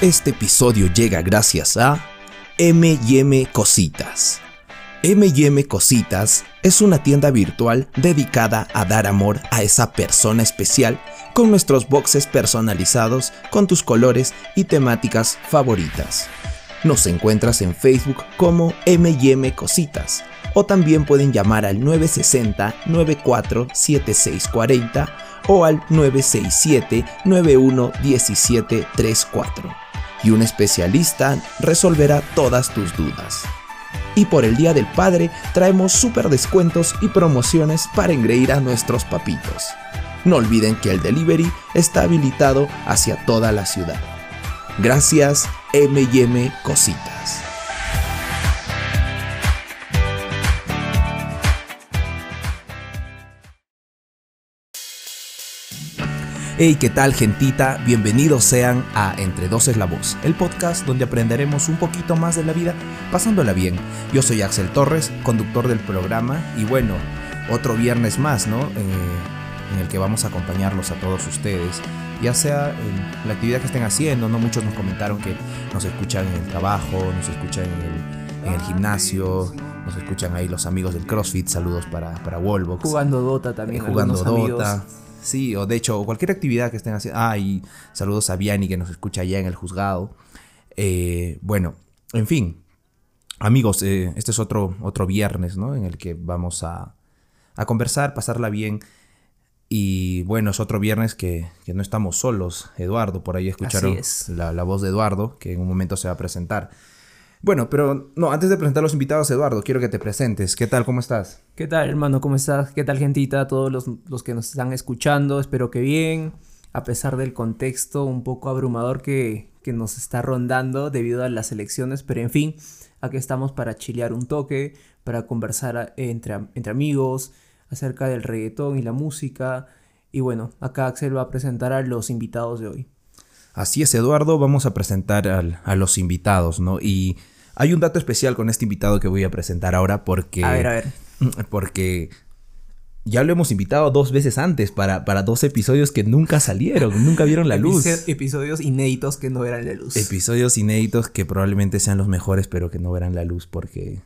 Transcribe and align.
Este 0.00 0.30
episodio 0.30 0.86
llega 0.94 1.22
gracias 1.22 1.76
a 1.76 2.00
M&M 2.56 3.48
Cositas. 3.50 4.40
M&M 5.02 5.64
Cositas 5.64 6.44
es 6.62 6.80
una 6.80 7.02
tienda 7.02 7.32
virtual 7.32 7.88
dedicada 7.96 8.68
a 8.74 8.84
dar 8.84 9.08
amor 9.08 9.40
a 9.50 9.62
esa 9.62 9.90
persona 9.90 10.44
especial 10.44 11.00
con 11.34 11.50
nuestros 11.50 11.88
boxes 11.88 12.28
personalizados 12.28 13.32
con 13.50 13.66
tus 13.66 13.82
colores 13.82 14.34
y 14.54 14.62
temáticas 14.62 15.36
favoritas. 15.48 16.28
Nos 16.84 17.08
encuentras 17.08 17.60
en 17.60 17.74
Facebook 17.74 18.22
como 18.36 18.74
M&M 18.86 19.52
Cositas 19.56 20.22
o 20.54 20.64
también 20.64 21.06
pueden 21.06 21.32
llamar 21.32 21.64
al 21.64 21.80
960 21.80 22.72
947640 22.86 25.08
o 25.48 25.64
al 25.64 25.82
967 25.90 27.04
911734 27.24 29.87
y 30.22 30.30
un 30.30 30.42
especialista 30.42 31.38
resolverá 31.60 32.22
todas 32.34 32.72
tus 32.72 32.96
dudas. 32.96 33.42
Y 34.14 34.26
por 34.26 34.44
el 34.44 34.56
Día 34.56 34.74
del 34.74 34.86
Padre 34.86 35.30
traemos 35.54 35.92
super 35.92 36.28
descuentos 36.28 36.94
y 37.00 37.08
promociones 37.08 37.88
para 37.94 38.12
engreír 38.12 38.52
a 38.52 38.60
nuestros 38.60 39.04
papitos. 39.04 39.66
No 40.24 40.36
olviden 40.36 40.76
que 40.76 40.90
el 40.90 41.00
delivery 41.00 41.50
está 41.74 42.02
habilitado 42.02 42.68
hacia 42.86 43.24
toda 43.24 43.52
la 43.52 43.64
ciudad. 43.64 44.00
Gracias 44.78 45.48
MM 45.72 46.52
Cositas. 46.62 47.47
Hey, 56.60 56.74
¿qué 56.74 56.90
tal 56.90 57.14
gentita? 57.14 57.78
Bienvenidos 57.86 58.42
sean 58.42 58.84
a 58.92 59.14
Entre 59.16 59.46
Dos 59.46 59.68
es 59.68 59.76
la 59.76 59.84
Voz, 59.84 60.16
el 60.24 60.34
podcast 60.34 60.84
donde 60.84 61.04
aprenderemos 61.04 61.68
un 61.68 61.76
poquito 61.76 62.16
más 62.16 62.34
de 62.34 62.42
la 62.42 62.52
vida 62.52 62.74
pasándola 63.12 63.52
bien. 63.52 63.76
Yo 64.12 64.22
soy 64.22 64.42
Axel 64.42 64.68
Torres, 64.72 65.12
conductor 65.22 65.68
del 65.68 65.78
programa 65.78 66.42
y 66.56 66.64
bueno, 66.64 66.94
otro 67.52 67.76
viernes 67.76 68.18
más, 68.18 68.48
¿no? 68.48 68.60
Eh, 68.74 69.72
en 69.72 69.78
el 69.78 69.86
que 69.86 69.98
vamos 69.98 70.24
a 70.24 70.28
acompañarlos 70.28 70.90
a 70.90 70.96
todos 70.96 71.28
ustedes, 71.28 71.80
ya 72.24 72.34
sea 72.34 72.70
en 72.70 73.28
la 73.28 73.34
actividad 73.34 73.60
que 73.60 73.66
estén 73.66 73.84
haciendo, 73.84 74.28
¿no? 74.28 74.40
Muchos 74.40 74.64
nos 74.64 74.74
comentaron 74.74 75.18
que 75.18 75.36
nos 75.72 75.84
escuchan 75.84 76.26
en 76.26 76.42
el 76.42 76.48
trabajo, 76.48 77.12
nos 77.16 77.28
escuchan 77.28 77.66
en 78.44 78.52
el, 78.52 78.60
gimnasio, 78.62 79.52
nos 79.86 79.96
escuchan 79.96 80.34
ahí 80.34 80.48
los 80.48 80.66
amigos 80.66 80.92
del 80.92 81.06
CrossFit, 81.06 81.46
saludos 81.46 81.86
para, 81.86 82.14
para 82.24 82.40
Wallbox. 82.40 82.82
Jugando 82.82 83.20
Dota 83.20 83.54
también. 83.54 83.80
Eh, 83.80 83.86
jugando 83.86 84.24
Dota. 84.24 84.82
Sí, 85.28 85.54
o 85.54 85.66
de 85.66 85.76
hecho, 85.76 86.04
cualquier 86.04 86.30
actividad 86.30 86.70
que 86.70 86.76
estén 86.78 86.94
haciendo. 86.94 87.20
Ah, 87.20 87.36
y 87.36 87.62
saludos 87.92 88.30
a 88.30 88.36
Vianney 88.36 88.68
que 88.68 88.76
nos 88.76 88.90
escucha 88.90 89.20
allá 89.20 89.38
en 89.38 89.46
el 89.46 89.54
juzgado. 89.54 90.16
Eh, 90.76 91.38
bueno, 91.42 91.74
en 92.12 92.26
fin. 92.26 92.62
Amigos, 93.38 93.82
eh, 93.82 94.12
este 94.16 94.30
es 94.30 94.38
otro, 94.38 94.76
otro 94.80 95.06
viernes, 95.06 95.56
¿no? 95.56 95.76
En 95.76 95.84
el 95.84 95.98
que 95.98 96.14
vamos 96.14 96.64
a, 96.64 96.94
a 97.54 97.66
conversar, 97.66 98.14
pasarla 98.14 98.48
bien. 98.48 98.80
Y 99.68 100.22
bueno, 100.22 100.50
es 100.50 100.60
otro 100.60 100.80
viernes 100.80 101.14
que, 101.14 101.48
que, 101.64 101.74
no 101.74 101.82
estamos 101.82 102.16
solos. 102.16 102.70
Eduardo, 102.78 103.22
por 103.22 103.36
ahí 103.36 103.48
escucharon 103.48 103.98
la, 104.28 104.52
la 104.52 104.62
voz 104.62 104.80
de 104.80 104.88
Eduardo, 104.88 105.38
que 105.38 105.52
en 105.52 105.60
un 105.60 105.68
momento 105.68 105.96
se 105.96 106.08
va 106.08 106.14
a 106.14 106.16
presentar. 106.16 106.70
Bueno, 107.40 107.70
pero 107.70 108.10
no, 108.16 108.32
antes 108.32 108.50
de 108.50 108.56
presentar 108.56 108.80
a 108.80 108.82
los 108.82 108.92
invitados, 108.92 109.30
Eduardo, 109.30 109.62
quiero 109.62 109.80
que 109.80 109.88
te 109.88 109.98
presentes. 109.98 110.56
¿Qué 110.56 110.66
tal? 110.66 110.84
¿Cómo 110.84 110.98
estás? 110.98 111.44
¿Qué 111.54 111.68
tal, 111.68 111.88
hermano? 111.88 112.20
¿Cómo 112.20 112.34
estás? 112.34 112.72
¿Qué 112.72 112.82
tal, 112.82 112.98
gentita? 112.98 113.46
Todos 113.46 113.70
los, 113.70 113.86
los 114.08 114.22
que 114.24 114.34
nos 114.34 114.48
están 114.48 114.72
escuchando, 114.72 115.38
espero 115.38 115.70
que 115.70 115.80
bien, 115.80 116.32
a 116.72 116.82
pesar 116.82 117.16
del 117.16 117.32
contexto 117.32 118.04
un 118.04 118.24
poco 118.24 118.48
abrumador 118.48 119.02
que, 119.02 119.52
que 119.62 119.72
nos 119.72 119.98
está 119.98 120.20
rondando 120.20 120.90
debido 120.90 121.22
a 121.22 121.28
las 121.28 121.52
elecciones, 121.52 122.02
pero 122.02 122.20
en 122.20 122.30
fin, 122.30 122.56
aquí 123.00 123.16
estamos 123.16 123.52
para 123.52 123.76
chilear 123.76 124.12
un 124.12 124.26
toque, 124.26 124.74
para 125.04 125.26
conversar 125.26 125.94
entre, 125.96 126.34
entre 126.54 126.72
amigos 126.72 127.32
acerca 127.70 128.08
del 128.08 128.24
reggaetón 128.24 128.78
y 128.78 128.82
la 128.82 128.92
música. 128.92 129.66
Y 130.10 130.20
bueno, 130.20 130.50
acá 130.58 130.86
Axel 130.86 131.16
va 131.16 131.22
a 131.22 131.30
presentar 131.30 131.72
a 131.72 131.82
los 131.82 132.10
invitados 132.10 132.58
de 132.58 132.68
hoy. 132.68 132.88
Así 133.58 133.82
es, 133.82 133.92
Eduardo, 133.92 134.38
vamos 134.38 134.66
a 134.66 134.72
presentar 134.72 135.26
al, 135.26 135.60
a 135.64 135.74
los 135.74 135.98
invitados, 135.98 136.60
¿no? 136.60 136.78
Y 136.80 137.16
hay 137.56 137.72
un 137.72 137.80
dato 137.80 137.98
especial 137.98 138.36
con 138.36 138.48
este 138.50 138.64
invitado 138.64 139.00
que 139.00 139.08
voy 139.08 139.24
a 139.24 139.32
presentar 139.32 139.74
ahora 139.74 140.04
porque... 140.04 140.44
A 140.44 140.52
ver, 140.52 140.66
a 140.68 140.72
ver. 140.74 140.92
Porque 141.50 142.10
ya 143.04 143.24
lo 143.24 143.32
hemos 143.32 143.50
invitado 143.50 143.90
dos 143.90 144.12
veces 144.12 144.38
antes 144.38 144.70
para, 144.70 145.04
para 145.04 145.24
dos 145.24 145.42
episodios 145.42 145.90
que 145.90 146.04
nunca 146.04 146.38
salieron, 146.38 147.04
nunca 147.04 147.24
vieron 147.24 147.48
la 147.48 147.56
luz. 147.58 147.84
Episodios 148.06 148.60
inéditos 148.60 149.16
que 149.16 149.28
no 149.28 149.40
verán 149.40 149.66
la 149.66 149.74
luz. 149.74 149.96
Episodios 149.96 150.56
inéditos 150.56 151.08
que 151.08 151.26
probablemente 151.26 151.80
sean 151.80 151.98
los 151.98 152.06
mejores, 152.06 152.46
pero 152.46 152.70
que 152.70 152.78
no 152.78 152.92
verán 152.92 153.16
la 153.16 153.24
luz 153.24 153.48
porque 153.48 154.02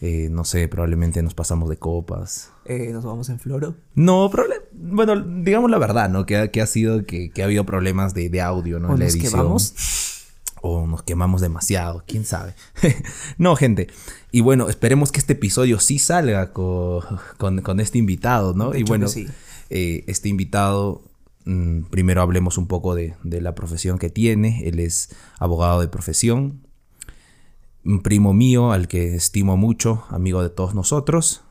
eh, 0.00 0.28
no 0.30 0.44
sé, 0.44 0.68
probablemente 0.68 1.22
nos 1.22 1.32
pasamos 1.34 1.70
de 1.70 1.78
copas. 1.78 2.50
Eh, 2.66 2.90
¿Nos 2.92 3.04
vamos 3.04 3.30
en 3.30 3.38
floro? 3.38 3.76
No, 3.94 4.30
bueno, 4.72 5.20
digamos 5.20 5.70
la 5.70 5.78
verdad, 5.78 6.10
¿no? 6.10 6.26
Que, 6.26 6.50
que 6.50 6.60
ha 6.60 6.66
sido 6.66 7.06
que, 7.06 7.30
que, 7.30 7.42
ha 7.42 7.46
habido 7.46 7.64
problemas 7.64 8.12
de, 8.12 8.28
de 8.28 8.42
audio, 8.42 8.78
¿no? 8.78 8.90
¿O 8.90 8.96
nos 8.96 9.16
quemamos? 9.16 9.74
O 10.60 10.86
nos 10.86 11.02
quemamos 11.02 11.40
demasiado, 11.40 12.04
quién 12.06 12.24
sabe. 12.26 12.54
no, 13.38 13.56
gente. 13.56 13.88
Y 14.32 14.42
bueno, 14.42 14.68
esperemos 14.68 15.12
que 15.12 15.20
este 15.20 15.32
episodio 15.32 15.80
sí 15.80 15.98
salga 15.98 16.52
con, 16.52 17.02
con, 17.38 17.62
con 17.62 17.80
este 17.80 17.96
invitado, 17.96 18.52
¿no? 18.52 18.70
De 18.72 18.80
y 18.80 18.82
bueno, 18.82 19.08
sí. 19.08 19.26
eh, 19.70 20.04
este 20.08 20.28
invitado, 20.28 21.02
mmm, 21.46 21.82
primero 21.84 22.20
hablemos 22.20 22.58
un 22.58 22.66
poco 22.66 22.94
de, 22.94 23.14
de 23.22 23.40
la 23.40 23.54
profesión 23.54 23.98
que 23.98 24.10
tiene. 24.10 24.68
Él 24.68 24.78
es 24.78 25.08
abogado 25.38 25.80
de 25.80 25.88
profesión, 25.88 26.65
un 27.86 28.00
primo 28.00 28.34
mío 28.34 28.72
al 28.72 28.88
que 28.88 29.14
estimo 29.14 29.56
mucho, 29.56 30.04
amigo 30.10 30.42
de 30.42 30.50
todos 30.50 30.74
nosotros. 30.74 31.42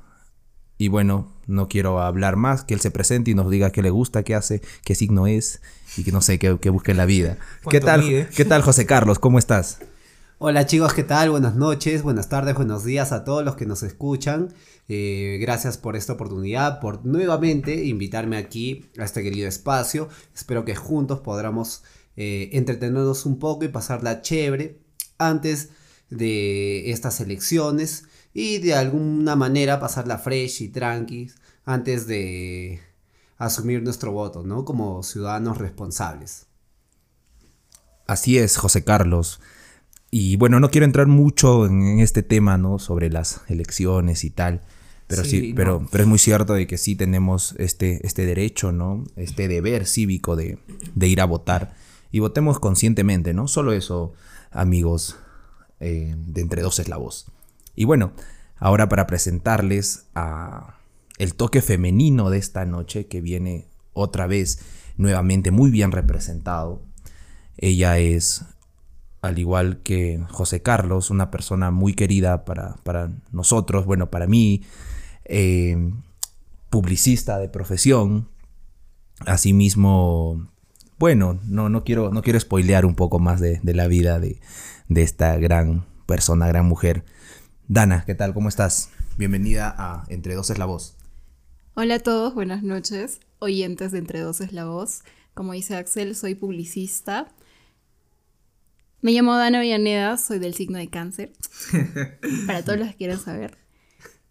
Y 0.77 0.89
bueno, 0.89 1.31
no 1.47 1.69
quiero 1.69 2.01
hablar 2.01 2.35
más, 2.35 2.65
que 2.65 2.73
él 2.73 2.81
se 2.81 2.91
presente 2.91 3.31
y 3.31 3.35
nos 3.35 3.49
diga 3.49 3.71
qué 3.71 3.81
le 3.81 3.89
gusta, 3.89 4.23
qué 4.23 4.35
hace, 4.35 4.61
qué 4.83 4.93
signo 4.93 5.25
es 5.25 5.61
y 5.95 6.03
que 6.03 6.11
no 6.11 6.19
sé, 6.21 6.37
qué, 6.37 6.57
qué 6.59 6.69
busque 6.69 6.91
en 6.91 6.97
la 6.97 7.05
vida. 7.05 7.37
¿Qué 7.69 7.79
tal, 7.79 8.03
mide? 8.03 8.27
¿Qué 8.35 8.43
tal, 8.43 8.61
José 8.61 8.85
Carlos? 8.85 9.17
¿Cómo 9.17 9.39
estás? 9.39 9.79
Hola 10.37 10.65
chicos, 10.65 10.93
¿qué 10.93 11.03
tal? 11.03 11.29
Buenas 11.29 11.55
noches, 11.55 12.03
buenas 12.03 12.27
tardes, 12.27 12.55
buenos 12.55 12.83
días 12.83 13.13
a 13.13 13.23
todos 13.23 13.45
los 13.45 13.55
que 13.55 13.65
nos 13.65 13.83
escuchan. 13.83 14.53
Eh, 14.89 15.37
gracias 15.39 15.77
por 15.77 15.95
esta 15.95 16.13
oportunidad, 16.13 16.81
por 16.81 17.05
nuevamente 17.05 17.85
invitarme 17.85 18.35
aquí 18.35 18.89
a 18.99 19.05
este 19.05 19.23
querido 19.23 19.47
espacio. 19.47 20.09
Espero 20.35 20.65
que 20.65 20.75
juntos 20.75 21.21
podamos 21.21 21.83
eh, 22.17 22.49
entretenernos 22.51 23.25
un 23.25 23.39
poco 23.39 23.63
y 23.63 23.69
pasarla 23.69 24.21
chévere. 24.21 24.81
Antes 25.17 25.69
de 26.09 26.91
estas 26.91 27.19
elecciones 27.19 28.05
y 28.33 28.59
de 28.59 28.75
alguna 28.75 29.35
manera 29.35 29.79
pasarla 29.79 30.17
fresh 30.17 30.61
y 30.61 30.67
tranqui 30.69 31.31
antes 31.65 32.05
de 32.07 32.79
asumir 33.37 33.81
nuestro 33.81 34.11
voto, 34.11 34.43
¿no? 34.43 34.65
Como 34.65 35.03
ciudadanos 35.03 35.57
responsables. 35.57 36.47
Así 38.07 38.37
es, 38.37 38.57
José 38.57 38.83
Carlos. 38.83 39.41
Y 40.11 40.35
bueno, 40.37 40.59
no 40.59 40.69
quiero 40.69 40.85
entrar 40.85 41.07
mucho 41.07 41.65
en 41.65 41.99
este 41.99 42.23
tema, 42.23 42.57
¿no? 42.57 42.77
Sobre 42.77 43.09
las 43.09 43.41
elecciones 43.47 44.23
y 44.23 44.29
tal. 44.29 44.61
Pero 45.07 45.23
sí, 45.23 45.29
sí 45.29 45.49
no. 45.49 45.55
pero, 45.55 45.87
pero 45.91 46.03
es 46.03 46.07
muy 46.07 46.19
cierto 46.19 46.53
de 46.53 46.67
que 46.67 46.77
sí 46.77 46.95
tenemos 46.95 47.55
este, 47.57 48.05
este 48.05 48.25
derecho, 48.25 48.71
¿no? 48.71 49.03
Este 49.15 49.47
deber 49.47 49.85
cívico 49.87 50.35
de, 50.35 50.59
de 50.93 51.07
ir 51.07 51.19
a 51.19 51.25
votar. 51.25 51.75
Y 52.11 52.19
votemos 52.19 52.59
conscientemente, 52.59 53.33
¿no? 53.33 53.47
Solo 53.47 53.73
eso, 53.73 54.13
amigos 54.51 55.17
eh, 55.79 56.15
de 56.17 56.41
Entre 56.41 56.61
Dos 56.61 56.79
es 56.79 56.87
la 56.87 56.97
Voz. 56.97 57.31
Y 57.75 57.85
bueno, 57.85 58.13
ahora 58.57 58.89
para 58.89 59.07
presentarles 59.07 60.07
a 60.15 60.77
el 61.17 61.35
toque 61.35 61.61
femenino 61.61 62.29
de 62.29 62.37
esta 62.37 62.65
noche 62.65 63.07
que 63.07 63.21
viene 63.21 63.67
otra 63.93 64.27
vez 64.27 64.59
nuevamente 64.97 65.51
muy 65.51 65.71
bien 65.71 65.91
representado. 65.91 66.81
Ella 67.57 67.97
es, 67.99 68.45
al 69.21 69.39
igual 69.39 69.81
que 69.81 70.23
José 70.29 70.61
Carlos, 70.61 71.09
una 71.09 71.31
persona 71.31 71.71
muy 71.71 71.93
querida 71.93 72.45
para, 72.45 72.75
para 72.83 73.11
nosotros, 73.31 73.85
bueno, 73.85 74.09
para 74.09 74.27
mí, 74.27 74.63
eh, 75.25 75.91
publicista 76.69 77.37
de 77.37 77.47
profesión, 77.47 78.27
asimismo, 79.25 80.49
bueno, 80.99 81.39
no, 81.45 81.69
no, 81.69 81.83
quiero, 81.85 82.11
no 82.11 82.21
quiero 82.21 82.39
spoilear 82.39 82.85
un 82.85 82.95
poco 82.95 83.19
más 83.19 83.39
de, 83.39 83.59
de 83.63 83.73
la 83.73 83.87
vida 83.87 84.19
de, 84.19 84.39
de 84.87 85.01
esta 85.01 85.37
gran 85.37 85.85
persona, 86.05 86.47
gran 86.47 86.65
mujer. 86.65 87.03
Dana, 87.67 88.03
¿qué 88.05 88.15
tal? 88.15 88.33
¿Cómo 88.33 88.49
estás? 88.49 88.89
Bienvenida 89.17 89.73
a 89.77 90.03
Entre 90.09 90.35
Dos 90.35 90.49
es 90.49 90.57
la 90.57 90.65
Voz. 90.65 90.95
Hola 91.73 91.95
a 91.95 91.99
todos, 91.99 92.33
buenas 92.33 92.63
noches, 92.63 93.19
oyentes 93.39 93.91
de 93.91 93.99
Entre 93.99 94.19
Dos 94.19 94.41
es 94.41 94.53
la 94.53 94.65
Voz. 94.65 95.03
Como 95.33 95.53
dice 95.53 95.75
Axel, 95.75 96.15
soy 96.15 96.35
publicista. 96.35 97.27
Me 99.01 99.11
llamo 99.11 99.35
Dana 99.35 99.59
Villaneda, 99.59 100.17
soy 100.17 100.39
del 100.39 100.53
signo 100.53 100.77
de 100.77 100.89
cáncer. 100.89 101.33
para 102.47 102.63
todos 102.63 102.79
los 102.79 102.89
que 102.89 102.95
quieran 102.95 103.19
saber. 103.19 103.57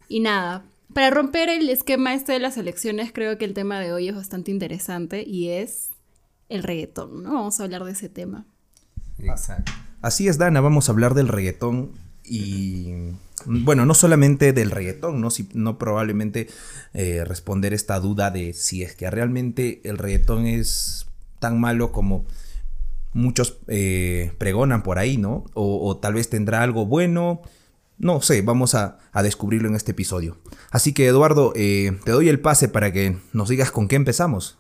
Y 0.09 0.21
nada, 0.21 0.65
para 0.93 1.11
romper 1.11 1.49
el 1.49 1.69
esquema 1.69 2.15
este 2.15 2.33
de 2.33 2.39
las 2.39 2.57
elecciones, 2.57 3.13
creo 3.13 3.37
que 3.39 3.45
el 3.45 3.55
tema 3.55 3.81
de 3.81 3.93
hoy 3.93 4.09
es 4.09 4.15
bastante 4.15 4.51
interesante 4.51 5.25
y 5.27 5.49
es 5.49 5.91
el 6.49 6.63
reggaetón, 6.63 7.23
¿no? 7.23 7.35
Vamos 7.35 7.59
a 7.59 7.65
hablar 7.65 7.85
de 7.85 7.93
ese 7.93 8.09
tema. 8.09 8.47
Exacto. 9.19 9.73
Así 10.05 10.29
es, 10.29 10.37
Dana, 10.37 10.61
vamos 10.61 10.87
a 10.87 10.93
hablar 10.93 11.15
del 11.15 11.29
reggaetón 11.29 11.93
y 12.25 12.93
bueno, 13.47 13.87
no 13.87 13.95
solamente 13.95 14.53
del 14.53 14.71
reggaetón, 14.71 15.23
¿no? 15.23 15.31
no 15.55 15.79
probablemente 15.79 16.47
eh, 16.93 17.25
responder 17.25 17.73
esta 17.73 17.99
duda 18.01 18.31
de 18.31 18.53
si 18.53 18.83
es 18.83 18.95
que 18.95 19.11
realmente 19.11 19.81
el 19.85 19.97
reggaetón 19.97 20.45
es 20.45 21.07
tan 21.39 21.59
malo 21.59 21.91
como 21.91 22.27
muchos 23.15 23.57
eh, 23.69 24.33
pregonan 24.37 24.83
por 24.83 24.99
ahí, 24.99 25.17
¿no? 25.17 25.47
O, 25.55 25.97
tal 25.97 26.13
vez 26.13 26.29
tendrá 26.29 26.63
algo 26.63 26.85
bueno. 26.85 27.41
No 27.97 28.21
sé, 28.21 28.43
vamos 28.43 28.75
a, 28.75 28.99
descubrirlo 29.23 29.71
en 29.71 29.75
este 29.75 29.93
episodio. 29.93 30.37
Así 30.71 30.93
que 30.93 31.07
Eduardo, 31.07 31.55
eh, 31.57 31.99
te 32.05 32.13
doy 32.13 32.29
el 32.29 32.41
pase 32.41 32.69
para 32.69 32.93
que 32.93 33.17
nos 33.33 33.49
digas 33.49 33.71
con 33.71 33.89
qué 33.89 33.97
empezamos. 33.97 34.59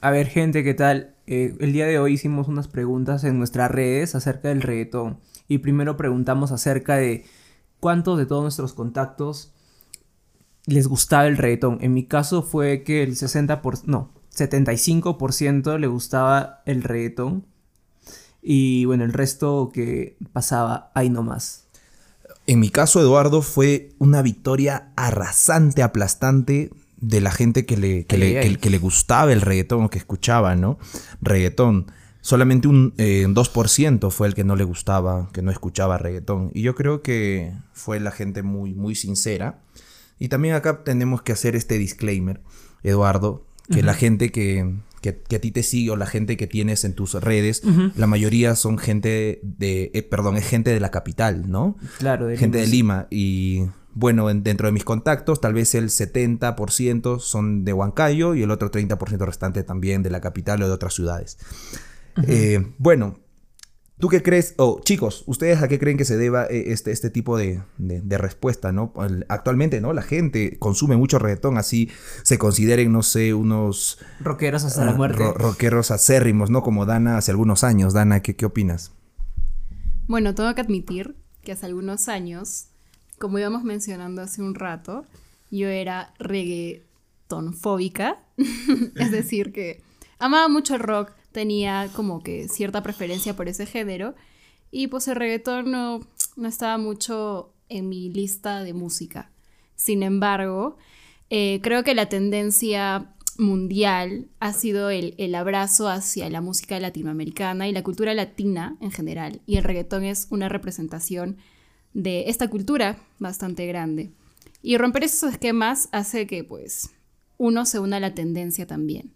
A 0.00 0.10
ver, 0.10 0.28
gente, 0.28 0.62
¿qué 0.62 0.74
tal? 0.74 1.14
Eh, 1.26 1.56
el 1.58 1.72
día 1.72 1.86
de 1.86 1.98
hoy 1.98 2.14
hicimos 2.14 2.48
unas 2.48 2.68
preguntas 2.68 3.24
en 3.24 3.38
nuestras 3.38 3.70
redes 3.70 4.14
acerca 4.14 4.48
del 4.48 4.62
reggaetón. 4.62 5.18
Y 5.48 5.58
primero 5.58 5.96
preguntamos 5.96 6.52
acerca 6.52 6.96
de 6.96 7.24
cuántos 7.80 8.18
de 8.18 8.26
todos 8.26 8.42
nuestros 8.42 8.74
contactos 8.74 9.52
les 10.66 10.86
gustaba 10.86 11.26
el 11.26 11.38
reggaetón. 11.38 11.78
En 11.80 11.94
mi 11.94 12.04
caso 12.04 12.42
fue 12.42 12.82
que 12.82 13.02
el 13.02 13.16
60%, 13.16 13.84
no, 13.86 14.10
75% 14.34 15.78
le 15.78 15.86
gustaba 15.86 16.62
el 16.66 16.82
reggaetón. 16.82 17.46
Y 18.42 18.84
bueno, 18.84 19.04
el 19.04 19.12
resto 19.12 19.70
que 19.72 20.18
pasaba 20.32 20.90
ahí 20.94 21.08
nomás. 21.08 21.64
En 22.46 22.60
mi 22.60 22.68
caso, 22.68 23.00
Eduardo, 23.00 23.42
fue 23.42 23.94
una 23.98 24.22
victoria 24.22 24.92
arrasante, 24.94 25.82
aplastante 25.82 26.70
de 26.98 27.20
la 27.20 27.30
gente 27.30 27.66
que 27.66 27.76
le, 27.76 28.06
que, 28.06 28.16
le, 28.16 28.78
gustaba 28.78 29.32
el 29.32 29.40
reggaetón 29.40 29.84
o 29.84 29.90
que 29.90 29.98
escuchaba, 29.98 30.56
¿no? 30.56 30.78
Reggaetón. 31.20 31.90
Solamente 32.20 32.66
un 32.66 32.94
2% 32.96 34.08
eh, 34.08 34.10
fue 34.10 34.26
el 34.26 34.34
que 34.34 34.44
no 34.44 34.56
le 34.56 34.64
gustaba, 34.64 35.28
que 35.32 35.42
no 35.42 35.50
escuchaba 35.50 35.98
reggaetón. 35.98 36.50
Y 36.54 36.62
yo 36.62 36.74
creo 36.74 37.02
que 37.02 37.52
fue 37.72 38.00
la 38.00 38.10
gente 38.10 38.42
muy, 38.42 38.74
muy 38.74 38.94
sincera. 38.94 39.60
Y 40.18 40.28
también 40.28 40.54
acá 40.54 40.82
tenemos 40.82 41.22
que 41.22 41.32
hacer 41.32 41.54
este 41.54 41.78
disclaimer, 41.78 42.40
Eduardo, 42.82 43.46
que 43.70 43.82
la 43.82 43.94
gente 43.94 44.32
que, 44.32 44.76
que, 45.02 45.36
a 45.36 45.38
ti 45.38 45.50
te 45.50 45.62
sigue 45.62 45.90
o 45.90 45.96
la 45.96 46.06
gente 46.06 46.36
que 46.36 46.46
tienes 46.46 46.84
en 46.84 46.94
tus 46.94 47.14
redes, 47.14 47.62
la 47.94 48.06
mayoría 48.06 48.56
son 48.56 48.78
gente 48.78 49.40
de, 49.42 49.90
eh, 49.94 50.02
perdón, 50.02 50.36
es 50.36 50.48
gente 50.48 50.70
de 50.70 50.80
la 50.80 50.90
capital, 50.90 51.50
¿no? 51.50 51.76
Claro, 51.98 52.26
de 52.26 52.36
Gente 52.36 52.58
de 52.58 52.66
Lima. 52.66 53.06
Y 53.10 53.66
bueno, 53.96 54.26
dentro 54.26 54.68
de 54.68 54.72
mis 54.72 54.84
contactos, 54.84 55.40
tal 55.40 55.54
vez 55.54 55.74
el 55.74 55.88
70% 55.88 57.18
son 57.18 57.64
de 57.64 57.72
Huancayo 57.72 58.34
y 58.34 58.42
el 58.42 58.50
otro 58.50 58.70
30% 58.70 59.24
restante 59.24 59.62
también 59.62 60.02
de 60.02 60.10
la 60.10 60.20
capital 60.20 60.62
o 60.62 60.68
de 60.68 60.72
otras 60.72 60.92
ciudades. 60.92 61.38
Eh, 62.28 62.74
bueno, 62.76 63.18
¿Tú 63.98 64.08
qué 64.08 64.22
crees? 64.22 64.52
O 64.58 64.82
chicos, 64.84 65.24
¿ustedes 65.26 65.62
a 65.62 65.68
qué 65.68 65.78
creen 65.78 65.96
que 65.96 66.04
se 66.04 66.18
deba 66.18 66.44
eh, 66.44 66.64
este, 66.66 66.92
este 66.92 67.08
tipo 67.08 67.38
de, 67.38 67.62
respuesta, 68.18 68.70
no? 68.70 68.92
Actualmente, 69.28 69.80
¿no? 69.80 69.94
La 69.94 70.02
gente 70.02 70.58
consume 70.58 70.98
mucho 70.98 71.18
reggaetón, 71.18 71.56
así 71.56 71.90
se 72.22 72.36
consideren, 72.36 72.92
no 72.92 73.02
sé, 73.02 73.32
unos... 73.32 73.98
Rockeros 74.20 74.64
hasta 74.64 74.84
la 74.84 74.90
ah, 74.90 74.96
muerte. 74.96 75.24
rockeros 75.34 75.90
acérrimos, 75.90 76.50
¿no? 76.50 76.62
Como 76.62 76.84
Dana 76.84 77.16
hace 77.16 77.30
algunos 77.30 77.64
años. 77.64 77.94
Dana, 77.94 78.20
¿qué, 78.20 78.36
¿qué 78.36 78.44
opinas? 78.44 78.92
Bueno, 80.08 80.34
tengo 80.34 80.54
que 80.54 80.60
admitir 80.60 81.16
que 81.42 81.52
hace 81.52 81.64
algunos 81.64 82.08
años, 82.10 82.68
como 83.18 83.38
íbamos 83.38 83.64
mencionando 83.64 84.22
hace 84.22 84.42
un 84.42 84.54
rato, 84.54 85.04
yo 85.50 85.68
era 85.68 86.12
reggaetonfóbica. 86.18 88.18
es 88.96 89.10
decir, 89.10 89.52
que 89.52 89.80
amaba 90.18 90.48
mucho 90.48 90.74
el 90.74 90.80
rock, 90.80 91.12
tenía 91.32 91.88
como 91.94 92.22
que 92.22 92.48
cierta 92.48 92.82
preferencia 92.82 93.36
por 93.36 93.48
ese 93.48 93.66
género 93.66 94.14
y 94.70 94.88
pues 94.88 95.08
el 95.08 95.16
reggaetón 95.16 95.70
no, 95.70 96.00
estaba 96.46 96.78
mucho 96.78 97.52
en 97.68 97.88
mi 97.88 98.10
lista 98.10 98.62
de 98.62 98.72
música. 98.72 99.30
Sin 99.74 100.02
embargo, 100.02 100.76
eh, 101.30 101.60
creo 101.62 101.84
que 101.84 101.94
la 101.94 102.08
tendencia 102.08 103.12
mundial 103.38 104.28
ha 104.40 104.52
sido 104.52 104.90
el, 104.90 105.14
el, 105.18 105.34
abrazo 105.34 105.88
hacia 105.88 106.30
la 106.30 106.40
música 106.40 106.80
latinoamericana 106.80 107.68
y 107.68 107.72
la 107.72 107.82
cultura 107.82 108.14
latina 108.14 108.76
en 108.80 108.90
general. 108.90 109.40
Y 109.46 109.56
el 109.56 109.64
reggaetón 109.64 110.04
es 110.04 110.26
una 110.30 110.48
representación 110.48 111.36
de 111.96 112.28
esta 112.28 112.48
cultura 112.48 112.98
bastante 113.18 113.66
grande. 113.66 114.10
Y 114.62 114.76
romper 114.76 115.04
esos 115.04 115.32
esquemas 115.32 115.88
hace 115.92 116.26
que 116.26 116.44
pues 116.44 116.90
uno 117.38 117.64
se 117.64 117.78
una 117.78 117.96
a 117.96 118.00
la 118.00 118.14
tendencia 118.14 118.66
también. 118.66 119.14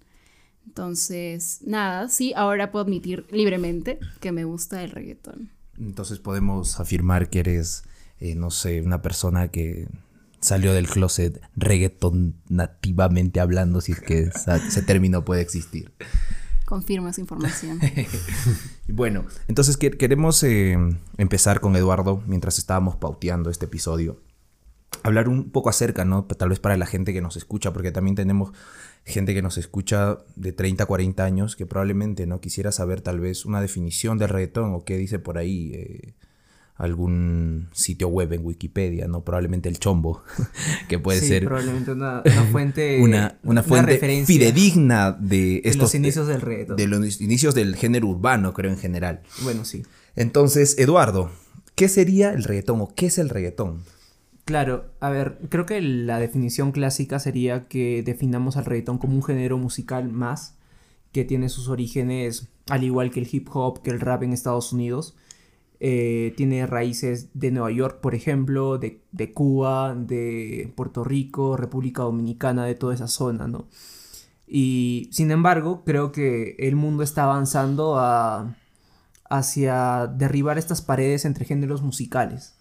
Entonces, 0.67 1.61
nada, 1.63 2.09
sí, 2.09 2.33
ahora 2.35 2.71
puedo 2.71 2.85
admitir 2.85 3.27
libremente 3.31 3.99
que 4.21 4.33
me 4.33 4.45
gusta 4.45 4.83
el 4.83 4.93
reggaetón. 4.93 5.51
Entonces 5.79 6.21
podemos 6.21 6.81
afirmar 6.81 7.29
que 7.29 7.41
eres, 7.41 7.83
eh, 8.19 8.35
no 8.35 8.51
sé, 8.51 8.81
una 8.81 9.03
persona 9.03 9.49
que 9.49 9.87
salió 10.41 10.73
del 10.73 10.89
closet 10.89 11.39
reggaeton 11.57 12.37
nativamente 12.49 13.41
hablando, 13.41 13.83
si 13.83 13.93
es 13.93 14.01
que 14.01 14.31
ese 14.31 14.83
término 14.83 15.25
puede 15.25 15.43
existir. 15.43 15.93
Confirmo 16.71 17.09
esa 17.09 17.21
información. 17.21 17.81
bueno, 18.89 19.25
entonces 19.49 19.77
queremos 19.77 20.41
eh, 20.45 20.79
empezar 21.19 21.59
con 21.59 21.75
Eduardo 21.75 22.23
mientras 22.29 22.59
estábamos 22.59 22.95
pauteando 22.95 23.51
este 23.51 23.65
episodio. 23.65 24.23
Hablar 25.03 25.29
un 25.29 25.51
poco 25.51 25.69
acerca, 25.69 26.05
¿no? 26.05 26.27
Tal 26.27 26.51
vez 26.51 26.61
para 26.61 26.77
la 26.77 26.87
gente 26.87 27.13
que 27.13 27.21
nos 27.21 27.37
escucha, 27.37 27.73
porque 27.73 27.91
también 27.91 28.15
tenemos 28.15 28.53
gente 29.05 29.35
que 29.35 29.43
nos 29.43 29.59
escucha 29.59 30.19
de 30.37 30.53
30, 30.53 30.87
40 30.87 31.25
años 31.25 31.57
que 31.57 31.67
probablemente 31.67 32.25
no 32.29 32.41
quisiera 32.41 32.71
saber 32.71 33.01
tal 33.01 33.19
vez 33.19 33.45
una 33.47 33.61
definición 33.61 34.17
del 34.17 34.29
reggaetón 34.29 34.73
o 34.73 34.85
qué 34.85 34.97
dice 34.97 35.19
por 35.19 35.39
ahí 35.39 35.73
eh, 35.75 36.15
algún 36.81 37.69
sitio 37.73 38.09
web 38.09 38.33
en 38.33 38.45
Wikipedia, 38.45 39.07
¿no? 39.07 39.23
Probablemente 39.23 39.69
el 39.69 39.79
chombo, 39.79 40.23
que 40.89 40.99
puede 40.99 41.21
ser... 41.21 41.45
probablemente 41.45 41.93
una, 41.93 42.23
fuente... 42.53 43.01
una, 43.03 43.39
una 43.43 43.63
fuente 43.63 43.99
fidedigna 44.25 45.13
de 45.13 45.59
estos... 45.59 45.77
los 45.77 45.95
inicios 45.95 46.27
del 46.27 46.41
reggaetón. 46.41 46.77
De 46.77 46.87
los 46.87 47.21
inicios 47.21 47.55
del 47.55 47.77
género 47.77 48.09
urbano, 48.09 48.55
creo, 48.55 48.71
en 48.71 48.79
general. 48.79 49.21
Bueno, 49.43 49.67
sí. 49.67 49.83
Entonces, 50.17 50.79
Eduardo, 50.79 51.31
¿qué 51.75 51.89
sería 51.89 52.33
el 52.33 52.45
reggaetón 52.45 52.81
o 52.81 52.89
qué 52.95 53.07
es 53.07 53.19
el 53.19 53.29
reggaetón? 53.29 53.83
Claro, 54.47 54.87
a 55.01 55.11
ver, 55.11 55.39
creo 55.51 55.67
que 55.67 55.83
la 55.83 56.19
definición 56.19 56.73
clásica 56.73 57.19
sería 57.19 57.69
que 57.69 58.03
definamos 58.03 58.57
al 58.57 58.65
reggaetón 58.65 58.97
como 58.97 59.15
un 59.15 59.23
género 59.23 59.59
musical 59.59 60.11
más 60.11 60.57
que 61.13 61.25
tiene 61.25 61.51
sus 61.51 61.69
orígenes, 61.69 62.49
al 62.71 62.85
igual 62.85 63.11
que 63.11 63.21
el 63.21 63.29
hip 63.31 63.49
hop, 63.53 63.83
que 63.83 63.91
el 63.91 64.01
rap 64.01 64.23
en 64.23 64.33
Estados 64.33 64.73
Unidos, 64.73 65.15
eh, 65.83 66.35
tiene 66.37 66.67
raíces 66.67 67.31
de 67.33 67.51
Nueva 67.51 67.71
York, 67.71 68.01
por 68.03 68.15
ejemplo, 68.15 68.77
de, 68.77 69.01
Cuba, 69.33 69.95
de 69.95 70.71
Puerto 70.77 71.05
Rico, 71.05 71.57
República 71.57 72.03
Dominicana, 72.03 72.67
de 72.67 72.75
toda 72.75 72.95
esa 72.95 73.09
zona, 73.09 73.49
¿no? 73.49 73.67
Y 74.47 75.09
sin 75.11 75.31
embargo, 75.31 75.83
creo 75.87 76.13
que 76.13 76.57
el 76.59 76.77
mundo 76.77 77.03
está 77.03 77.25
avanzando 77.25 77.99
hacia 79.31 80.07
derribar 80.07 80.59
estas 80.59 80.83
paredes 80.83 81.25
entre 81.25 81.47
géneros 81.47 81.81
musicales. 81.81 82.57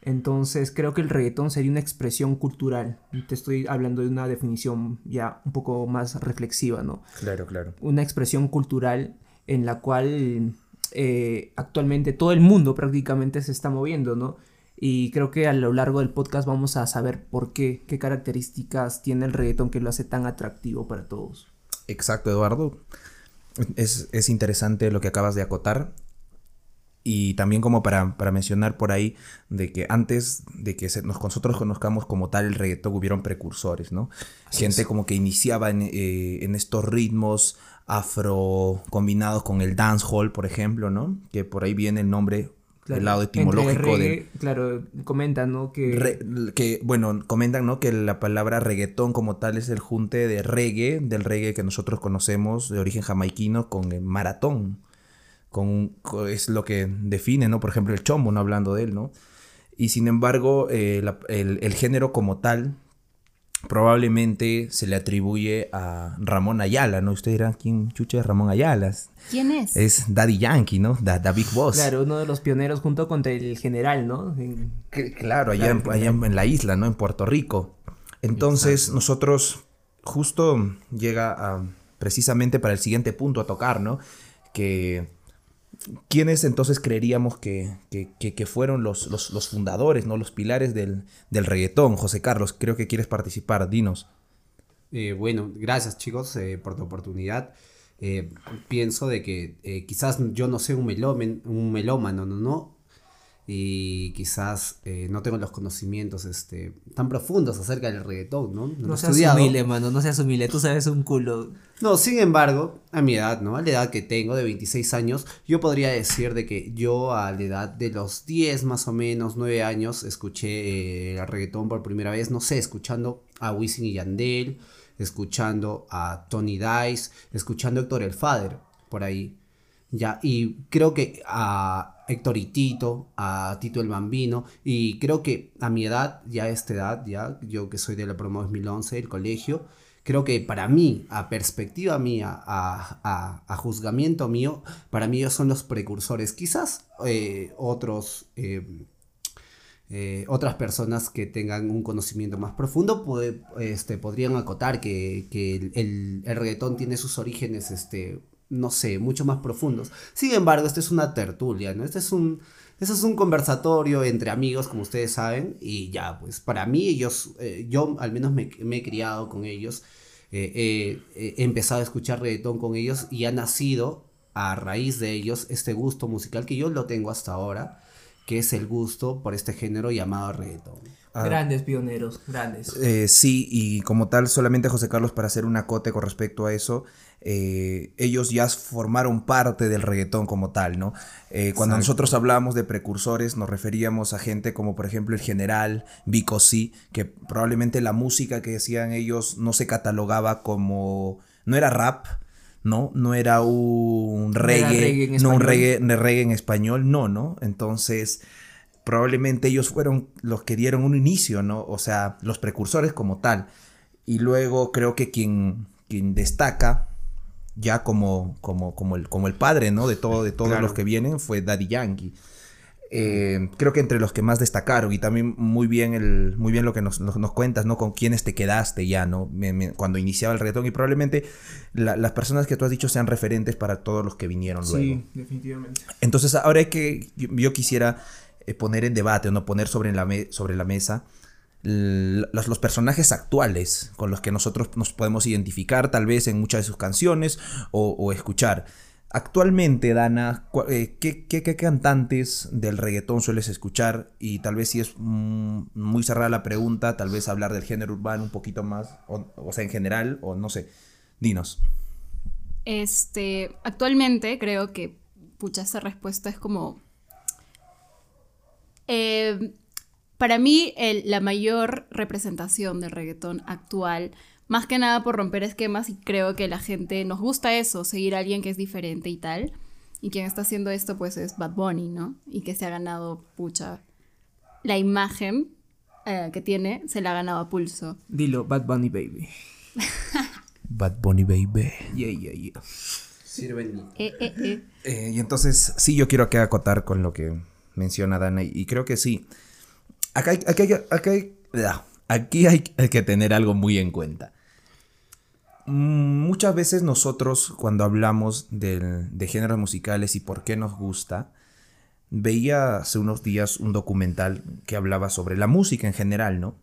Entonces 0.00 0.70
creo 0.70 0.94
que 0.94 1.00
el 1.00 1.08
reggaetón 1.08 1.50
sería 1.50 1.70
una 1.70 1.80
expresión 1.80 2.36
cultural. 2.36 2.98
Te 3.28 3.34
estoy 3.34 3.66
hablando 3.66 4.02
de 4.02 4.08
una 4.08 4.28
definición 4.28 5.00
ya 5.04 5.40
un 5.44 5.52
poco 5.52 5.86
más 5.86 6.20
reflexiva, 6.20 6.82
¿no? 6.82 7.02
Claro, 7.20 7.46
claro. 7.46 7.74
Una 7.80 8.02
expresión 8.02 8.48
cultural 8.48 9.16
en 9.46 9.64
la 9.64 9.80
cual 9.80 10.54
eh, 10.94 11.52
actualmente 11.56 12.12
todo 12.12 12.32
el 12.32 12.40
mundo 12.40 12.74
prácticamente 12.74 13.42
se 13.42 13.52
está 13.52 13.70
moviendo, 13.70 14.16
¿no? 14.16 14.36
Y 14.76 15.10
creo 15.12 15.30
que 15.30 15.46
a 15.46 15.52
lo 15.52 15.72
largo 15.72 16.00
del 16.00 16.10
podcast 16.10 16.46
vamos 16.46 16.76
a 16.76 16.86
saber 16.86 17.24
por 17.24 17.52
qué, 17.52 17.84
qué 17.86 17.98
características 17.98 19.02
tiene 19.02 19.26
el 19.26 19.32
reggaetón 19.32 19.70
que 19.70 19.80
lo 19.80 19.88
hace 19.88 20.04
tan 20.04 20.26
atractivo 20.26 20.88
para 20.88 21.06
todos. 21.06 21.48
Exacto, 21.86 22.30
Eduardo. 22.30 22.78
Es, 23.76 24.08
es 24.12 24.28
interesante 24.28 24.90
lo 24.90 25.00
que 25.00 25.08
acabas 25.08 25.34
de 25.34 25.42
acotar. 25.42 25.92
Y 27.04 27.34
también 27.34 27.60
como 27.60 27.82
para, 27.82 28.14
mencionar 28.32 28.76
por 28.76 28.92
ahí 28.92 29.16
de 29.48 29.72
que 29.72 29.86
antes 29.88 30.44
de 30.54 30.76
que 30.76 30.88
nosotros 31.02 31.56
conozcamos 31.56 32.06
como 32.06 32.30
tal 32.30 32.46
el 32.46 32.54
reggaetón 32.54 32.94
hubieron 32.94 33.22
precursores, 33.22 33.90
¿no? 33.90 34.08
Gente 34.52 34.84
como 34.84 35.04
que 35.04 35.14
iniciaba 35.14 35.70
eh, 35.70 36.44
en, 36.44 36.54
estos 36.54 36.84
ritmos 36.84 37.58
afro 37.86 38.82
combinados 38.90 39.42
con 39.42 39.60
el 39.60 39.76
dancehall, 39.76 40.32
por 40.32 40.46
ejemplo, 40.46 40.90
¿no? 40.90 41.16
Que 41.32 41.44
por 41.44 41.64
ahí 41.64 41.74
viene 41.74 42.00
el 42.00 42.10
nombre 42.10 42.50
el 42.88 43.04
lado 43.04 43.22
etimológico 43.22 43.96
de 43.96 44.26
claro 44.40 44.82
comentan 45.04 45.52
no 45.52 45.70
que 45.70 46.52
que 46.56 46.80
bueno 46.82 47.22
comentan 47.28 47.64
no 47.64 47.78
que 47.78 47.92
la 47.92 48.18
palabra 48.18 48.58
reggaetón 48.58 49.12
como 49.12 49.36
tal 49.36 49.56
es 49.56 49.68
el 49.68 49.78
junte 49.78 50.26
de 50.26 50.42
reggae 50.42 50.98
del 50.98 51.22
reggae 51.22 51.54
que 51.54 51.62
nosotros 51.62 52.00
conocemos 52.00 52.68
de 52.68 52.80
origen 52.80 53.02
jamaiquino 53.02 53.68
con 53.68 53.92
el 53.92 54.02
maratón 54.02 54.78
con, 55.52 55.92
es 56.28 56.48
lo 56.48 56.64
que 56.64 56.88
define, 56.88 57.48
¿no? 57.48 57.60
Por 57.60 57.70
ejemplo, 57.70 57.94
el 57.94 58.02
chombo, 58.02 58.32
no 58.32 58.40
hablando 58.40 58.74
de 58.74 58.84
él, 58.84 58.94
¿no? 58.94 59.12
Y 59.76 59.90
sin 59.90 60.08
embargo, 60.08 60.68
eh, 60.70 61.02
el, 61.28 61.74
género 61.74 62.12
como 62.12 62.38
tal 62.38 62.74
probablemente 63.68 64.68
se 64.70 64.86
le 64.86 64.96
atribuye 64.96 65.68
a 65.72 66.16
Ramón 66.18 66.60
Ayala, 66.60 67.00
¿no? 67.00 67.12
Usted 67.12 67.32
dirá, 67.32 67.54
¿quién 67.54 67.90
chucha 67.92 68.18
es 68.18 68.26
Ramón 68.26 68.50
Ayala? 68.50 68.94
¿Quién 69.30 69.50
es? 69.50 69.76
Es 69.76 70.04
Daddy 70.08 70.38
Yankee, 70.38 70.78
¿no? 70.78 70.98
Da, 71.00 71.18
Big 71.32 71.50
Boss. 71.52 71.76
Claro, 71.76 72.02
uno 72.02 72.18
de 72.18 72.26
los 72.26 72.40
pioneros 72.40 72.80
junto 72.80 73.08
con 73.08 73.26
el 73.26 73.56
general, 73.58 74.06
¿no? 74.06 74.34
claro, 75.18 75.52
allá, 75.52 75.70
en, 75.70 76.34
la 76.34 76.46
isla, 76.46 76.76
¿no? 76.76 76.86
En 76.86 76.94
Puerto 76.94 77.24
Rico. 77.24 77.76
Entonces, 78.20 78.90
nosotros 78.90 79.64
justo 80.04 80.74
llega 80.90 81.32
a, 81.32 81.64
precisamente 81.98 82.58
para 82.58 82.74
el 82.74 82.80
siguiente 82.80 83.12
punto 83.12 83.40
a 83.40 83.46
tocar, 83.46 83.80
¿no? 83.80 83.98
Que 84.52 85.08
¿Quiénes 86.08 86.44
entonces 86.44 86.80
creeríamos 86.80 87.38
que, 87.38 87.76
fueron 88.46 88.82
los, 88.82 89.08
los, 89.08 89.48
fundadores, 89.48 90.06
¿no? 90.06 90.16
los 90.16 90.30
pilares 90.30 90.74
del, 90.74 91.04
del, 91.30 91.46
reggaetón? 91.46 91.96
José 91.96 92.20
Carlos, 92.20 92.52
creo 92.52 92.76
que 92.76 92.86
quieres 92.86 93.06
participar, 93.06 93.68
dinos. 93.70 94.08
Eh, 94.92 95.14
bueno, 95.14 95.50
gracias 95.54 95.98
chicos 95.98 96.36
eh, 96.36 96.58
por 96.58 96.76
tu 96.76 96.82
oportunidad. 96.82 97.54
Eh, 97.98 98.30
pienso 98.68 99.06
de 99.06 99.22
que 99.22 99.84
quizás 99.86 100.18
yo 100.32 100.48
no 100.48 100.58
sé 100.58 100.74
un, 100.74 100.86
melómen, 100.86 101.40
un 101.44 101.72
melómano, 101.72 102.26
¿no? 102.26 102.76
¿No? 103.46 103.52
y 103.54 104.12
quizás 104.12 104.78
eh, 104.84 105.08
no 105.10 105.22
tengo 105.22 105.36
los 105.36 105.50
conocimientos 105.50 106.24
este, 106.26 106.74
tan 106.94 107.08
profundos 107.08 107.58
acerca 107.58 107.90
del 107.90 108.04
reggaetón, 108.04 108.54
¿no? 108.54 108.68
No, 108.78 108.96
seas 108.96 109.34
humilde, 109.34 109.64
mano, 109.64 109.90
no 109.90 110.00
seas 110.00 110.20
humilde, 110.20 110.48
tú 110.48 110.60
sabes 110.60 110.86
un 110.86 111.02
culo. 111.02 111.52
No, 111.80 111.96
sin 111.96 112.20
embargo, 112.20 112.78
a 112.92 113.02
mi 113.02 113.16
edad, 113.16 113.40
¿no? 113.40 113.56
A 113.56 113.62
la 113.62 113.70
edad 113.70 113.90
que 113.90 114.00
tengo, 114.00 114.36
de 114.36 114.44
26 114.44 114.94
años, 114.94 115.26
yo 115.46 115.58
podría 115.58 115.88
decir 115.90 116.34
de 116.34 116.46
que 116.46 116.72
yo 116.74 117.12
a 117.12 117.32
la 117.32 117.42
edad 117.42 117.68
de 117.68 117.90
los 117.90 118.26
10 118.26 118.62
más 118.64 118.86
o 118.86 118.92
menos, 118.92 119.36
9 119.36 119.64
años, 119.64 120.04
escuché 120.04 120.48
eh, 120.48 121.18
el 121.18 121.26
reggaetón 121.26 121.68
por 121.68 121.82
primera 121.82 122.12
vez, 122.12 122.30
no 122.30 122.40
sé, 122.40 122.58
escuchando 122.58 123.24
a 123.40 123.52
Wisin 123.52 123.86
y 123.86 123.94
Yandel, 123.94 124.60
escuchando 124.98 125.86
a 125.90 126.28
Tony 126.30 126.58
Dice, 126.58 127.10
escuchando 127.32 127.80
a 127.80 127.82
Héctor 127.82 128.04
El 128.04 128.14
Father, 128.14 128.58
por 128.88 129.02
ahí. 129.02 129.36
Ya, 129.92 130.18
y 130.22 130.54
creo 130.70 130.94
que 130.94 131.22
a 131.26 132.04
Héctor 132.08 132.38
y 132.38 132.46
Tito, 132.46 133.08
a 133.14 133.58
Tito 133.60 133.82
el 133.82 133.88
Bambino, 133.88 134.46
y 134.64 134.98
creo 134.98 135.22
que 135.22 135.52
a 135.60 135.68
mi 135.68 135.84
edad, 135.84 136.22
ya 136.26 136.44
a 136.44 136.48
esta 136.48 136.72
edad, 136.72 137.06
ya, 137.06 137.38
yo 137.42 137.68
que 137.68 137.76
soy 137.76 137.94
de 137.94 138.06
la 138.06 138.16
promo 138.16 138.42
2011, 138.42 138.98
el 138.98 139.10
colegio, 139.10 139.66
creo 140.02 140.24
que 140.24 140.40
para 140.40 140.66
mí, 140.66 141.06
a 141.10 141.28
perspectiva 141.28 141.98
mía, 141.98 142.42
a, 142.46 143.42
a, 143.46 143.56
juzgamiento 143.56 144.28
mío, 144.28 144.62
para 144.88 145.08
mí 145.08 145.18
ellos 145.18 145.34
son 145.34 145.48
los 145.48 145.62
precursores. 145.62 146.32
Quizás 146.32 146.86
eh, 147.06 147.52
otros... 147.56 148.26
Eh, 148.36 148.86
eh, 149.94 150.24
otras 150.28 150.54
personas 150.54 151.10
que 151.10 151.26
tengan 151.26 151.68
un 151.68 151.82
conocimiento 151.82 152.38
más 152.38 152.54
profundo 152.54 153.04
este, 153.60 153.98
podrían 153.98 154.36
acotar 154.36 154.80
que, 154.80 155.28
el, 155.74 156.22
el, 156.24 156.36
reggaetón 156.36 156.78
tiene 156.78 156.96
sus 156.96 157.18
orígenes 157.18 157.70
este, 157.70 158.22
no 158.52 158.70
sé, 158.70 158.98
mucho 158.98 159.24
más 159.24 159.38
profundos. 159.38 159.90
Sin 160.12 160.32
embargo, 160.32 160.66
esta 160.66 160.80
es 160.80 160.90
una 160.90 161.14
tertulia, 161.14 161.74
¿no? 161.74 161.84
Este 161.84 161.98
es 161.98 162.12
un, 162.12 162.40
este 162.78 162.92
es 162.92 163.02
un 163.02 163.16
conversatorio 163.16 164.04
entre 164.04 164.30
amigos, 164.30 164.68
como 164.68 164.82
ustedes 164.82 165.12
saben, 165.12 165.56
y 165.60 165.90
ya, 165.90 166.18
pues 166.20 166.38
para 166.40 166.66
mí 166.66 166.86
ellos, 166.86 167.30
eh, 167.40 167.66
yo 167.68 167.96
al 167.98 168.12
menos 168.12 168.32
me, 168.32 168.50
he 168.58 168.82
criado 168.82 169.28
con 169.28 169.44
ellos, 169.46 169.82
eh, 170.30 171.02
he 171.14 171.42
empezado 171.42 171.80
a 171.80 171.84
escuchar 171.84 172.20
reggaetón 172.20 172.58
con 172.58 172.76
ellos 172.76 173.06
y 173.10 173.24
ha 173.26 173.32
nacido 173.32 174.06
a 174.34 174.54
raíz 174.54 174.98
de 174.98 175.12
ellos 175.12 175.46
este 175.50 175.72
gusto 175.74 176.08
musical 176.08 176.46
que 176.46 176.56
yo 176.56 176.70
lo 176.70 176.86
tengo 176.86 177.10
hasta 177.10 177.32
ahora, 177.32 177.82
que 178.26 178.38
es 178.38 178.52
el 178.52 178.66
gusto 178.66 179.22
por 179.22 179.34
este 179.34 179.52
género 179.52 179.90
llamado 179.90 180.32
reggaetón. 180.32 180.80
Ah. 181.14 181.24
Grandes 181.24 181.62
pioneros, 181.62 182.20
grandes. 182.26 182.74
Eh, 182.76 183.06
sí, 183.06 183.46
y 183.50 183.82
como 183.82 184.08
tal, 184.08 184.28
solamente 184.28 184.70
José 184.70 184.88
Carlos 184.88 185.12
para 185.12 185.26
hacer 185.26 185.44
un 185.44 185.56
acote 185.56 185.92
con 185.92 186.02
respecto 186.02 186.46
a 186.46 186.54
eso, 186.54 186.84
eh, 187.20 187.92
ellos 187.98 188.30
ya 188.30 188.48
formaron 188.48 189.26
parte 189.26 189.68
del 189.68 189.82
reggaetón 189.82 190.26
como 190.26 190.50
tal, 190.50 190.78
¿no? 190.78 190.94
Eh, 191.30 191.52
cuando 191.54 191.76
nosotros 191.76 192.14
hablábamos 192.14 192.54
de 192.54 192.64
precursores 192.64 193.36
nos 193.36 193.48
referíamos 193.48 194.12
a 194.12 194.18
gente 194.18 194.52
como 194.54 194.74
por 194.74 194.86
ejemplo 194.86 195.14
el 195.14 195.20
general 195.20 195.84
Vico 196.06 196.40
C, 196.40 196.72
que 196.92 197.04
probablemente 197.04 197.80
la 197.80 197.92
música 197.92 198.40
que 198.42 198.56
hacían 198.56 198.92
ellos 198.92 199.38
no 199.38 199.52
se 199.52 199.66
catalogaba 199.66 200.42
como, 200.42 201.20
no 201.44 201.56
era 201.56 201.70
rap, 201.70 202.06
¿no? 202.64 202.90
No 202.94 203.14
era 203.14 203.42
un 203.42 204.34
reggae, 204.34 205.18
no, 205.20 205.30
un 205.30 205.40
reggae, 205.40 205.78
reggae 205.78 206.22
en 206.22 206.30
español, 206.30 206.90
no, 206.90 207.08
¿no? 207.08 207.36
Entonces 207.40 208.22
probablemente 208.84 209.48
ellos 209.48 209.68
fueron 209.68 210.08
los 210.22 210.42
que 210.42 210.56
dieron 210.56 210.84
un 210.84 210.96
inicio, 210.96 211.42
¿no? 211.42 211.64
O 211.64 211.78
sea, 211.78 212.18
los 212.22 212.38
precursores 212.38 212.92
como 212.92 213.18
tal. 213.18 213.46
Y 214.06 214.18
luego 214.18 214.72
creo 214.72 214.96
que 214.96 215.10
quien, 215.10 215.66
quien 215.88 216.14
destaca 216.14 216.88
ya 217.54 217.84
como, 217.84 218.36
como, 218.40 218.74
como, 218.74 218.96
el, 218.96 219.08
como 219.08 219.26
el 219.26 219.34
padre, 219.34 219.70
¿no? 219.70 219.86
De, 219.86 219.96
todo, 219.96 220.24
de 220.24 220.32
todos 220.32 220.60
los 220.60 220.72
que 220.72 220.84
vienen 220.84 221.20
fue 221.20 221.42
Daddy 221.42 221.68
Yankee. 221.68 222.14
Eh, 222.94 223.48
creo 223.56 223.72
que 223.72 223.80
entre 223.80 223.98
los 223.98 224.12
que 224.12 224.20
más 224.20 224.38
destacaron 224.38 224.92
y 224.92 224.98
también 224.98 225.34
muy 225.38 225.66
bien, 225.66 225.94
el, 225.94 226.36
muy 226.36 226.52
bien 226.52 226.66
lo 226.66 226.74
que 226.74 226.82
nos, 226.82 227.00
nos, 227.00 227.32
cuentas, 227.32 227.64
¿no? 227.64 227.78
Con 227.78 227.92
quiénes 227.92 228.22
te 228.22 228.34
quedaste 228.34 228.86
ya, 228.86 229.06
¿no? 229.06 229.30
cuando 229.76 229.98
iniciaba 229.98 230.34
el 230.34 230.40
reggaetón 230.40 230.66
y 230.66 230.72
probablemente 230.72 231.24
las 231.72 232.12
personas 232.12 232.46
que 232.46 232.58
tú 232.58 232.66
has 232.66 232.70
dicho 232.70 232.90
sean 232.90 233.06
referentes 233.06 233.56
para 233.56 233.82
todos 233.82 234.04
los 234.04 234.16
que 234.16 234.28
vinieron 234.28 234.62
luego. 234.64 234.78
Sí, 234.78 235.06
definitivamente. 235.14 235.80
Entonces 236.02 236.34
ahora 236.34 236.58
hay 236.58 236.66
que, 236.66 237.10
yo, 237.16 237.54
quisiera 237.54 238.04
eh, 238.46 238.52
poner 238.52 238.84
en 238.84 238.92
debate 238.92 239.28
o 239.28 239.32
no 239.32 239.46
poner 239.46 239.68
sobre 239.68 239.90
la, 239.92 240.06
sobre 240.30 240.54
la 240.54 240.64
mesa 240.64 241.06
los, 241.62 242.48
los, 242.48 242.58
personajes 242.58 243.12
actuales 243.12 243.92
con 243.96 244.10
los 244.10 244.20
que 244.20 244.32
nosotros 244.32 244.70
nos 244.76 244.92
podemos 244.92 245.26
identificar 245.26 245.90
tal 245.90 246.06
vez 246.06 246.26
en 246.26 246.40
muchas 246.40 246.60
de 246.60 246.64
sus 246.64 246.76
canciones 246.76 247.38
o, 247.70 248.12
escuchar. 248.12 248.66
Actualmente, 249.14 249.92
Dana, 249.92 250.48
eh, 250.70 250.96
¿qué, 250.98 251.26
qué, 251.26 251.56
cantantes 251.56 252.48
del 252.50 252.78
reggaetón 252.78 253.20
sueles 253.20 253.48
escuchar? 253.48 254.10
Y 254.18 254.38
tal 254.38 254.54
vez 254.54 254.70
si 254.70 254.80
es 254.80 254.94
mm, 254.96 255.64
muy 255.74 256.02
cerrada 256.02 256.30
la 256.30 256.42
pregunta, 256.42 256.96
tal 256.96 257.10
vez 257.10 257.28
hablar 257.28 257.52
del 257.52 257.62
género 257.62 257.92
urbano 257.92 258.24
un 258.24 258.30
poquito 258.30 258.62
más, 258.62 259.00
o, 259.08 259.52
sea, 259.52 259.64
en 259.64 259.70
general, 259.70 260.18
o 260.22 260.34
no 260.34 260.48
sé. 260.48 260.70
Dinos. 261.20 261.60
Este, 262.64 263.54
actualmente 263.64 264.38
creo 264.38 264.72
que, 264.72 264.96
pucha, 265.36 265.60
esa 265.60 265.80
respuesta 265.80 266.30
es 266.30 266.38
como... 266.38 266.80
Eh, 268.88 269.52
para 270.22 270.38
mí, 270.38 270.72
la 271.04 271.18
mayor 271.18 271.88
representación 271.90 272.78
del 272.78 272.92
reggaetón 272.92 273.42
actual, 273.44 274.12
más 274.46 274.68
que 274.68 274.78
nada 274.78 275.02
por 275.02 275.16
romper 275.16 275.42
esquemas, 275.42 275.88
y 275.88 275.96
creo 275.96 276.36
que 276.36 276.46
la 276.46 276.60
gente 276.60 277.04
nos 277.04 277.18
gusta 277.18 277.58
eso, 277.58 277.82
seguir 277.82 278.14
a 278.14 278.20
alguien 278.20 278.40
que 278.40 278.50
es 278.50 278.56
diferente 278.56 279.10
y 279.10 279.16
tal. 279.16 279.52
Y 280.00 280.10
quien 280.10 280.24
está 280.24 280.42
haciendo 280.42 280.70
esto, 280.70 280.96
pues 280.96 281.16
es 281.16 281.38
Bad 281.38 281.56
Bunny, 281.56 281.88
¿no? 281.88 282.14
Y 282.24 282.42
que 282.42 282.54
se 282.54 282.64
ha 282.64 282.70
ganado, 282.70 283.24
pucha, 283.34 283.82
la 284.62 284.78
imagen 284.78 285.48
eh, 286.06 286.30
que 286.32 286.40
tiene, 286.40 286.84
se 286.86 287.00
la 287.00 287.10
ha 287.10 287.14
ganado 287.14 287.40
a 287.40 287.50
pulso. 287.50 287.98
Dilo, 288.06 288.44
Bad 288.44 288.64
Bunny 288.64 288.90
Baby. 288.90 289.28
Bad 290.68 291.00
Bunny 291.02 291.24
Baby. 291.24 291.72
Yeah, 291.96 292.12
yeah, 292.12 292.32
yeah. 292.32 292.62
Sirven. 293.24 293.86
Eh, 293.98 294.12
eh, 294.20 294.62
eh. 294.84 295.10
y 295.12 295.18
entonces, 295.18 295.74
sí, 295.78 295.96
yo 295.96 296.06
quiero 296.06 296.30
que 296.30 296.38
acotar 296.38 296.84
con 296.84 297.02
lo 297.02 297.12
que 297.12 297.42
menciona 297.74 298.20
Dana, 298.20 298.44
y 298.44 298.66
creo 298.66 298.84
que 298.84 298.96
sí. 298.96 299.26
Aquí 300.14 300.30
hay, 302.46 302.60
que 302.60 303.02
tener 303.02 303.32
algo 303.32 303.54
muy 303.54 303.78
en 303.78 303.90
cuenta. 303.90 304.32
Muchas 305.66 306.54
veces 306.54 306.82
nosotros 306.82 307.54
cuando 307.56 307.84
hablamos 307.84 308.48
de 308.50 309.28
géneros 309.28 309.58
musicales 309.58 310.16
y 310.16 310.20
por 310.20 310.44
qué 310.44 310.56
nos 310.56 310.76
gusta, 310.76 311.32
veía 312.10 312.76
hace 312.76 312.98
unos 312.98 313.22
días 313.22 313.56
un 313.56 313.72
documental 313.72 314.42
que 314.66 314.76
hablaba 314.76 315.08
sobre 315.08 315.36
la 315.36 315.46
música 315.46 315.86
en 315.86 315.94
general, 315.94 316.40
¿no? 316.40 316.56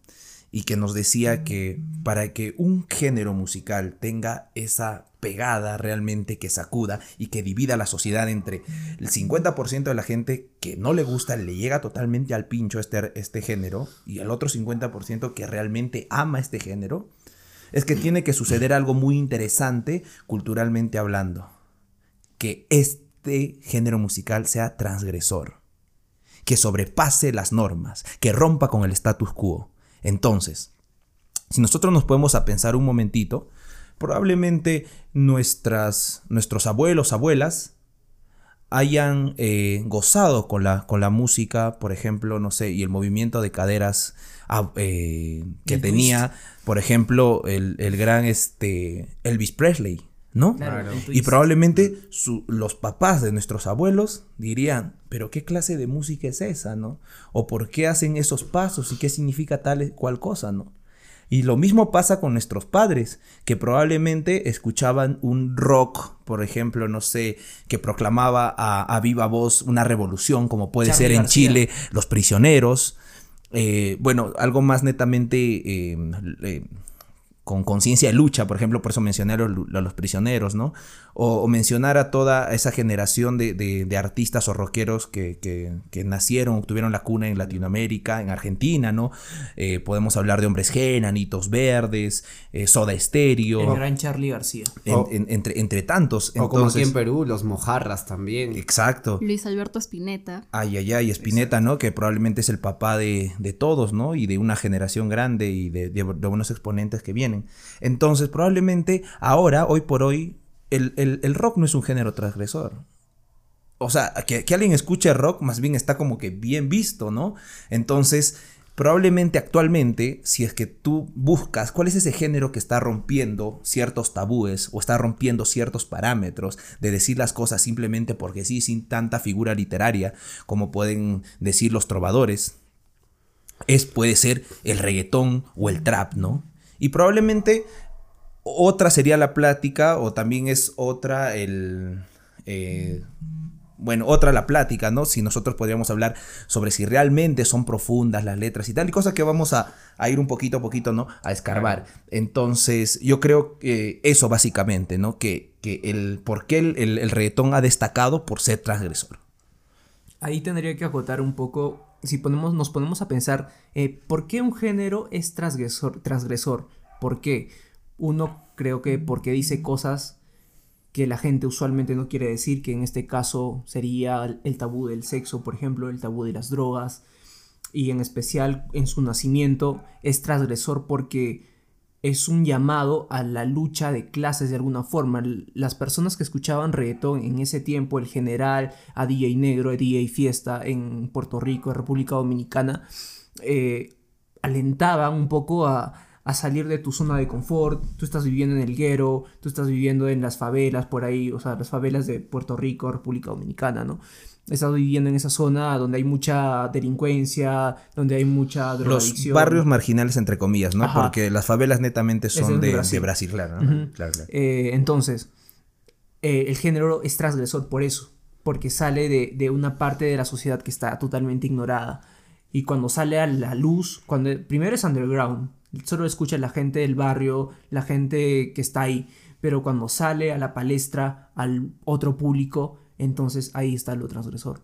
Y 0.52 0.64
que 0.64 0.78
nos 0.78 0.94
decía 0.94 1.44
que 1.44 1.82
para 2.04 2.34
que 2.34 2.56
un 2.58 2.88
género 2.88 3.34
musical 3.34 3.98
tenga 4.00 4.50
esa 4.56 5.06
pegada 5.20 5.78
realmente 5.78 6.38
que 6.38 6.50
sacuda 6.50 7.00
y 7.18 7.28
que 7.28 7.44
divida 7.44 7.78
la 7.78 7.86
sociedad 7.86 8.30
entre 8.30 8.64
el 8.98 9.10
50% 9.10 9.84
de 9.84 9.94
la 9.94 10.04
gente 10.04 10.50
que 10.60 10.78
no 10.78 10.94
le 10.94 11.04
gusta, 11.04 11.36
le 11.36 11.56
llega 11.56 11.82
totalmente 11.82 12.34
al 12.34 12.48
pincho 12.48 12.80
este, 12.80 13.18
este 13.20 13.42
género 13.42 13.88
y 14.06 14.20
el 14.20 14.32
otro 14.32 14.50
50% 14.50 15.34
que 15.34 15.48
realmente 15.48 16.08
ama 16.10 16.40
este 16.40 16.60
género, 16.60 17.10
es 17.72 17.86
que 17.86 17.96
tiene 17.96 18.24
que 18.24 18.34
suceder 18.34 18.74
algo 18.74 18.94
muy 18.94 19.18
interesante 19.18 20.04
culturalmente 20.26 20.98
hablando. 20.98 21.52
Que 22.40 22.66
este 22.70 23.60
género 23.62 24.00
musical 24.00 24.48
sea 24.48 24.78
transgresor, 24.78 25.62
que 26.46 26.58
sobrepase 26.58 27.32
las 27.32 27.52
normas, 27.52 28.06
que 28.20 28.32
rompa 28.32 28.70
con 28.70 28.86
el 28.86 28.92
status 28.92 29.34
quo 29.34 29.69
entonces, 30.04 30.74
si 31.50 31.62
nosotros 31.62 31.94
nos 31.94 32.06
podemos 32.06 32.36
a 32.36 32.46
pensar 32.46 32.76
un 32.76 32.86
momentito, 32.86 33.50
probablemente 33.98 34.88
nuestras, 35.14 36.24
nuestros 36.30 36.68
abuelos, 36.68 37.14
abuelas, 37.14 37.76
hayan 38.70 39.34
eh, 39.38 39.84
gozado 39.86 40.48
con 40.48 40.64
la, 40.64 40.86
con 40.86 41.02
la 41.02 41.10
música, 41.10 41.80
por 41.80 41.92
ejemplo, 41.92 42.40
no 42.40 42.52
sé, 42.52 42.72
y 42.72 42.84
el 42.84 42.90
movimiento 42.90 43.42
de 43.42 43.52
caderas 43.52 44.16
ah, 44.48 44.72
eh, 44.76 45.44
que 45.66 45.78
tenía, 45.78 46.34
por 46.66 46.78
ejemplo, 46.78 47.44
el, 47.46 47.76
gran 47.98 48.26
este, 48.26 49.08
Elvis 49.24 49.52
Presley, 49.52 50.02
¿no? 50.34 50.56
Y 51.08 51.22
probablemente 51.24 51.98
los 52.48 52.76
papás 52.76 53.22
de 53.22 53.32
nuestros 53.32 53.68
abuelos 53.68 54.26
dirían, 54.38 54.96
pero 55.10 55.32
¿qué 55.32 55.44
clase 55.44 55.78
de 55.78 55.88
música 55.88 56.28
es 56.28 56.42
esa, 56.42 56.76
no? 56.76 57.00
O 57.34 57.48
¿por 57.48 57.70
qué 57.70 57.88
hacen 57.88 58.18
esos 58.18 58.44
pasos 58.44 58.92
y 58.92 58.98
qué 58.98 59.10
significa 59.10 59.62
tal 59.64 59.92
cual 59.94 60.20
cosa, 60.20 60.52
no? 60.52 60.72
Y 61.32 61.44
lo 61.44 61.58
mismo 61.58 61.92
pasa 61.92 62.20
con 62.20 62.34
nuestros 62.34 62.66
padres, 62.66 63.20
que 63.46 63.56
probablemente 63.56 64.50
escuchaban 64.50 65.20
un 65.22 65.56
rock, 65.56 66.16
por 66.26 66.44
ejemplo, 66.44 66.88
no 66.88 67.02
sé, 67.02 67.38
que 67.68 67.78
proclamaba 67.78 68.50
a, 68.58 69.00
viva 69.00 69.28
voz 69.28 69.62
una 69.62 69.84
revolución, 69.84 70.48
como 70.48 70.72
puede 70.72 70.92
ser 70.92 71.12
en 71.12 71.28
Chile, 71.28 71.70
los 71.92 72.08
prisioneros. 72.08 72.98
Eh, 73.52 73.98
bueno, 74.00 74.34
algo 74.40 74.64
más 74.64 74.82
netamente 74.82 75.38
eh, 75.38 75.98
eh, 76.44 76.64
con 77.50 77.64
conciencia 77.64 78.10
de 78.10 78.14
lucha, 78.14 78.46
por 78.46 78.58
ejemplo, 78.58 78.80
por 78.84 78.92
eso 78.92 79.02
mencioné 79.02 79.34
a 79.34 79.38
los, 79.38 79.94
prisioneros, 79.96 80.54
¿no? 80.54 80.72
O, 81.16 81.48
mencionar 81.48 81.98
a 81.98 82.12
toda 82.12 82.54
esa 82.54 82.72
generación 82.72 83.40
de, 83.40 83.98
artistas 83.98 84.48
o 84.48 84.54
rockeros 84.54 85.08
que, 85.08 85.82
nacieron, 86.06 86.62
tuvieron 86.62 86.92
la 86.92 87.00
cuna 87.00 87.28
en 87.28 87.40
Latinoamérica, 87.40 88.22
en 88.22 88.30
Argentina, 88.30 88.92
¿no? 88.92 89.10
Eh, 89.56 89.80
podemos 89.80 90.16
hablar 90.16 90.42
de 90.42 90.46
Hombres 90.46 90.72
G, 90.72 91.04
Anitos 91.04 91.50
Verdes, 91.50 92.24
eh, 92.54 92.68
Soda 92.68 92.94
Stereo. 93.00 93.62
El 93.62 93.80
gran 93.80 93.98
Charlie 93.98 94.30
García. 94.30 94.66
entre, 94.86 95.60
entre 95.60 95.82
tantos. 95.82 96.34
O 96.38 96.50
como 96.50 96.68
aquí 96.68 96.84
en 96.84 96.94
Perú, 96.94 97.26
los 97.26 97.44
Mojarras 97.44 98.06
también. 98.06 98.56
Exacto. 98.56 99.18
Luis 99.24 99.48
Alberto 99.48 99.80
Spinetta. 99.80 100.46
Ay, 100.52 100.78
ay, 100.78 100.94
ay, 100.94 101.10
Spinetta, 101.10 101.62
¿no? 101.62 101.80
Que 101.80 101.92
probablemente 101.92 102.42
es 102.42 102.50
el 102.50 102.60
papá 102.60 103.00
de, 103.00 103.56
todos, 103.58 103.92
¿no? 103.92 104.14
Y 104.14 104.28
de 104.28 104.38
una 104.38 104.56
generación 104.56 105.10
grande 105.10 105.50
y 105.50 105.72
de, 105.72 105.90
de 105.90 106.04
buenos 106.04 106.52
exponentes 106.52 107.02
que 107.02 107.12
vienen. 107.12 107.39
Entonces, 107.82 108.30
probablemente 108.30 109.04
ahora, 109.20 109.66
hoy 109.66 109.82
por 109.82 110.04
hoy, 110.04 110.38
el, 110.70 111.36
rock 111.36 111.58
no 111.58 111.66
es 111.66 111.76
un 111.76 111.84
género 111.84 112.14
transgresor. 112.14 112.84
O 113.78 113.90
sea, 113.90 114.14
que, 114.28 114.44
alguien 114.54 114.74
escuche 114.74 115.14
rock 115.14 115.42
más 115.42 115.62
bien 115.62 115.76
está 115.76 115.98
como 115.98 116.18
que 116.18 116.30
bien 116.30 116.70
visto, 116.70 117.12
¿no? 117.12 117.36
Entonces, 117.70 118.38
probablemente 118.76 119.38
actualmente, 119.38 120.22
si 120.24 120.44
es 120.44 120.54
que 120.54 120.66
tú 120.66 121.12
buscas 121.16 121.72
cuál 121.72 121.88
es 121.88 121.96
ese 121.96 122.12
género 122.12 122.52
que 122.52 122.60
está 122.60 122.80
rompiendo 122.80 123.60
ciertos 123.64 124.14
tabúes 124.14 124.70
o 124.72 124.80
está 124.80 124.98
rompiendo 124.98 125.46
ciertos 125.46 125.86
parámetros 125.86 126.58
de 126.80 126.92
decir 126.92 127.18
las 127.18 127.34
cosas 127.34 127.62
simplemente 127.62 128.16
porque 128.16 128.46
sí, 128.46 128.62
sin 128.62 128.88
tanta 128.88 129.20
figura 129.20 129.56
literaria 129.56 130.14
como 130.46 130.72
pueden 130.72 131.24
decir 131.40 131.74
los 131.74 131.88
trovadores, 131.88 132.56
es 133.68 133.86
puede 133.86 134.16
ser 134.16 134.46
el 134.64 134.78
reggaetón 134.80 135.46
o 135.56 135.70
el 135.70 135.84
trap, 135.84 136.14
¿no? 136.14 136.44
Y 136.80 136.90
probablemente 136.90 137.66
otra 138.44 138.90
sería 138.90 139.18
la 139.18 139.34
plática 139.34 139.98
o 140.00 140.14
también 140.14 140.48
es 140.48 140.74
otra 140.76 141.36
el... 141.36 142.04
Eh, 142.46 143.04
bueno, 143.80 144.06
otra 144.08 144.34
la 144.34 144.46
plática, 144.46 144.92
¿no? 144.92 145.06
Si 145.06 145.22
nosotros 145.22 145.56
podríamos 145.56 145.90
hablar 145.90 146.16
sobre 146.48 146.70
si 146.70 146.86
realmente 146.86 147.46
son 147.46 147.64
profundas 147.64 148.26
las 148.26 148.38
letras 148.38 148.68
y 148.68 148.74
tal, 148.74 148.90
y 148.90 148.92
cosas 148.92 149.14
que 149.14 149.24
vamos 149.24 149.54
a, 149.54 149.74
ir 150.10 150.20
un 150.20 150.28
poquito 150.28 150.58
a 150.58 150.62
poquito, 150.62 150.92
¿no? 150.92 151.08
A 151.24 151.32
escarbar. 151.32 151.86
Entonces, 152.12 153.00
yo 153.00 153.22
creo 153.22 153.58
que 153.58 154.02
eso 154.04 154.28
básicamente, 154.28 154.98
¿no? 154.98 155.18
Que, 155.18 155.54
que 155.62 155.80
el 155.86 156.20
por 156.22 156.46
qué 156.46 156.60
el, 156.60 156.78
el, 156.78 157.10
reggaetón 157.10 157.54
ha 157.54 157.62
destacado 157.62 158.26
por 158.26 158.42
ser 158.42 158.60
transgresor. 158.60 159.20
Ahí 160.20 160.42
tendría 160.42 160.76
que 160.76 160.84
acotar 160.84 161.22
un 161.22 161.34
poco 161.34 161.89
si 162.04 162.18
ponemos, 162.18 162.54
nos 162.54 162.70
ponemos 162.70 163.02
a 163.02 163.08
pensar, 163.08 163.54
eh, 163.76 164.02
¿por 164.08 164.28
qué 164.28 164.42
un 164.42 164.54
género 164.54 165.08
es 165.12 165.34
transgresor, 165.34 166.02
transgresor? 166.02 166.68
¿Por 167.02 167.22
qué? 167.22 167.50
Uno 167.98 168.44
creo 168.56 168.82
que 168.82 169.00
porque 169.00 169.32
dice 169.32 169.62
cosas 169.62 170.20
que 170.92 171.08
la 171.08 171.18
gente 171.18 171.48
usualmente 171.48 171.96
no 171.96 172.08
quiere 172.08 172.28
decir, 172.28 172.62
que 172.62 172.74
en 172.74 172.84
este 172.84 173.06
caso 173.06 173.64
sería 173.66 174.40
el 174.44 174.58
tabú 174.58 174.88
del 174.88 175.04
sexo, 175.04 175.44
por 175.44 175.56
ejemplo, 175.56 175.90
el 175.90 176.00
tabú 176.00 176.24
de 176.24 176.34
las 176.34 176.50
drogas, 176.50 177.04
y 177.72 177.92
en 177.92 178.02
especial 178.02 178.68
en 178.74 178.88
su 178.88 179.02
nacimiento 179.02 179.84
es 180.02 180.22
transgresor 180.22 180.88
porque 180.88 181.49
es 182.02 182.30
un 182.30 182.46
llamado 182.46 183.08
a 183.10 183.24
la 183.24 183.46
lucha 183.46 183.92
de 183.92 184.10
clases 184.10 184.50
de 184.50 184.56
alguna 184.56 184.84
forma. 184.84 185.22
Las 185.54 185.76
personas 185.76 186.16
que 186.16 186.24
escuchaban 186.24 186.72
reggaetón 186.72 187.24
en 187.24 187.40
ese 187.40 187.60
tiempo, 187.60 188.00
el 188.00 188.08
general, 188.08 188.72
a 188.96 189.06
DJ 189.06 189.36
Negro, 189.36 189.72
a 189.72 189.76
DJ 189.76 190.08
Fiesta 190.08 190.62
en 190.64 191.10
Puerto 191.10 191.40
Rico, 191.40 191.74
República 191.74 192.16
Dominicana, 192.16 192.88
eh, 193.42 193.98
alentaban 194.42 195.14
un 195.14 195.28
poco 195.28 195.68
a, 195.68 195.94
a, 196.24 196.34
salir 196.34 196.70
de 196.70 196.78
tu 196.78 196.94
zona 196.94 197.18
de 197.18 197.28
confort. 197.28 197.84
Tú 197.98 198.06
estás 198.06 198.24
viviendo 198.24 198.56
en 198.56 198.62
el 198.62 198.76
guero, 198.76 199.26
tú 199.42 199.50
estás 199.50 199.68
viviendo 199.68 200.08
en 200.08 200.22
las 200.22 200.38
favelas 200.38 200.86
por 200.86 201.04
ahí, 201.04 201.32
o 201.34 201.40
sea, 201.40 201.56
las 201.56 201.70
favelas 201.70 202.08
de 202.08 202.22
Puerto 202.22 202.56
Rico, 202.56 202.92
República 202.92 203.32
Dominicana, 203.32 203.84
¿no? 203.84 204.00
He 204.50 204.54
estado 204.56 204.74
viviendo 204.74 205.10
en 205.10 205.16
esa 205.16 205.30
zona 205.30 205.78
donde 205.78 205.98
hay 205.98 206.04
mucha 206.04 206.68
delincuencia, 206.70 207.76
donde 207.96 208.16
hay 208.16 208.26
mucha 208.26 208.74
drogadicción. 208.76 209.34
Los 209.34 209.42
barrios 209.42 209.66
marginales, 209.66 210.18
entre 210.18 210.38
comillas, 210.38 210.76
¿no? 210.76 210.92
Porque 210.94 211.30
las 211.30 211.46
favelas 211.46 211.80
netamente 211.80 212.30
son 212.30 212.60
de, 212.60 212.74
Brasil. 213.00 213.30
claro, 213.30 214.12
eh, 214.30 214.72
entonces, 214.74 215.30
eh, 216.22 216.46
el 216.48 216.58
género 216.58 217.02
es 217.04 217.18
transgresor 217.18 217.70
por 217.70 217.84
eso, 217.84 218.12
porque 218.44 218.70
sale 218.70 219.08
de, 219.10 219.50
una 219.50 219.78
parte 219.78 220.06
de 220.06 220.18
la 220.18 220.26
sociedad 220.26 220.62
que 220.62 220.72
está 220.72 220.98
totalmente 221.00 221.48
ignorada. 221.48 222.02
Y 222.52 222.64
cuando 222.64 222.90
sale 222.90 223.20
a 223.20 223.28
la 223.28 223.54
luz, 223.54 224.02
cuando 224.06 224.32
primero 224.48 224.76
es 224.76 224.84
underground, 224.84 225.50
solo 225.84 226.06
escucha 226.06 226.38
la 226.40 226.50
gente 226.50 226.80
del 226.80 226.96
barrio, 226.96 227.52
la 227.70 227.84
gente 227.84 228.54
que 228.54 228.62
está 228.62 228.82
ahí, 228.82 229.08
pero 229.40 229.62
cuando 229.62 229.88
sale 229.88 230.34
a 230.34 230.38
la 230.38 230.54
palestra, 230.54 231.30
al 231.36 231.74
otro 231.86 232.18
público, 232.18 232.80
entonces 233.00 233.52
ahí 233.56 233.74
está 233.74 233.96
lo 233.96 234.08
transgresor. 234.08 234.62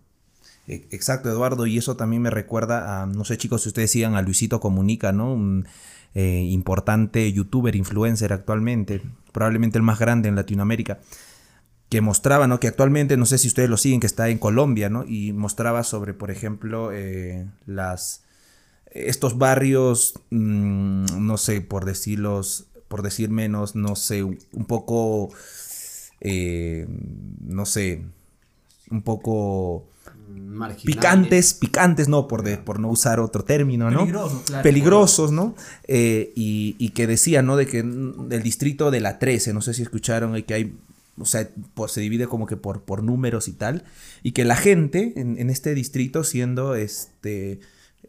E, 0.67 0.87
exacto, 0.91 1.29
Eduardo, 1.29 1.65
y 1.65 1.77
eso 1.77 1.95
también 1.95 2.21
me 2.21 2.29
recuerda 2.29 3.01
a, 3.01 3.05
no 3.07 3.25
sé 3.25 3.37
chicos, 3.37 3.63
si 3.63 3.69
ustedes 3.69 3.91
sigan 3.91 4.15
a 4.15 4.21
Luisito 4.21 4.59
Comunica, 4.59 5.11
¿no? 5.11 5.33
Un 5.33 5.67
eh, 6.13 6.45
importante 6.49 7.31
youtuber, 7.31 7.75
influencer 7.75 8.31
actualmente, 8.33 9.01
probablemente 9.31 9.77
el 9.77 9.83
más 9.83 9.99
grande 9.99 10.29
en 10.29 10.35
Latinoamérica, 10.35 10.99
que 11.89 12.01
mostraba, 12.01 12.47
¿no? 12.47 12.59
Que 12.59 12.67
actualmente, 12.67 13.17
no 13.17 13.25
sé 13.25 13.37
si 13.37 13.47
ustedes 13.47 13.69
lo 13.69 13.77
siguen, 13.77 13.99
que 13.99 14.07
está 14.07 14.29
en 14.29 14.37
Colombia, 14.37 14.89
¿no? 14.89 15.03
Y 15.05 15.33
mostraba 15.33 15.83
sobre, 15.83 16.13
por 16.13 16.31
ejemplo, 16.31 16.91
eh, 16.91 17.47
las 17.65 18.25
estos 18.95 19.37
barrios, 19.37 20.13
mm, 20.29 21.05
no 21.19 21.37
sé, 21.37 21.61
por 21.61 21.85
decirlos, 21.85 22.67
por 22.87 23.01
decir 23.01 23.29
menos, 23.29 23.75
no 23.75 23.95
sé, 23.95 24.23
un, 24.23 24.37
poco, 24.67 25.31
eh, 26.21 26.87
no 27.41 27.65
sé, 27.65 28.05
un 28.91 29.01
poco 29.01 29.87
picantes, 30.83 31.53
picantes, 31.53 32.07
no, 32.07 32.27
por, 32.27 32.43
de, 32.43 32.57
por 32.57 32.79
no 32.79 32.89
usar 32.89 33.19
otro 33.19 33.43
término, 33.43 33.91
¿no? 33.91 33.99
Peligrosos, 33.99 34.43
claro. 34.43 34.63
Peligrosos, 34.63 35.31
¿no? 35.31 35.55
Eh, 35.87 36.31
y, 36.35 36.89
que 36.89 37.07
decía, 37.07 37.41
¿no? 37.41 37.57
De 37.57 37.67
que 37.67 37.83
del 37.83 38.43
distrito 38.43 38.91
de 38.91 39.01
la 39.01 39.19
13, 39.19 39.53
no 39.53 39.61
sé 39.61 39.73
si 39.73 39.81
escucharon, 39.81 40.41
que 40.43 40.53
hay, 40.53 40.77
o 41.17 41.25
sea, 41.25 41.49
pues 41.73 41.91
se 41.91 42.01
divide 42.01 42.27
como 42.27 42.45
que 42.45 42.57
por, 42.57 42.81
por 42.81 43.03
números 43.03 43.47
y 43.47 43.53
tal, 43.53 43.83
y 44.23 44.31
que 44.31 44.45
la 44.45 44.55
gente 44.55 45.13
en, 45.15 45.37
en 45.37 45.49
este 45.49 45.73
distrito, 45.73 46.23
siendo, 46.23 46.75
este, 46.75 47.59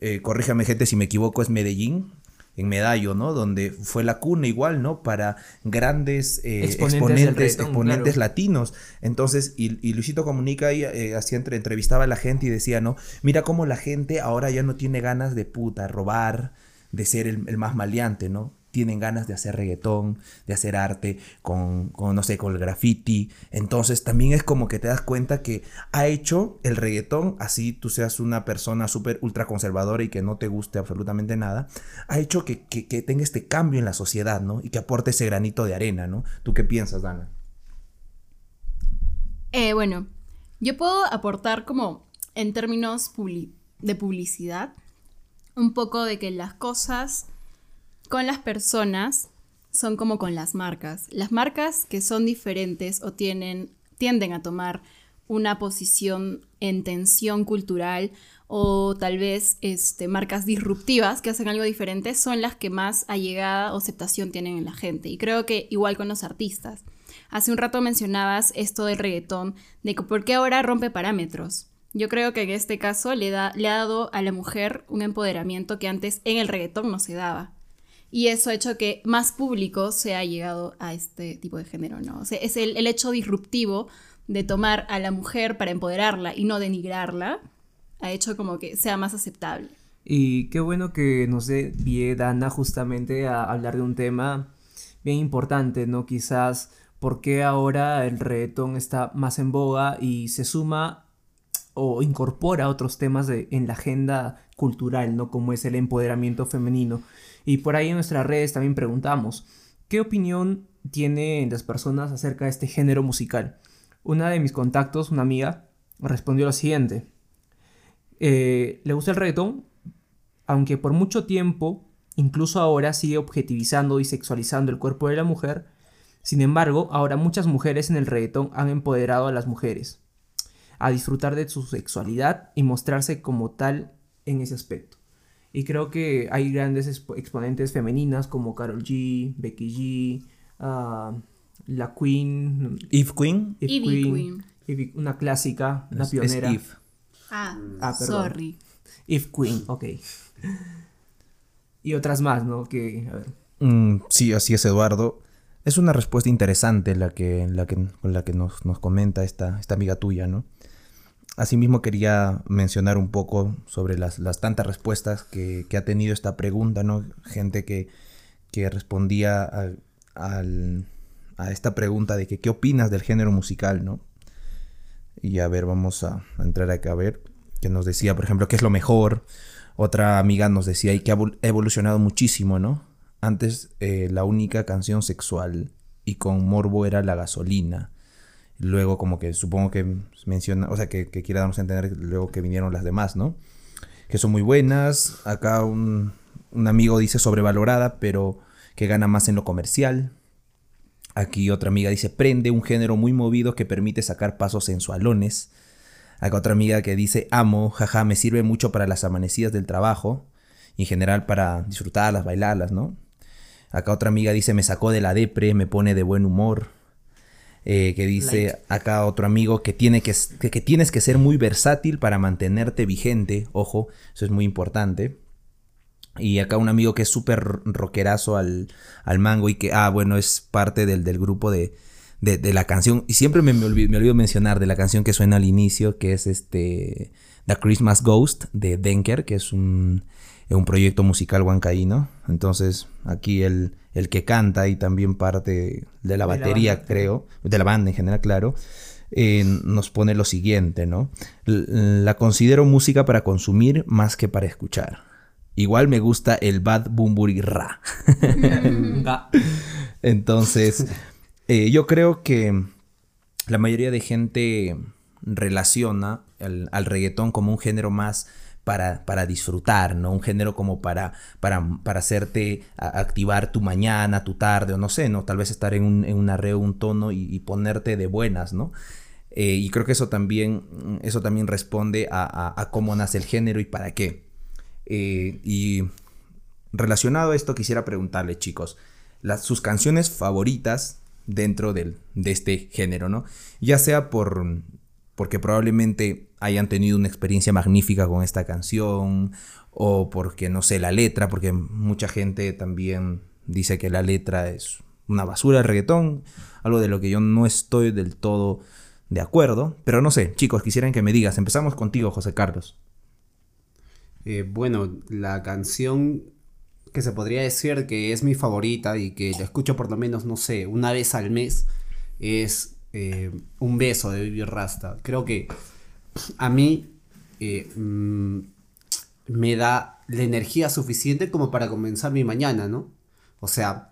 eh, 0.00 0.20
corríjame 0.22 0.64
gente 0.64 0.86
si 0.86 0.96
me 0.96 1.06
equivoco, 1.06 1.42
es 1.42 1.50
Medellín, 1.50 2.12
en 2.56 2.68
Medallo, 2.68 3.14
¿no? 3.14 3.32
Donde 3.32 3.70
fue 3.70 4.02
la 4.02 4.18
cuna 4.18 4.46
igual, 4.46 4.82
¿no? 4.82 5.02
Para 5.02 5.36
grandes 5.64 6.40
eh, 6.44 6.64
exponentes, 6.64 7.58
exponentes, 7.58 8.16
latinos. 8.16 8.74
Entonces, 9.02 9.54
y, 9.56 9.92
Luisito 9.92 10.24
Comunica 10.24 10.72
y 10.72 10.84
eh, 10.84 11.14
hacía 11.14 11.38
entre, 11.38 11.56
entrevistaba 11.56 12.04
a 12.04 12.06
la 12.06 12.16
gente 12.16 12.46
y 12.46 12.50
decía, 12.50 12.80
¿no? 12.80 12.96
Mira 13.22 13.42
cómo 13.42 13.66
la 13.66 13.76
gente 13.76 14.20
ahora 14.20 14.50
ya 14.50 14.62
no 14.62 14.76
tiene 14.76 15.00
ganas 15.00 15.34
de 15.34 15.44
puta, 15.44 15.86
robar, 15.86 16.52
de 16.92 17.04
ser 17.04 17.26
el, 17.26 17.44
el 17.46 17.58
más 17.58 17.74
maleante, 17.74 18.28
¿no? 18.28 18.54
Tienen 18.76 19.00
ganas 19.00 19.26
de 19.26 19.32
hacer 19.32 19.56
reggaetón, 19.56 20.18
de 20.46 20.52
hacer 20.52 20.76
arte 20.76 21.18
con, 21.40 21.94
no 21.96 22.22
sé, 22.22 22.36
con 22.36 22.52
el 22.52 22.58
graffiti. 22.58 23.30
Entonces 23.50 24.04
también 24.04 24.34
es 24.34 24.42
como 24.42 24.68
que 24.68 24.78
te 24.78 24.86
das 24.86 25.00
cuenta 25.00 25.40
que 25.40 25.62
ha 25.92 26.08
hecho 26.08 26.60
el 26.62 26.76
reggaetón, 26.76 27.36
así 27.38 27.72
tú 27.72 27.88
seas 27.88 28.20
una 28.20 28.44
persona 28.44 28.86
súper 28.86 29.18
ultra 29.22 29.46
conservadora 29.46 30.02
y 30.02 30.10
que 30.10 30.20
no 30.20 30.36
te 30.36 30.48
guste 30.48 30.78
absolutamente 30.78 31.38
nada, 31.38 31.68
ha 32.06 32.18
hecho 32.18 32.44
que, 32.44 32.56
tenga 33.06 33.22
este 33.22 33.46
cambio 33.46 33.78
en 33.78 33.86
la 33.86 33.94
sociedad, 33.94 34.42
¿no? 34.42 34.60
Y 34.62 34.68
que 34.68 34.76
aporte 34.76 35.12
ese 35.12 35.24
granito 35.24 35.64
de 35.64 35.74
arena, 35.74 36.06
¿no? 36.06 36.24
¿Tú 36.42 36.52
qué 36.52 36.62
piensas, 36.62 37.00
Dana? 37.00 37.30
Eh, 39.52 39.72
bueno, 39.72 40.06
yo 40.60 40.76
puedo 40.76 41.06
aportar 41.10 41.64
como 41.64 42.06
en 42.34 42.52
términos 42.52 43.10
de 43.78 43.94
publicidad, 43.94 44.74
un 45.54 45.72
poco 45.72 46.04
de 46.04 46.18
que 46.18 46.30
las 46.30 46.52
cosas 46.52 47.28
con 48.08 48.26
las 48.26 48.38
personas 48.38 49.28
son 49.70 49.96
como 49.96 50.18
con 50.18 50.34
las 50.34 50.54
marcas. 50.54 51.06
Las 51.10 51.32
marcas 51.32 51.86
que 51.86 52.00
son 52.00 52.26
diferentes 52.26 53.02
o 53.02 53.12
tienen, 53.12 53.70
tienden 53.98 54.32
a 54.32 54.42
tomar 54.42 54.82
una 55.28 55.58
posición 55.58 56.46
en 56.60 56.84
tensión 56.84 57.44
cultural 57.44 58.12
o 58.48 58.94
tal 58.96 59.18
vez 59.18 59.58
este, 59.60 60.08
marcas 60.08 60.46
disruptivas 60.46 61.20
que 61.20 61.30
hacen 61.30 61.48
algo 61.48 61.64
diferente 61.64 62.14
son 62.14 62.40
las 62.40 62.54
que 62.54 62.70
más 62.70 63.04
allegada 63.08 63.74
o 63.74 63.78
aceptación 63.78 64.30
tienen 64.30 64.56
en 64.56 64.64
la 64.64 64.72
gente. 64.72 65.08
Y 65.08 65.18
creo 65.18 65.46
que 65.46 65.66
igual 65.70 65.96
con 65.96 66.08
los 66.08 66.22
artistas. 66.22 66.84
Hace 67.28 67.50
un 67.50 67.58
rato 67.58 67.80
mencionabas 67.80 68.52
esto 68.54 68.84
del 68.84 68.98
reggaetón, 68.98 69.56
de 69.82 69.94
que 69.94 70.02
por 70.02 70.24
qué 70.24 70.34
ahora 70.34 70.62
rompe 70.62 70.90
parámetros. 70.90 71.66
Yo 71.92 72.08
creo 72.08 72.32
que 72.32 72.42
en 72.42 72.50
este 72.50 72.78
caso 72.78 73.14
le, 73.14 73.30
da, 73.30 73.52
le 73.56 73.68
ha 73.68 73.76
dado 73.76 74.10
a 74.12 74.22
la 74.22 74.30
mujer 74.30 74.84
un 74.88 75.02
empoderamiento 75.02 75.78
que 75.78 75.88
antes 75.88 76.20
en 76.24 76.36
el 76.36 76.48
reggaetón 76.48 76.90
no 76.90 76.98
se 76.98 77.14
daba. 77.14 77.55
Y 78.10 78.28
eso 78.28 78.50
ha 78.50 78.54
hecho 78.54 78.78
que 78.78 79.02
más 79.04 79.32
público 79.32 79.92
se 79.92 80.14
ha 80.14 80.24
llegado 80.24 80.74
a 80.78 80.94
este 80.94 81.36
tipo 81.36 81.58
de 81.58 81.64
género, 81.64 82.00
¿no? 82.00 82.20
O 82.20 82.24
sea, 82.24 82.38
es 82.38 82.56
el, 82.56 82.76
el 82.76 82.86
hecho 82.86 83.10
disruptivo 83.10 83.88
de 84.28 84.44
tomar 84.44 84.86
a 84.88 84.98
la 84.98 85.10
mujer 85.10 85.56
para 85.56 85.70
empoderarla 85.70 86.34
y 86.34 86.44
no 86.44 86.58
denigrarla, 86.58 87.40
ha 88.00 88.10
hecho 88.10 88.36
como 88.36 88.58
que 88.58 88.76
sea 88.76 88.96
más 88.96 89.14
aceptable. 89.14 89.68
Y 90.04 90.48
qué 90.50 90.60
bueno 90.60 90.92
que 90.92 91.26
nos 91.28 91.46
dé 91.46 91.72
pie, 91.84 92.14
Dana, 92.14 92.50
justamente 92.50 93.26
a 93.26 93.44
hablar 93.44 93.76
de 93.76 93.82
un 93.82 93.94
tema 93.94 94.54
bien 95.02 95.18
importante, 95.18 95.86
¿no? 95.86 96.06
Quizás 96.06 96.70
por 97.00 97.20
qué 97.20 97.42
ahora 97.42 98.06
el 98.06 98.18
reggaetón 98.18 98.76
está 98.76 99.10
más 99.14 99.38
en 99.38 99.52
boga 99.52 99.98
y 100.00 100.28
se 100.28 100.44
suma 100.44 101.06
o 101.74 102.02
incorpora 102.02 102.68
otros 102.68 102.98
temas 102.98 103.26
de, 103.26 103.48
en 103.50 103.66
la 103.66 103.74
agenda 103.74 104.46
cultural, 104.56 105.16
¿no? 105.16 105.30
Como 105.30 105.52
es 105.52 105.64
el 105.64 105.74
empoderamiento 105.74 106.46
femenino. 106.46 107.02
Y 107.46 107.58
por 107.58 107.76
ahí 107.76 107.88
en 107.88 107.94
nuestras 107.94 108.26
redes 108.26 108.52
también 108.52 108.74
preguntamos, 108.74 109.46
¿qué 109.88 110.00
opinión 110.00 110.66
tienen 110.90 111.48
las 111.48 111.62
personas 111.62 112.12
acerca 112.12 112.44
de 112.44 112.50
este 112.50 112.66
género 112.66 113.02
musical? 113.02 113.58
Una 114.02 114.28
de 114.28 114.40
mis 114.40 114.52
contactos, 114.52 115.10
una 115.10 115.22
amiga, 115.22 115.68
respondió 115.98 116.44
lo 116.44 116.52
siguiente. 116.52 117.06
Eh, 118.20 118.82
¿Le 118.84 118.92
gusta 118.92 119.12
el 119.12 119.16
reggaetón? 119.16 119.64
Aunque 120.46 120.76
por 120.76 120.92
mucho 120.92 121.24
tiempo, 121.24 121.88
incluso 122.16 122.60
ahora, 122.60 122.92
sigue 122.92 123.16
objetivizando 123.16 124.00
y 124.00 124.04
sexualizando 124.04 124.70
el 124.70 124.78
cuerpo 124.78 125.08
de 125.08 125.16
la 125.16 125.24
mujer, 125.24 125.68
sin 126.22 126.42
embargo, 126.42 126.88
ahora 126.90 127.16
muchas 127.16 127.46
mujeres 127.46 127.88
en 127.88 127.96
el 127.96 128.06
reggaetón 128.06 128.50
han 128.52 128.68
empoderado 128.68 129.28
a 129.28 129.32
las 129.32 129.46
mujeres 129.46 130.02
a 130.78 130.90
disfrutar 130.90 131.34
de 131.34 131.48
su 131.48 131.62
sexualidad 131.62 132.50
y 132.54 132.62
mostrarse 132.62 133.22
como 133.22 133.52
tal 133.52 133.92
en 134.24 134.40
ese 134.40 134.54
aspecto. 134.54 134.95
Y 135.56 135.64
creo 135.64 135.88
que 135.88 136.28
hay 136.30 136.52
grandes 136.52 136.86
exponentes 136.86 137.72
femeninas 137.72 138.26
como 138.26 138.54
Carol 138.54 138.84
G, 138.84 139.32
Becky 139.38 140.20
G, 140.20 140.26
ah, 140.58 141.16
la 141.66 141.94
Queen. 141.94 142.78
Eve 142.90 143.10
Queen. 143.16 143.56
Eve 143.62 144.44
Queen. 144.66 144.92
una 144.96 145.16
clásica, 145.16 145.88
una 145.90 146.04
pionera. 146.04 146.50
Eve. 146.50 146.64
Ah, 147.30 147.58
ah 147.80 147.94
sorry. 147.94 148.58
Eve 149.08 149.30
Queen, 149.34 149.62
ok. 149.66 149.84
y 151.82 151.94
otras 151.94 152.20
más, 152.20 152.44
¿no? 152.44 152.64
Que, 152.64 153.10
mm, 153.60 154.00
sí, 154.10 154.34
así 154.34 154.52
es, 154.52 154.62
Eduardo. 154.66 155.22
Es 155.64 155.78
una 155.78 155.94
respuesta 155.94 156.28
interesante 156.28 156.94
la 156.96 157.08
que, 157.08 157.48
la 157.48 157.64
que, 157.64 157.88
la 158.02 158.26
que 158.26 158.34
nos, 158.34 158.66
nos 158.66 158.78
comenta 158.78 159.24
esta, 159.24 159.58
esta 159.58 159.72
amiga 159.72 159.96
tuya, 159.96 160.26
¿no? 160.26 160.44
Asimismo 161.36 161.82
quería 161.82 162.42
mencionar 162.48 162.96
un 162.96 163.10
poco 163.10 163.54
sobre 163.66 163.98
las, 163.98 164.18
tantas 164.40 164.66
respuestas 164.66 165.22
que, 165.22 165.66
ha 165.76 165.84
tenido 165.84 166.14
esta 166.14 166.34
pregunta, 166.34 166.82
¿no? 166.82 167.04
Gente 167.24 167.64
que, 167.64 167.88
respondía 168.70 169.44
a, 170.14 170.42
esta 171.50 171.74
pregunta 171.74 172.16
de 172.16 172.26
que 172.26 172.40
qué 172.40 172.48
opinas 172.48 172.90
del 172.90 173.02
género 173.02 173.32
musical, 173.32 173.84
¿no? 173.84 174.00
Y 175.20 175.40
a 175.40 175.48
ver, 175.48 175.66
vamos 175.66 176.04
a, 176.04 176.24
entrar 176.38 176.70
acá 176.70 176.92
a 176.92 176.94
ver, 176.94 177.22
que 177.60 177.68
nos 177.68 177.84
decía, 177.84 178.16
por 178.16 178.24
ejemplo, 178.24 178.48
qué 178.48 178.56
es 178.56 178.62
lo 178.62 178.70
mejor. 178.70 179.26
Otra 179.76 180.18
amiga 180.18 180.48
nos 180.48 180.64
decía 180.64 180.94
y 180.94 181.00
que 181.00 181.12
ha 181.12 181.18
evolucionado 181.42 181.98
muchísimo, 181.98 182.58
¿no? 182.58 182.82
Antes 183.20 183.68
eh, 183.80 184.08
la 184.10 184.24
única 184.24 184.64
canción 184.64 185.02
sexual 185.02 185.70
y 186.06 186.14
con 186.14 186.48
morbo 186.48 186.86
era 186.86 187.02
la 187.02 187.14
gasolina. 187.14 187.90
Luego 188.58 188.96
como 188.96 189.18
que 189.18 189.32
supongo 189.34 189.70
que 189.70 189.96
menciona, 190.24 190.68
o 190.70 190.76
sea, 190.76 190.88
que, 190.88 191.08
quiera 191.10 191.40
darnos 191.40 191.58
a 191.58 191.62
entender 191.62 191.96
luego 191.96 192.28
que 192.28 192.40
vinieron 192.40 192.72
las 192.72 192.84
demás, 192.84 193.16
¿no? 193.16 193.36
Que 194.08 194.18
son 194.18 194.32
muy 194.32 194.42
buenas. 194.42 195.20
Acá 195.26 195.62
un, 195.62 196.12
amigo 196.66 196.98
dice 196.98 197.18
sobrevalorada, 197.18 197.98
pero 198.00 198.38
que 198.74 198.86
gana 198.86 199.08
más 199.08 199.28
en 199.28 199.34
lo 199.34 199.44
comercial. 199.44 200.12
Aquí 201.14 201.50
otra 201.50 201.68
amiga 201.68 201.90
dice 201.90 202.10
prende 202.10 202.50
un 202.50 202.62
género 202.62 202.96
muy 202.96 203.12
movido 203.12 203.54
que 203.54 203.64
permite 203.66 204.02
sacar 204.02 204.36
pasos 204.38 204.64
sensualones. 204.64 205.50
Acá 206.20 206.38
otra 206.38 206.52
amiga 206.52 206.82
que 206.82 206.96
dice 206.96 207.28
amo, 207.30 207.70
jaja, 207.70 208.04
me 208.04 208.16
sirve 208.16 208.42
mucho 208.42 208.72
para 208.72 208.86
las 208.86 209.04
amanecidas 209.04 209.52
del 209.52 209.66
trabajo. 209.66 210.26
Y 210.76 210.82
en 210.82 210.88
general 210.88 211.26
para 211.26 211.62
disfrutarlas, 211.62 212.24
bailarlas, 212.24 212.72
¿no? 212.72 212.96
Acá 213.70 213.92
otra 213.92 214.08
amiga 214.08 214.32
dice 214.32 214.54
me 214.54 214.62
sacó 214.62 214.90
de 214.90 215.00
la 215.00 215.14
depre, 215.14 215.52
me 215.54 215.66
pone 215.66 215.94
de 215.94 216.02
buen 216.02 216.24
humor. 216.24 216.75
Eh, 217.68 217.94
que 217.96 218.06
dice 218.06 218.60
acá 218.68 219.04
otro 219.04 219.26
amigo 219.26 219.60
que, 219.60 219.72
tiene 219.72 220.00
que, 220.00 220.14
que, 220.38 220.60
tienes 220.60 220.92
que 220.92 221.00
ser 221.00 221.18
muy 221.18 221.36
versátil 221.36 221.98
para 221.98 222.16
mantenerte 222.16 222.86
vigente, 222.86 223.48
ojo, 223.50 223.88
eso 224.14 224.24
es 224.24 224.30
muy 224.30 224.44
importante. 224.44 225.18
Y 226.16 226.38
acá 226.38 226.58
un 226.58 226.68
amigo 226.68 226.94
que 226.94 227.02
es 227.02 227.08
súper 227.08 227.40
rockerazo 227.64 228.36
al, 228.36 228.68
al, 229.04 229.18
mango 229.18 229.48
y 229.48 229.56
que, 229.56 229.72
ah, 229.72 229.90
bueno, 229.90 230.16
es 230.16 230.46
parte 230.48 230.86
del, 230.86 231.02
del 231.02 231.18
grupo 231.18 231.50
de, 231.50 231.74
de, 232.20 232.52
la 232.52 232.64
canción. 232.66 233.04
Y 233.08 233.14
siempre 233.14 233.42
me, 233.42 233.52
me, 233.52 233.66
olvido, 233.66 233.90
me, 233.90 233.96
olvido, 233.96 234.14
mencionar 234.14 234.60
de 234.60 234.66
la 234.66 234.76
canción 234.76 235.02
que 235.02 235.12
suena 235.12 235.34
al 235.34 235.44
inicio, 235.44 235.98
que 235.98 236.12
es 236.12 236.28
este 236.28 237.10
The 237.46 237.56
Christmas 237.56 238.04
Ghost 238.04 238.44
de 238.52 238.76
Denker, 238.76 239.24
que 239.24 239.34
es 239.34 239.52
un, 239.52 240.04
un 240.54 240.64
proyecto 240.64 241.02
musical 241.02 241.42
huancaíno. 241.42 242.08
Entonces, 242.28 242.86
aquí 243.04 243.42
el, 243.42 243.76
el 243.94 244.08
que 244.08 244.24
canta 244.24 244.68
y 244.68 244.76
también 244.76 245.14
parte 245.14 245.86
de 246.02 246.16
la 246.16 246.26
batería, 246.26 246.84
creo, 246.84 247.26
de 247.42 247.58
la 247.58 247.64
banda 247.64 247.90
en 247.90 247.96
general, 247.96 248.20
claro, 248.20 248.54
eh, 249.10 249.44
nos 249.64 249.90
pone 249.90 250.14
lo 250.14 250.24
siguiente, 250.24 250.86
¿no? 250.86 251.10
La 251.44 252.14
considero 252.14 252.64
música 252.64 253.04
para 253.04 253.24
consumir 253.24 253.84
más 253.86 254.16
que 254.16 254.28
para 254.28 254.46
escuchar. 254.46 255.04
Igual 255.54 255.88
me 255.88 256.00
gusta 256.00 256.34
el 256.34 256.60
Bad 256.60 256.90
Bumburi 256.90 257.40
Ra. 257.40 257.80
Entonces, 260.02 260.86
eh, 261.48 261.70
yo 261.70 261.86
creo 261.86 262.22
que 262.22 262.64
la 263.46 263.58
mayoría 263.58 263.90
de 263.90 264.00
gente 264.00 264.76
relaciona 265.22 266.20
al 266.38 266.84
reggaetón 266.84 267.32
como 267.32 267.52
un 267.52 267.58
género 267.58 267.90
más 267.90 268.28
para, 268.66 269.26
disfrutar, 269.26 269.94
¿no? 269.94 270.10
Un 270.10 270.20
género 270.20 270.56
como 270.56 270.82
para, 270.82 271.12
para, 271.38 271.64
para 271.84 272.00
hacerte 272.00 272.64
activar 272.76 273.52
tu 273.52 273.60
mañana, 273.60 274.24
tu 274.24 274.34
tarde, 274.34 274.72
o 274.72 274.76
no 274.76 274.88
sé, 274.88 275.08
¿no? 275.08 275.22
Tal 275.22 275.36
vez 275.36 275.52
estar 275.52 275.72
en 275.72 275.84
un, 275.84 276.04
en 276.04 276.16
un 276.16 276.28
arreo, 276.30 276.58
un 276.58 276.76
tono 276.76 277.12
y, 277.12 277.38
ponerte 277.38 277.96
de 277.96 278.08
buenas, 278.08 278.52
¿no? 278.52 278.72
Eh, 279.30 279.54
y 279.54 279.70
creo 279.70 279.84
que 279.84 279.92
eso 279.92 280.08
también, 280.08 280.64
eso 281.02 281.20
también 281.20 281.46
responde 281.46 282.08
a, 282.10 282.68
cómo 282.72 282.96
nace 282.96 283.18
el 283.18 283.24
género 283.24 283.60
y 283.60 283.66
para 283.66 283.94
qué. 283.94 284.24
Eh, 284.86 285.38
y 285.44 285.84
relacionado 286.72 287.30
a 287.30 287.36
esto 287.36 287.54
quisiera 287.54 287.84
preguntarle, 287.84 288.36
chicos, 288.36 288.78
las, 289.22 289.44
sus 289.44 289.60
canciones 289.60 290.10
favoritas 290.10 290.98
dentro 291.28 291.72
del, 291.72 291.98
de 292.16 292.32
este 292.32 292.68
género, 292.72 293.08
¿no? 293.08 293.26
Ya 293.60 293.78
sea 293.78 294.10
por 294.10 294.44
porque 295.14 295.38
probablemente 295.38 296.25
hayan 296.46 296.68
tenido 296.68 296.96
una 296.96 297.08
experiencia 297.08 297.52
magnífica 297.52 298.06
con 298.06 298.22
esta 298.22 298.44
canción 298.44 299.32
o 299.70 300.10
porque 300.10 300.48
no 300.48 300.62
sé 300.62 300.78
la 300.78 300.92
letra, 300.92 301.28
porque 301.28 301.52
mucha 301.52 302.08
gente 302.08 302.52
también 302.52 303.22
dice 303.46 303.78
que 303.78 303.90
la 303.90 304.02
letra 304.02 304.48
es 304.48 304.78
una 305.08 305.24
basura 305.24 305.58
de 305.58 305.64
reggaetón, 305.64 306.24
algo 306.62 306.80
de 306.80 306.88
lo 306.88 307.00
que 307.00 307.10
yo 307.10 307.20
no 307.20 307.46
estoy 307.46 307.92
del 307.92 308.16
todo 308.16 308.60
de 309.08 309.20
acuerdo, 309.20 309.76
pero 309.84 310.02
no 310.02 310.10
sé, 310.10 310.34
chicos, 310.34 310.62
quisieran 310.62 310.92
que 310.92 311.02
me 311.02 311.12
digas, 311.12 311.38
empezamos 311.38 311.74
contigo, 311.74 312.10
José 312.10 312.34
Carlos. 312.34 312.76
Eh, 314.24 314.44
bueno, 314.48 314.98
la 315.08 315.42
canción 315.42 316.24
que 316.92 317.02
se 317.02 317.12
podría 317.12 317.42
decir 317.42 317.86
que 317.86 318.12
es 318.12 318.24
mi 318.24 318.34
favorita 318.34 318.96
y 318.98 319.12
que 319.12 319.30
la 319.32 319.44
escucho 319.44 319.76
por 319.76 319.90
lo 319.90 319.96
menos, 319.96 320.24
no 320.24 320.36
sé, 320.36 320.66
una 320.66 320.92
vez 320.92 321.14
al 321.14 321.30
mes, 321.30 321.66
es 322.18 322.76
eh, 322.92 323.30
un 323.58 323.78
beso 323.78 324.10
de 324.10 324.22
Vivir 324.24 324.46
Rasta. 324.46 324.98
Creo 325.02 325.24
que 325.24 325.48
a 326.38 326.48
mí 326.48 326.86
eh, 327.40 327.70
mm, 327.74 328.40
me 329.28 329.56
da 329.56 330.04
la 330.08 330.22
energía 330.22 330.70
suficiente 330.70 331.30
como 331.30 331.50
para 331.50 331.68
comenzar 331.68 332.12
mi 332.12 332.24
mañana, 332.24 332.68
¿no? 332.68 332.90
O 333.40 333.48
sea, 333.48 333.90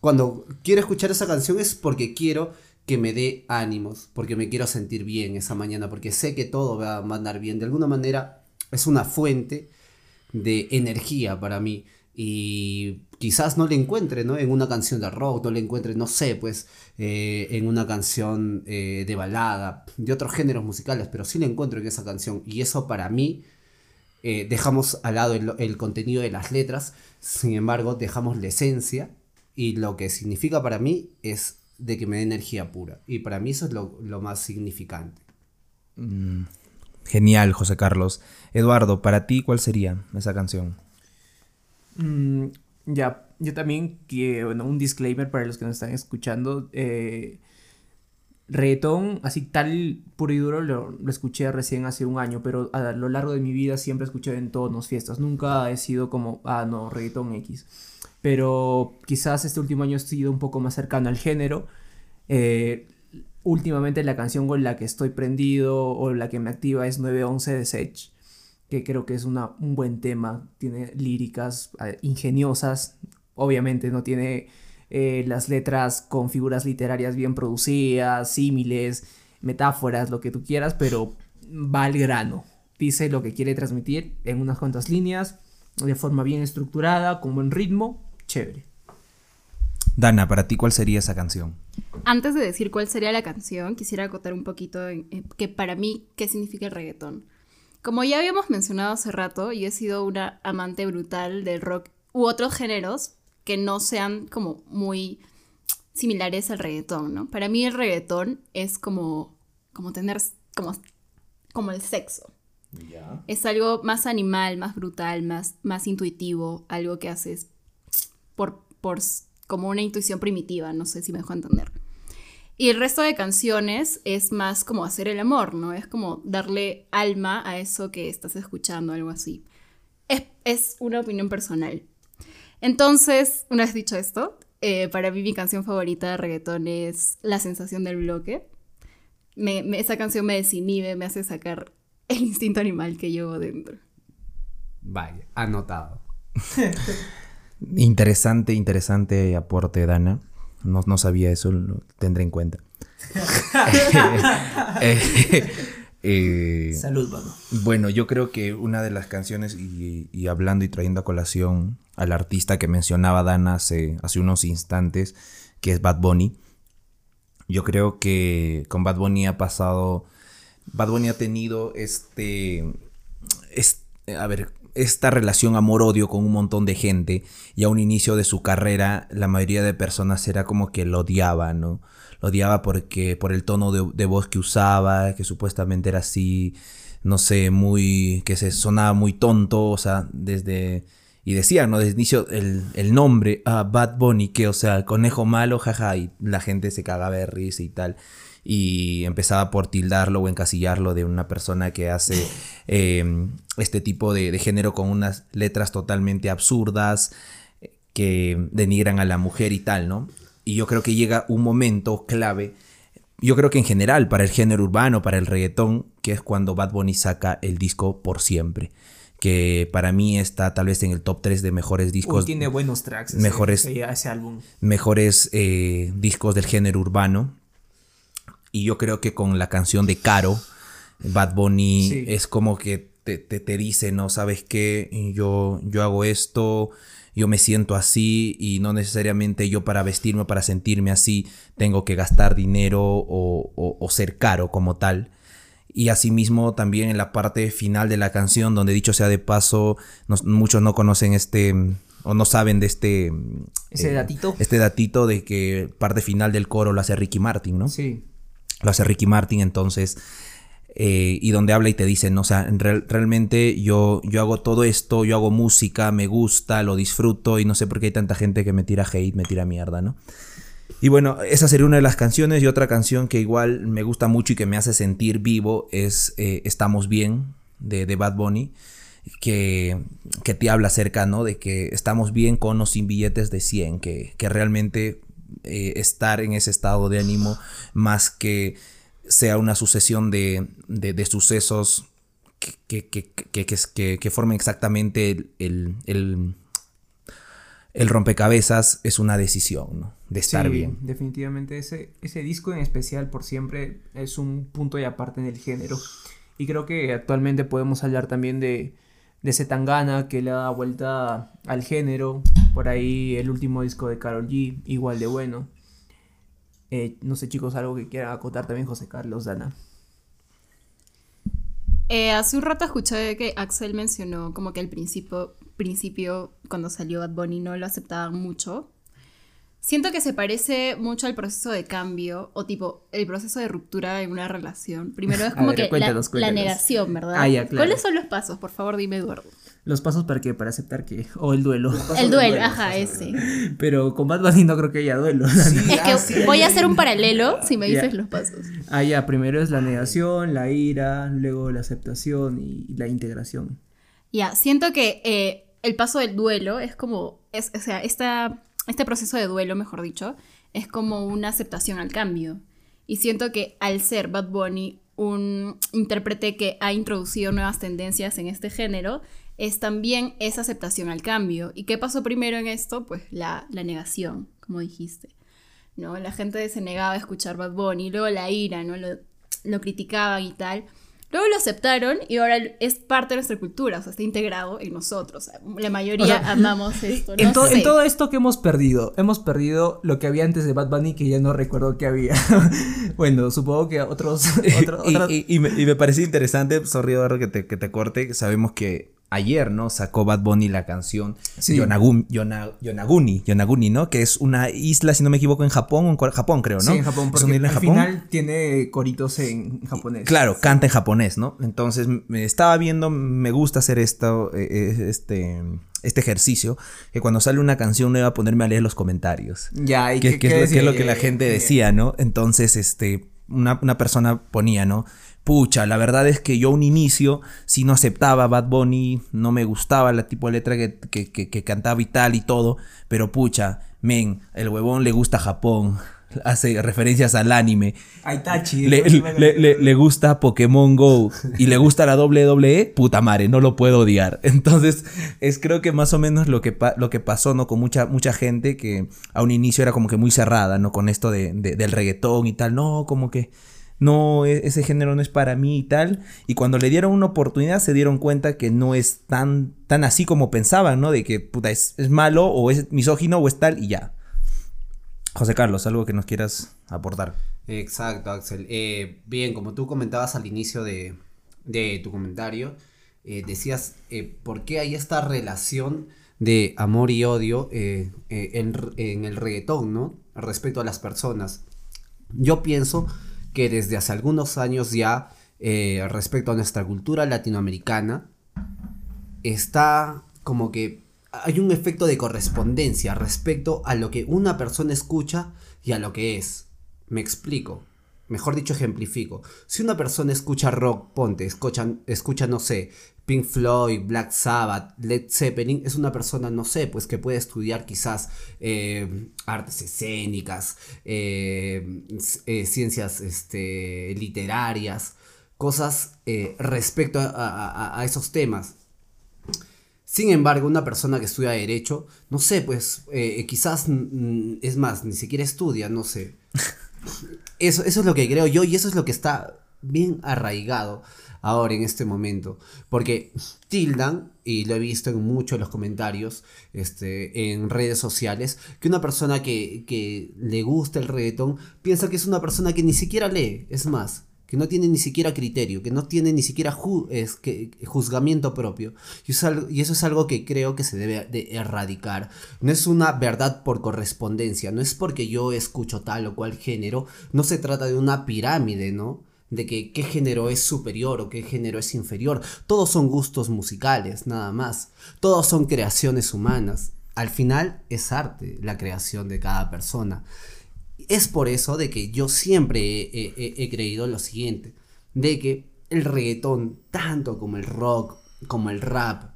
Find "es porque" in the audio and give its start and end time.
1.58-2.14, 554.60-555.08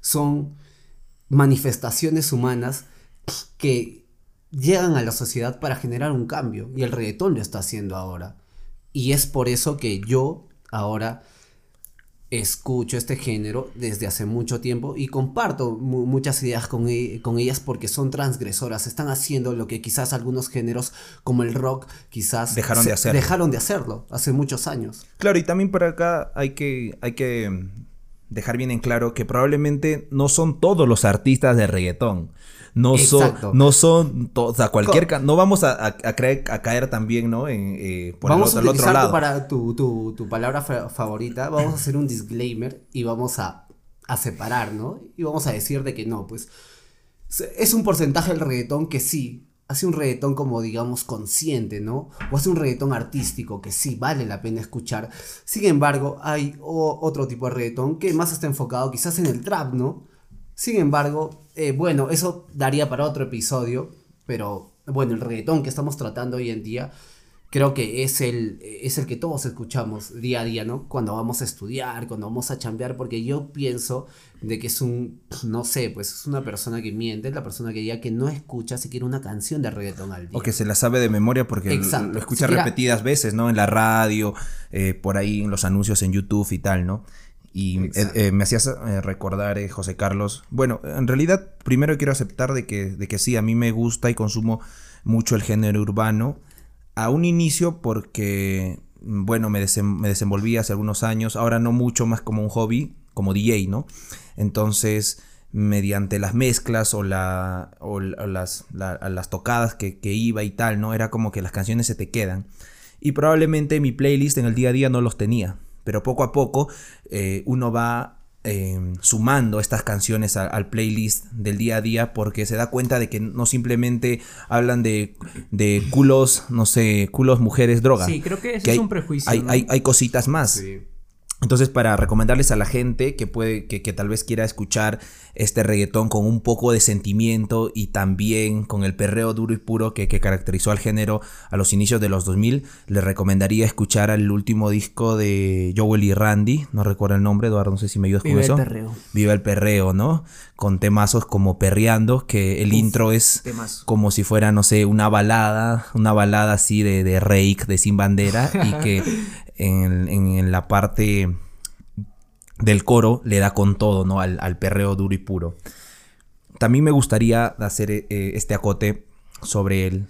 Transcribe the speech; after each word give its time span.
son 0.00 0.56
manifestaciones 1.28 2.32
humanas 2.32 2.84
que 3.56 4.06
llegan 4.50 4.96
a 4.96 5.02
la 5.02 5.12
sociedad 5.12 5.60
para 5.60 5.76
generar 5.76 6.12
un 6.12 6.26
cambio. 6.26 6.70
Y 6.76 6.82
el 6.82 6.92
reggaetón 6.92 7.34
lo 7.34 7.40
está 7.40 7.60
haciendo 7.60 7.96
ahora. 7.96 8.36
Y 8.92 9.12
es 9.12 9.26
por 9.26 9.48
eso 9.48 9.76
que 9.76 10.00
yo 10.00 10.48
ahora 10.70 11.22
escucho 12.30 12.96
este 12.96 13.16
género 13.16 13.70
desde 13.74 14.06
hace 14.06 14.24
mucho 14.24 14.60
tiempo 14.60 14.94
y 14.96 15.08
comparto 15.08 15.72
muchas 15.72 16.42
ideas 16.42 16.68
con, 16.68 16.88
e, 16.88 17.20
con, 17.22 17.38
ellas 17.38 17.58
porque 17.58 17.88
son 17.88 18.10
transgresoras, 18.10 18.86
están 18.86 19.08
haciendo 19.08 19.54
lo 19.54 19.66
que 19.66 19.80
quizás 19.80 20.12
algunos 20.12 20.48
géneros 20.48 20.92
como 21.24 21.42
el 21.42 21.54
rock 21.54 21.88
quizás 22.08 22.54
dejaron 22.54 22.84
de 22.84 22.92
hacerlo. 22.92 23.20
Dejaron 23.20 23.50
de 23.50 23.56
hacerlo 23.56 24.06
hace 24.10 24.32
muchos 24.32 24.68
años. 24.68 25.06
Claro, 25.18 25.38
y 25.38 25.42
también 25.42 25.70
por 25.70 25.82
acá 25.82 26.30
hay 26.34 26.50
que, 26.50 26.96
hay 27.00 27.12
que 27.12 27.68
dejar 28.30 28.56
bien 28.56 28.70
en 28.70 28.78
claro 28.78 29.12
que 29.12 29.24
probablemente 29.24 30.08
no 30.10 30.28
son 30.28 30.60
todos 30.60 30.88
los 30.88 31.04
artistas 31.04 31.56
de 31.56 31.66
reggaetón. 31.66 32.32
No 32.72 32.96
son, 32.98 33.34
no 33.52 33.72
son, 33.72 34.28
todos, 34.28 34.52
o 34.52 34.56
sea, 34.56 34.68
cualquier, 34.68 35.20
no 35.22 35.34
vamos 35.34 35.64
a, 35.64 35.86
a, 35.86 36.14
caer 36.14 36.88
también, 36.88 37.28
¿no? 37.28 37.48
En, 37.48 37.74
eh, 37.76 38.16
por 38.20 38.30
vamos 38.30 38.54
el, 38.54 38.68
otro, 38.68 38.86
a 38.86 38.92
lado. 38.92 39.10
para 39.10 39.48
tu, 39.48 39.74
tu, 39.74 40.14
tu 40.16 40.28
palabra 40.28 40.62
favorita, 40.62 41.48
vamos 41.48 41.72
a 41.72 41.76
hacer 41.76 41.96
un 41.96 42.06
disclaimer 42.06 42.86
y 42.92 43.02
vamos 43.02 43.40
a, 43.40 43.66
a 44.06 44.16
separar, 44.16 44.72
¿no? 44.72 45.00
Y 45.16 45.24
vamos 45.24 45.48
a 45.48 45.52
decir 45.52 45.82
de 45.82 45.94
que 45.94 46.06
no, 46.06 46.28
pues 46.28 46.48
es 47.56 47.74
un 47.74 47.84
porcentaje 47.84 48.30
del 48.32 48.40
reggaetón 48.40 48.88
que 48.88 49.00
sí, 49.00 49.49
hace 49.70 49.86
un 49.86 49.92
reggaetón 49.92 50.34
como 50.34 50.60
digamos 50.60 51.04
consciente, 51.04 51.80
¿no? 51.80 52.10
O 52.32 52.36
hace 52.36 52.48
un 52.48 52.56
reggaetón 52.56 52.92
artístico 52.92 53.60
que 53.60 53.70
sí 53.70 53.94
vale 53.94 54.26
la 54.26 54.42
pena 54.42 54.60
escuchar. 54.60 55.10
Sin 55.44 55.64
embargo, 55.64 56.18
hay 56.22 56.56
otro 56.60 57.28
tipo 57.28 57.46
de 57.46 57.54
reggaetón 57.54 58.00
que 58.00 58.12
más 58.12 58.32
está 58.32 58.48
enfocado 58.48 58.90
quizás 58.90 59.20
en 59.20 59.26
el 59.26 59.42
trap, 59.42 59.72
¿no? 59.74 60.08
Sin 60.56 60.76
embargo, 60.76 61.44
eh, 61.54 61.70
bueno, 61.70 62.10
eso 62.10 62.48
daría 62.52 62.88
para 62.88 63.04
otro 63.04 63.22
episodio, 63.22 63.92
pero 64.26 64.72
bueno, 64.86 65.14
el 65.14 65.20
reggaetón 65.20 65.62
que 65.62 65.68
estamos 65.68 65.96
tratando 65.96 66.38
hoy 66.38 66.50
en 66.50 66.64
día 66.64 66.90
creo 67.50 67.74
que 67.74 68.04
es 68.04 68.20
el, 68.20 68.60
es 68.62 68.96
el 68.98 69.06
que 69.06 69.16
todos 69.16 69.44
escuchamos 69.44 70.20
día 70.20 70.42
a 70.42 70.44
día, 70.44 70.64
¿no? 70.64 70.86
Cuando 70.88 71.16
vamos 71.16 71.40
a 71.42 71.44
estudiar, 71.44 72.06
cuando 72.06 72.28
vamos 72.28 72.52
a 72.52 72.58
chambear, 72.58 72.96
porque 72.96 73.24
yo 73.24 73.52
pienso 73.52 74.06
de 74.40 74.60
que 74.60 74.68
es 74.68 74.80
un, 74.80 75.20
no 75.44 75.64
sé, 75.64 75.90
pues 75.90 76.12
es 76.12 76.26
una 76.26 76.44
persona 76.44 76.80
que 76.80 76.92
miente, 76.92 77.28
es 77.28 77.34
la 77.34 77.42
persona 77.42 77.72
que 77.72 77.84
ya 77.84 78.00
que 78.00 78.12
no 78.12 78.28
escucha 78.28 78.78
siquiera 78.78 79.04
una 79.04 79.20
canción 79.20 79.62
de 79.62 79.70
reggaetón 79.70 80.12
al 80.12 80.28
día. 80.28 80.38
O 80.38 80.42
que 80.42 80.52
se 80.52 80.64
la 80.64 80.76
sabe 80.76 81.00
de 81.00 81.08
memoria 81.08 81.48
porque 81.48 81.74
lo, 81.74 82.18
escucha 82.18 82.46
repetidas 82.46 83.02
veces, 83.02 83.34
¿no? 83.34 83.50
En 83.50 83.56
la 83.56 83.66
radio, 83.66 84.32
eh, 84.70 84.94
por 84.94 85.16
ahí 85.16 85.42
en 85.42 85.50
los 85.50 85.64
anuncios 85.64 86.02
en 86.02 86.12
YouTube 86.12 86.46
y 86.52 86.58
tal, 86.60 86.86
¿no? 86.86 87.04
Y 87.52 87.86
eh, 87.98 88.10
eh, 88.14 88.30
me 88.32 88.44
hacías 88.44 88.70
recordar, 89.02 89.68
José 89.70 89.96
Carlos. 89.96 90.44
Bueno, 90.50 90.80
en 90.84 91.08
realidad, 91.08 91.48
primero 91.64 91.98
quiero 91.98 92.12
aceptar 92.12 92.52
de 92.52 92.64
que, 92.64 92.90
de 92.90 93.08
que 93.08 93.18
sí, 93.18 93.34
a 93.34 93.42
mí 93.42 93.56
me 93.56 93.72
gusta 93.72 94.08
y 94.08 94.14
consumo 94.14 94.60
mucho 95.02 95.34
el 95.34 95.42
género 95.42 95.80
urbano 95.80 96.38
a 97.04 97.10
un 97.10 97.24
inicio 97.24 97.80
porque, 97.80 98.78
bueno, 99.00 99.50
me, 99.50 99.64
me, 99.82 100.08
desenvolví 100.08 100.56
hace 100.56 100.72
algunos 100.72 101.02
años, 101.02 101.36
ahora 101.36 101.58
no 101.58 101.72
mucho 101.72 102.06
más 102.06 102.20
como 102.20 102.42
un 102.42 102.48
hobby, 102.48 102.94
como 103.14 103.32
DJ, 103.32 103.66
¿no? 103.68 103.86
Entonces, 104.36 105.22
mediante 105.52 106.18
las 106.18 106.34
mezclas 106.34 106.94
o, 106.94 107.02
la, 107.02 107.72
o 107.80 108.00
las, 108.00 108.66
las, 108.72 109.30
tocadas 109.30 109.74
que, 109.74 109.98
iba 110.02 110.42
y 110.42 110.50
tal, 110.50 110.80
¿no? 110.80 110.94
Era 110.94 111.10
como 111.10 111.32
que 111.32 111.42
las 111.42 111.52
canciones 111.52 111.86
se 111.86 111.94
te 111.94 112.10
quedan. 112.10 112.46
Y 113.00 113.12
probablemente 113.12 113.80
mi 113.80 113.92
playlist 113.92 114.38
en 114.38 114.44
el 114.44 114.54
día 114.54 114.68
a 114.68 114.72
día 114.72 114.90
no 114.90 115.00
los 115.00 115.16
tenía, 115.16 115.56
pero 115.84 116.02
poco 116.02 116.22
a 116.22 116.32
poco 116.32 116.68
eh, 117.10 117.42
uno 117.46 117.72
va 117.72 118.19
Em, 118.42 118.94
sumando 119.02 119.60
estas 119.60 119.82
canciones 119.82 120.38
al 120.38 120.70
playlist 120.70 121.26
del 121.26 121.58
día 121.58 121.76
a 121.76 121.80
día 121.82 122.14
porque 122.14 122.46
se 122.46 122.56
da 122.56 122.70
cuenta 122.70 122.98
de 122.98 123.10
que 123.10 123.20
no 123.20 123.44
simplemente 123.44 124.22
hablan 124.48 124.82
de, 124.82 125.14
de 125.50 125.82
culos, 125.90 126.44
no 126.48 126.64
sé, 126.64 127.10
culos, 127.12 127.38
mujeres, 127.40 127.82
drogas. 127.82 128.06
Sí, 128.06 128.22
creo 128.22 128.40
que 128.40 128.54
eso 128.54 128.70
es 128.70 128.78
un 128.78 128.88
prejuicio. 128.88 129.30
Hay, 129.30 129.44
hay, 129.46 129.66
hay, 129.68 129.82
cositas 129.82 130.26
más. 130.26 130.52
Sí. 130.52 130.80
Entonces, 131.42 131.70
para 131.70 131.96
recomendarles 131.96 132.50
a 132.50 132.56
la 132.56 132.66
gente 132.66 133.16
que 133.16 133.26
puede, 133.26 133.66
que, 133.66 133.92
tal 133.92 134.08
vez 134.08 134.24
quiera 134.24 134.44
escuchar 134.44 135.00
este 135.34 135.62
reggaetón 135.62 136.10
con 136.10 136.26
un 136.26 136.40
poco 136.42 136.70
de 136.70 136.80
sentimiento 136.80 137.72
y 137.74 137.88
también 137.88 138.64
con 138.64 138.84
el 138.84 138.94
perreo 138.94 139.32
duro 139.32 139.54
y 139.54 139.56
puro 139.56 139.94
que, 139.94 140.08
caracterizó 140.20 140.70
al 140.70 140.78
género 140.78 141.22
a 141.50 141.56
los 141.56 141.72
inicios 141.72 142.00
de 142.00 142.10
los 142.10 142.26
2000, 142.26 142.64
les 142.88 143.04
recomendaría 143.04 143.64
escuchar 143.64 144.10
el 144.10 144.30
último 144.30 144.68
disco 144.68 145.16
de 145.16 145.72
Joel 145.74 146.04
y 146.04 146.12
Randy, 146.12 146.66
no 146.72 146.84
recuerdo 146.84 147.16
el 147.16 147.22
nombre, 147.22 147.48
Eduardo, 147.48 147.70
no 147.70 147.78
sé 147.78 147.88
si 147.88 147.98
me 147.98 148.08
ayudas 148.08 148.22
con 148.22 148.38
eso. 148.38 148.56
Viva 148.56 148.62
el 148.62 148.68
perreo. 148.68 148.94
Viva 149.14 149.32
el 149.32 149.42
perreo, 149.42 149.92
¿no? 149.94 150.24
Con 150.56 150.78
temazos 150.78 151.24
como 151.24 151.58
Perreando, 151.58 152.26
que 152.26 152.62
el 152.62 152.74
intro 152.74 153.12
es 153.12 153.42
como 153.86 154.10
si 154.10 154.24
fuera, 154.24 154.52
no 154.52 154.62
sé, 154.62 154.84
una 154.84 155.08
balada, 155.08 155.86
una 155.94 156.12
balada 156.12 156.52
así 156.52 156.82
de, 156.82 157.02
de 157.02 157.18
Rake, 157.18 157.64
de 157.66 157.78
Sin 157.78 157.96
Bandera, 157.96 158.50
y 158.62 158.72
que 158.82 159.02
en, 159.60 160.50
la 160.50 160.68
parte 160.68 161.36
del 162.58 162.84
coro 162.84 163.20
le 163.24 163.38
da 163.38 163.54
con 163.54 163.76
todo, 163.76 164.04
¿no? 164.04 164.20
Al, 164.20 164.58
perreo 164.58 164.96
duro 164.96 165.14
y 165.14 165.18
puro. 165.18 165.56
También 166.58 166.84
me 166.84 166.90
gustaría 166.90 167.46
hacer 167.46 167.90
eh, 167.90 168.06
este 168.34 168.54
acote 168.54 169.06
sobre 169.42 169.86
el 169.86 170.06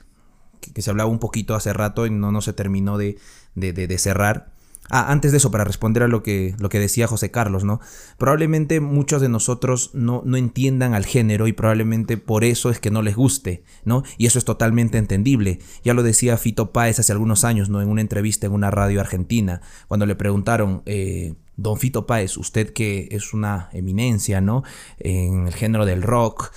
que, 0.61 0.83
se 0.83 0.91
hablaba 0.91 1.11
un 1.11 1.19
poquito 1.19 1.55
hace 1.55 1.73
rato 1.73 2.07
y 2.07 2.11
no, 2.11 2.33
no 2.33 2.41
se 2.41 2.53
terminó 2.53 2.99
de, 2.99 3.19
de 3.55 3.99
cerrar 3.99 4.53
Ah, 4.91 5.13
antes 5.13 5.31
de 5.31 5.39
eso, 5.39 5.51
para 5.51 5.65
responder 5.65 6.03
a 6.03 6.09
lo 6.09 6.23
que, 6.23 6.55
lo 6.59 6.69
que 6.69 6.81
decía 6.81 7.07
José 7.07 7.31
Carlos, 7.31 7.63
¿no? 7.65 7.81
Probablemente 8.19 8.81
muchos 8.81 9.21
de 9.23 9.29
nosotros 9.29 9.91
no, 9.95 10.23
no 10.25 10.37
entiendan 10.37 10.95
al 10.95 11.07
género 11.07 11.47
y 11.47 11.53
probablemente 11.53 12.17
por 12.17 12.43
eso 12.43 12.71
es 12.71 12.81
que 12.81 12.91
no 12.91 13.01
les 13.01 13.15
guste, 13.15 13.63
¿no? 13.85 14.03
Y 14.19 14.27
eso 14.27 14.39
es 14.39 14.45
totalmente 14.45 14.99
entendible. 14.99 15.61
Ya 15.85 15.95
lo 15.95 16.03
decía 16.03 16.37
Fito 16.37 16.73
Páez 16.73 16.99
hace 16.99 17.13
algunos 17.13 17.45
años, 17.45 17.69
¿no? 17.69 17.81
En 17.81 17.89
una 17.89 18.01
entrevista 18.01 18.47
en 18.47 18.53
una 18.53 18.71
radio 18.71 19.01
argentina, 19.01 19.61
cuando 19.87 20.07
le 20.07 20.17
preguntaron, 20.17 20.83
eh, 20.87 21.35
Don 21.57 21.77
Fito 21.77 22.07
Páez, 22.07 22.37
usted 22.39 22.73
que 22.73 23.09
es 23.11 23.35
una 23.35 23.69
eminencia, 23.73 24.41
¿no? 24.41 24.65
En 24.99 25.47
el 25.47 25.55
género 25.55 25.85
del 25.85 26.03
rock, 26.03 26.53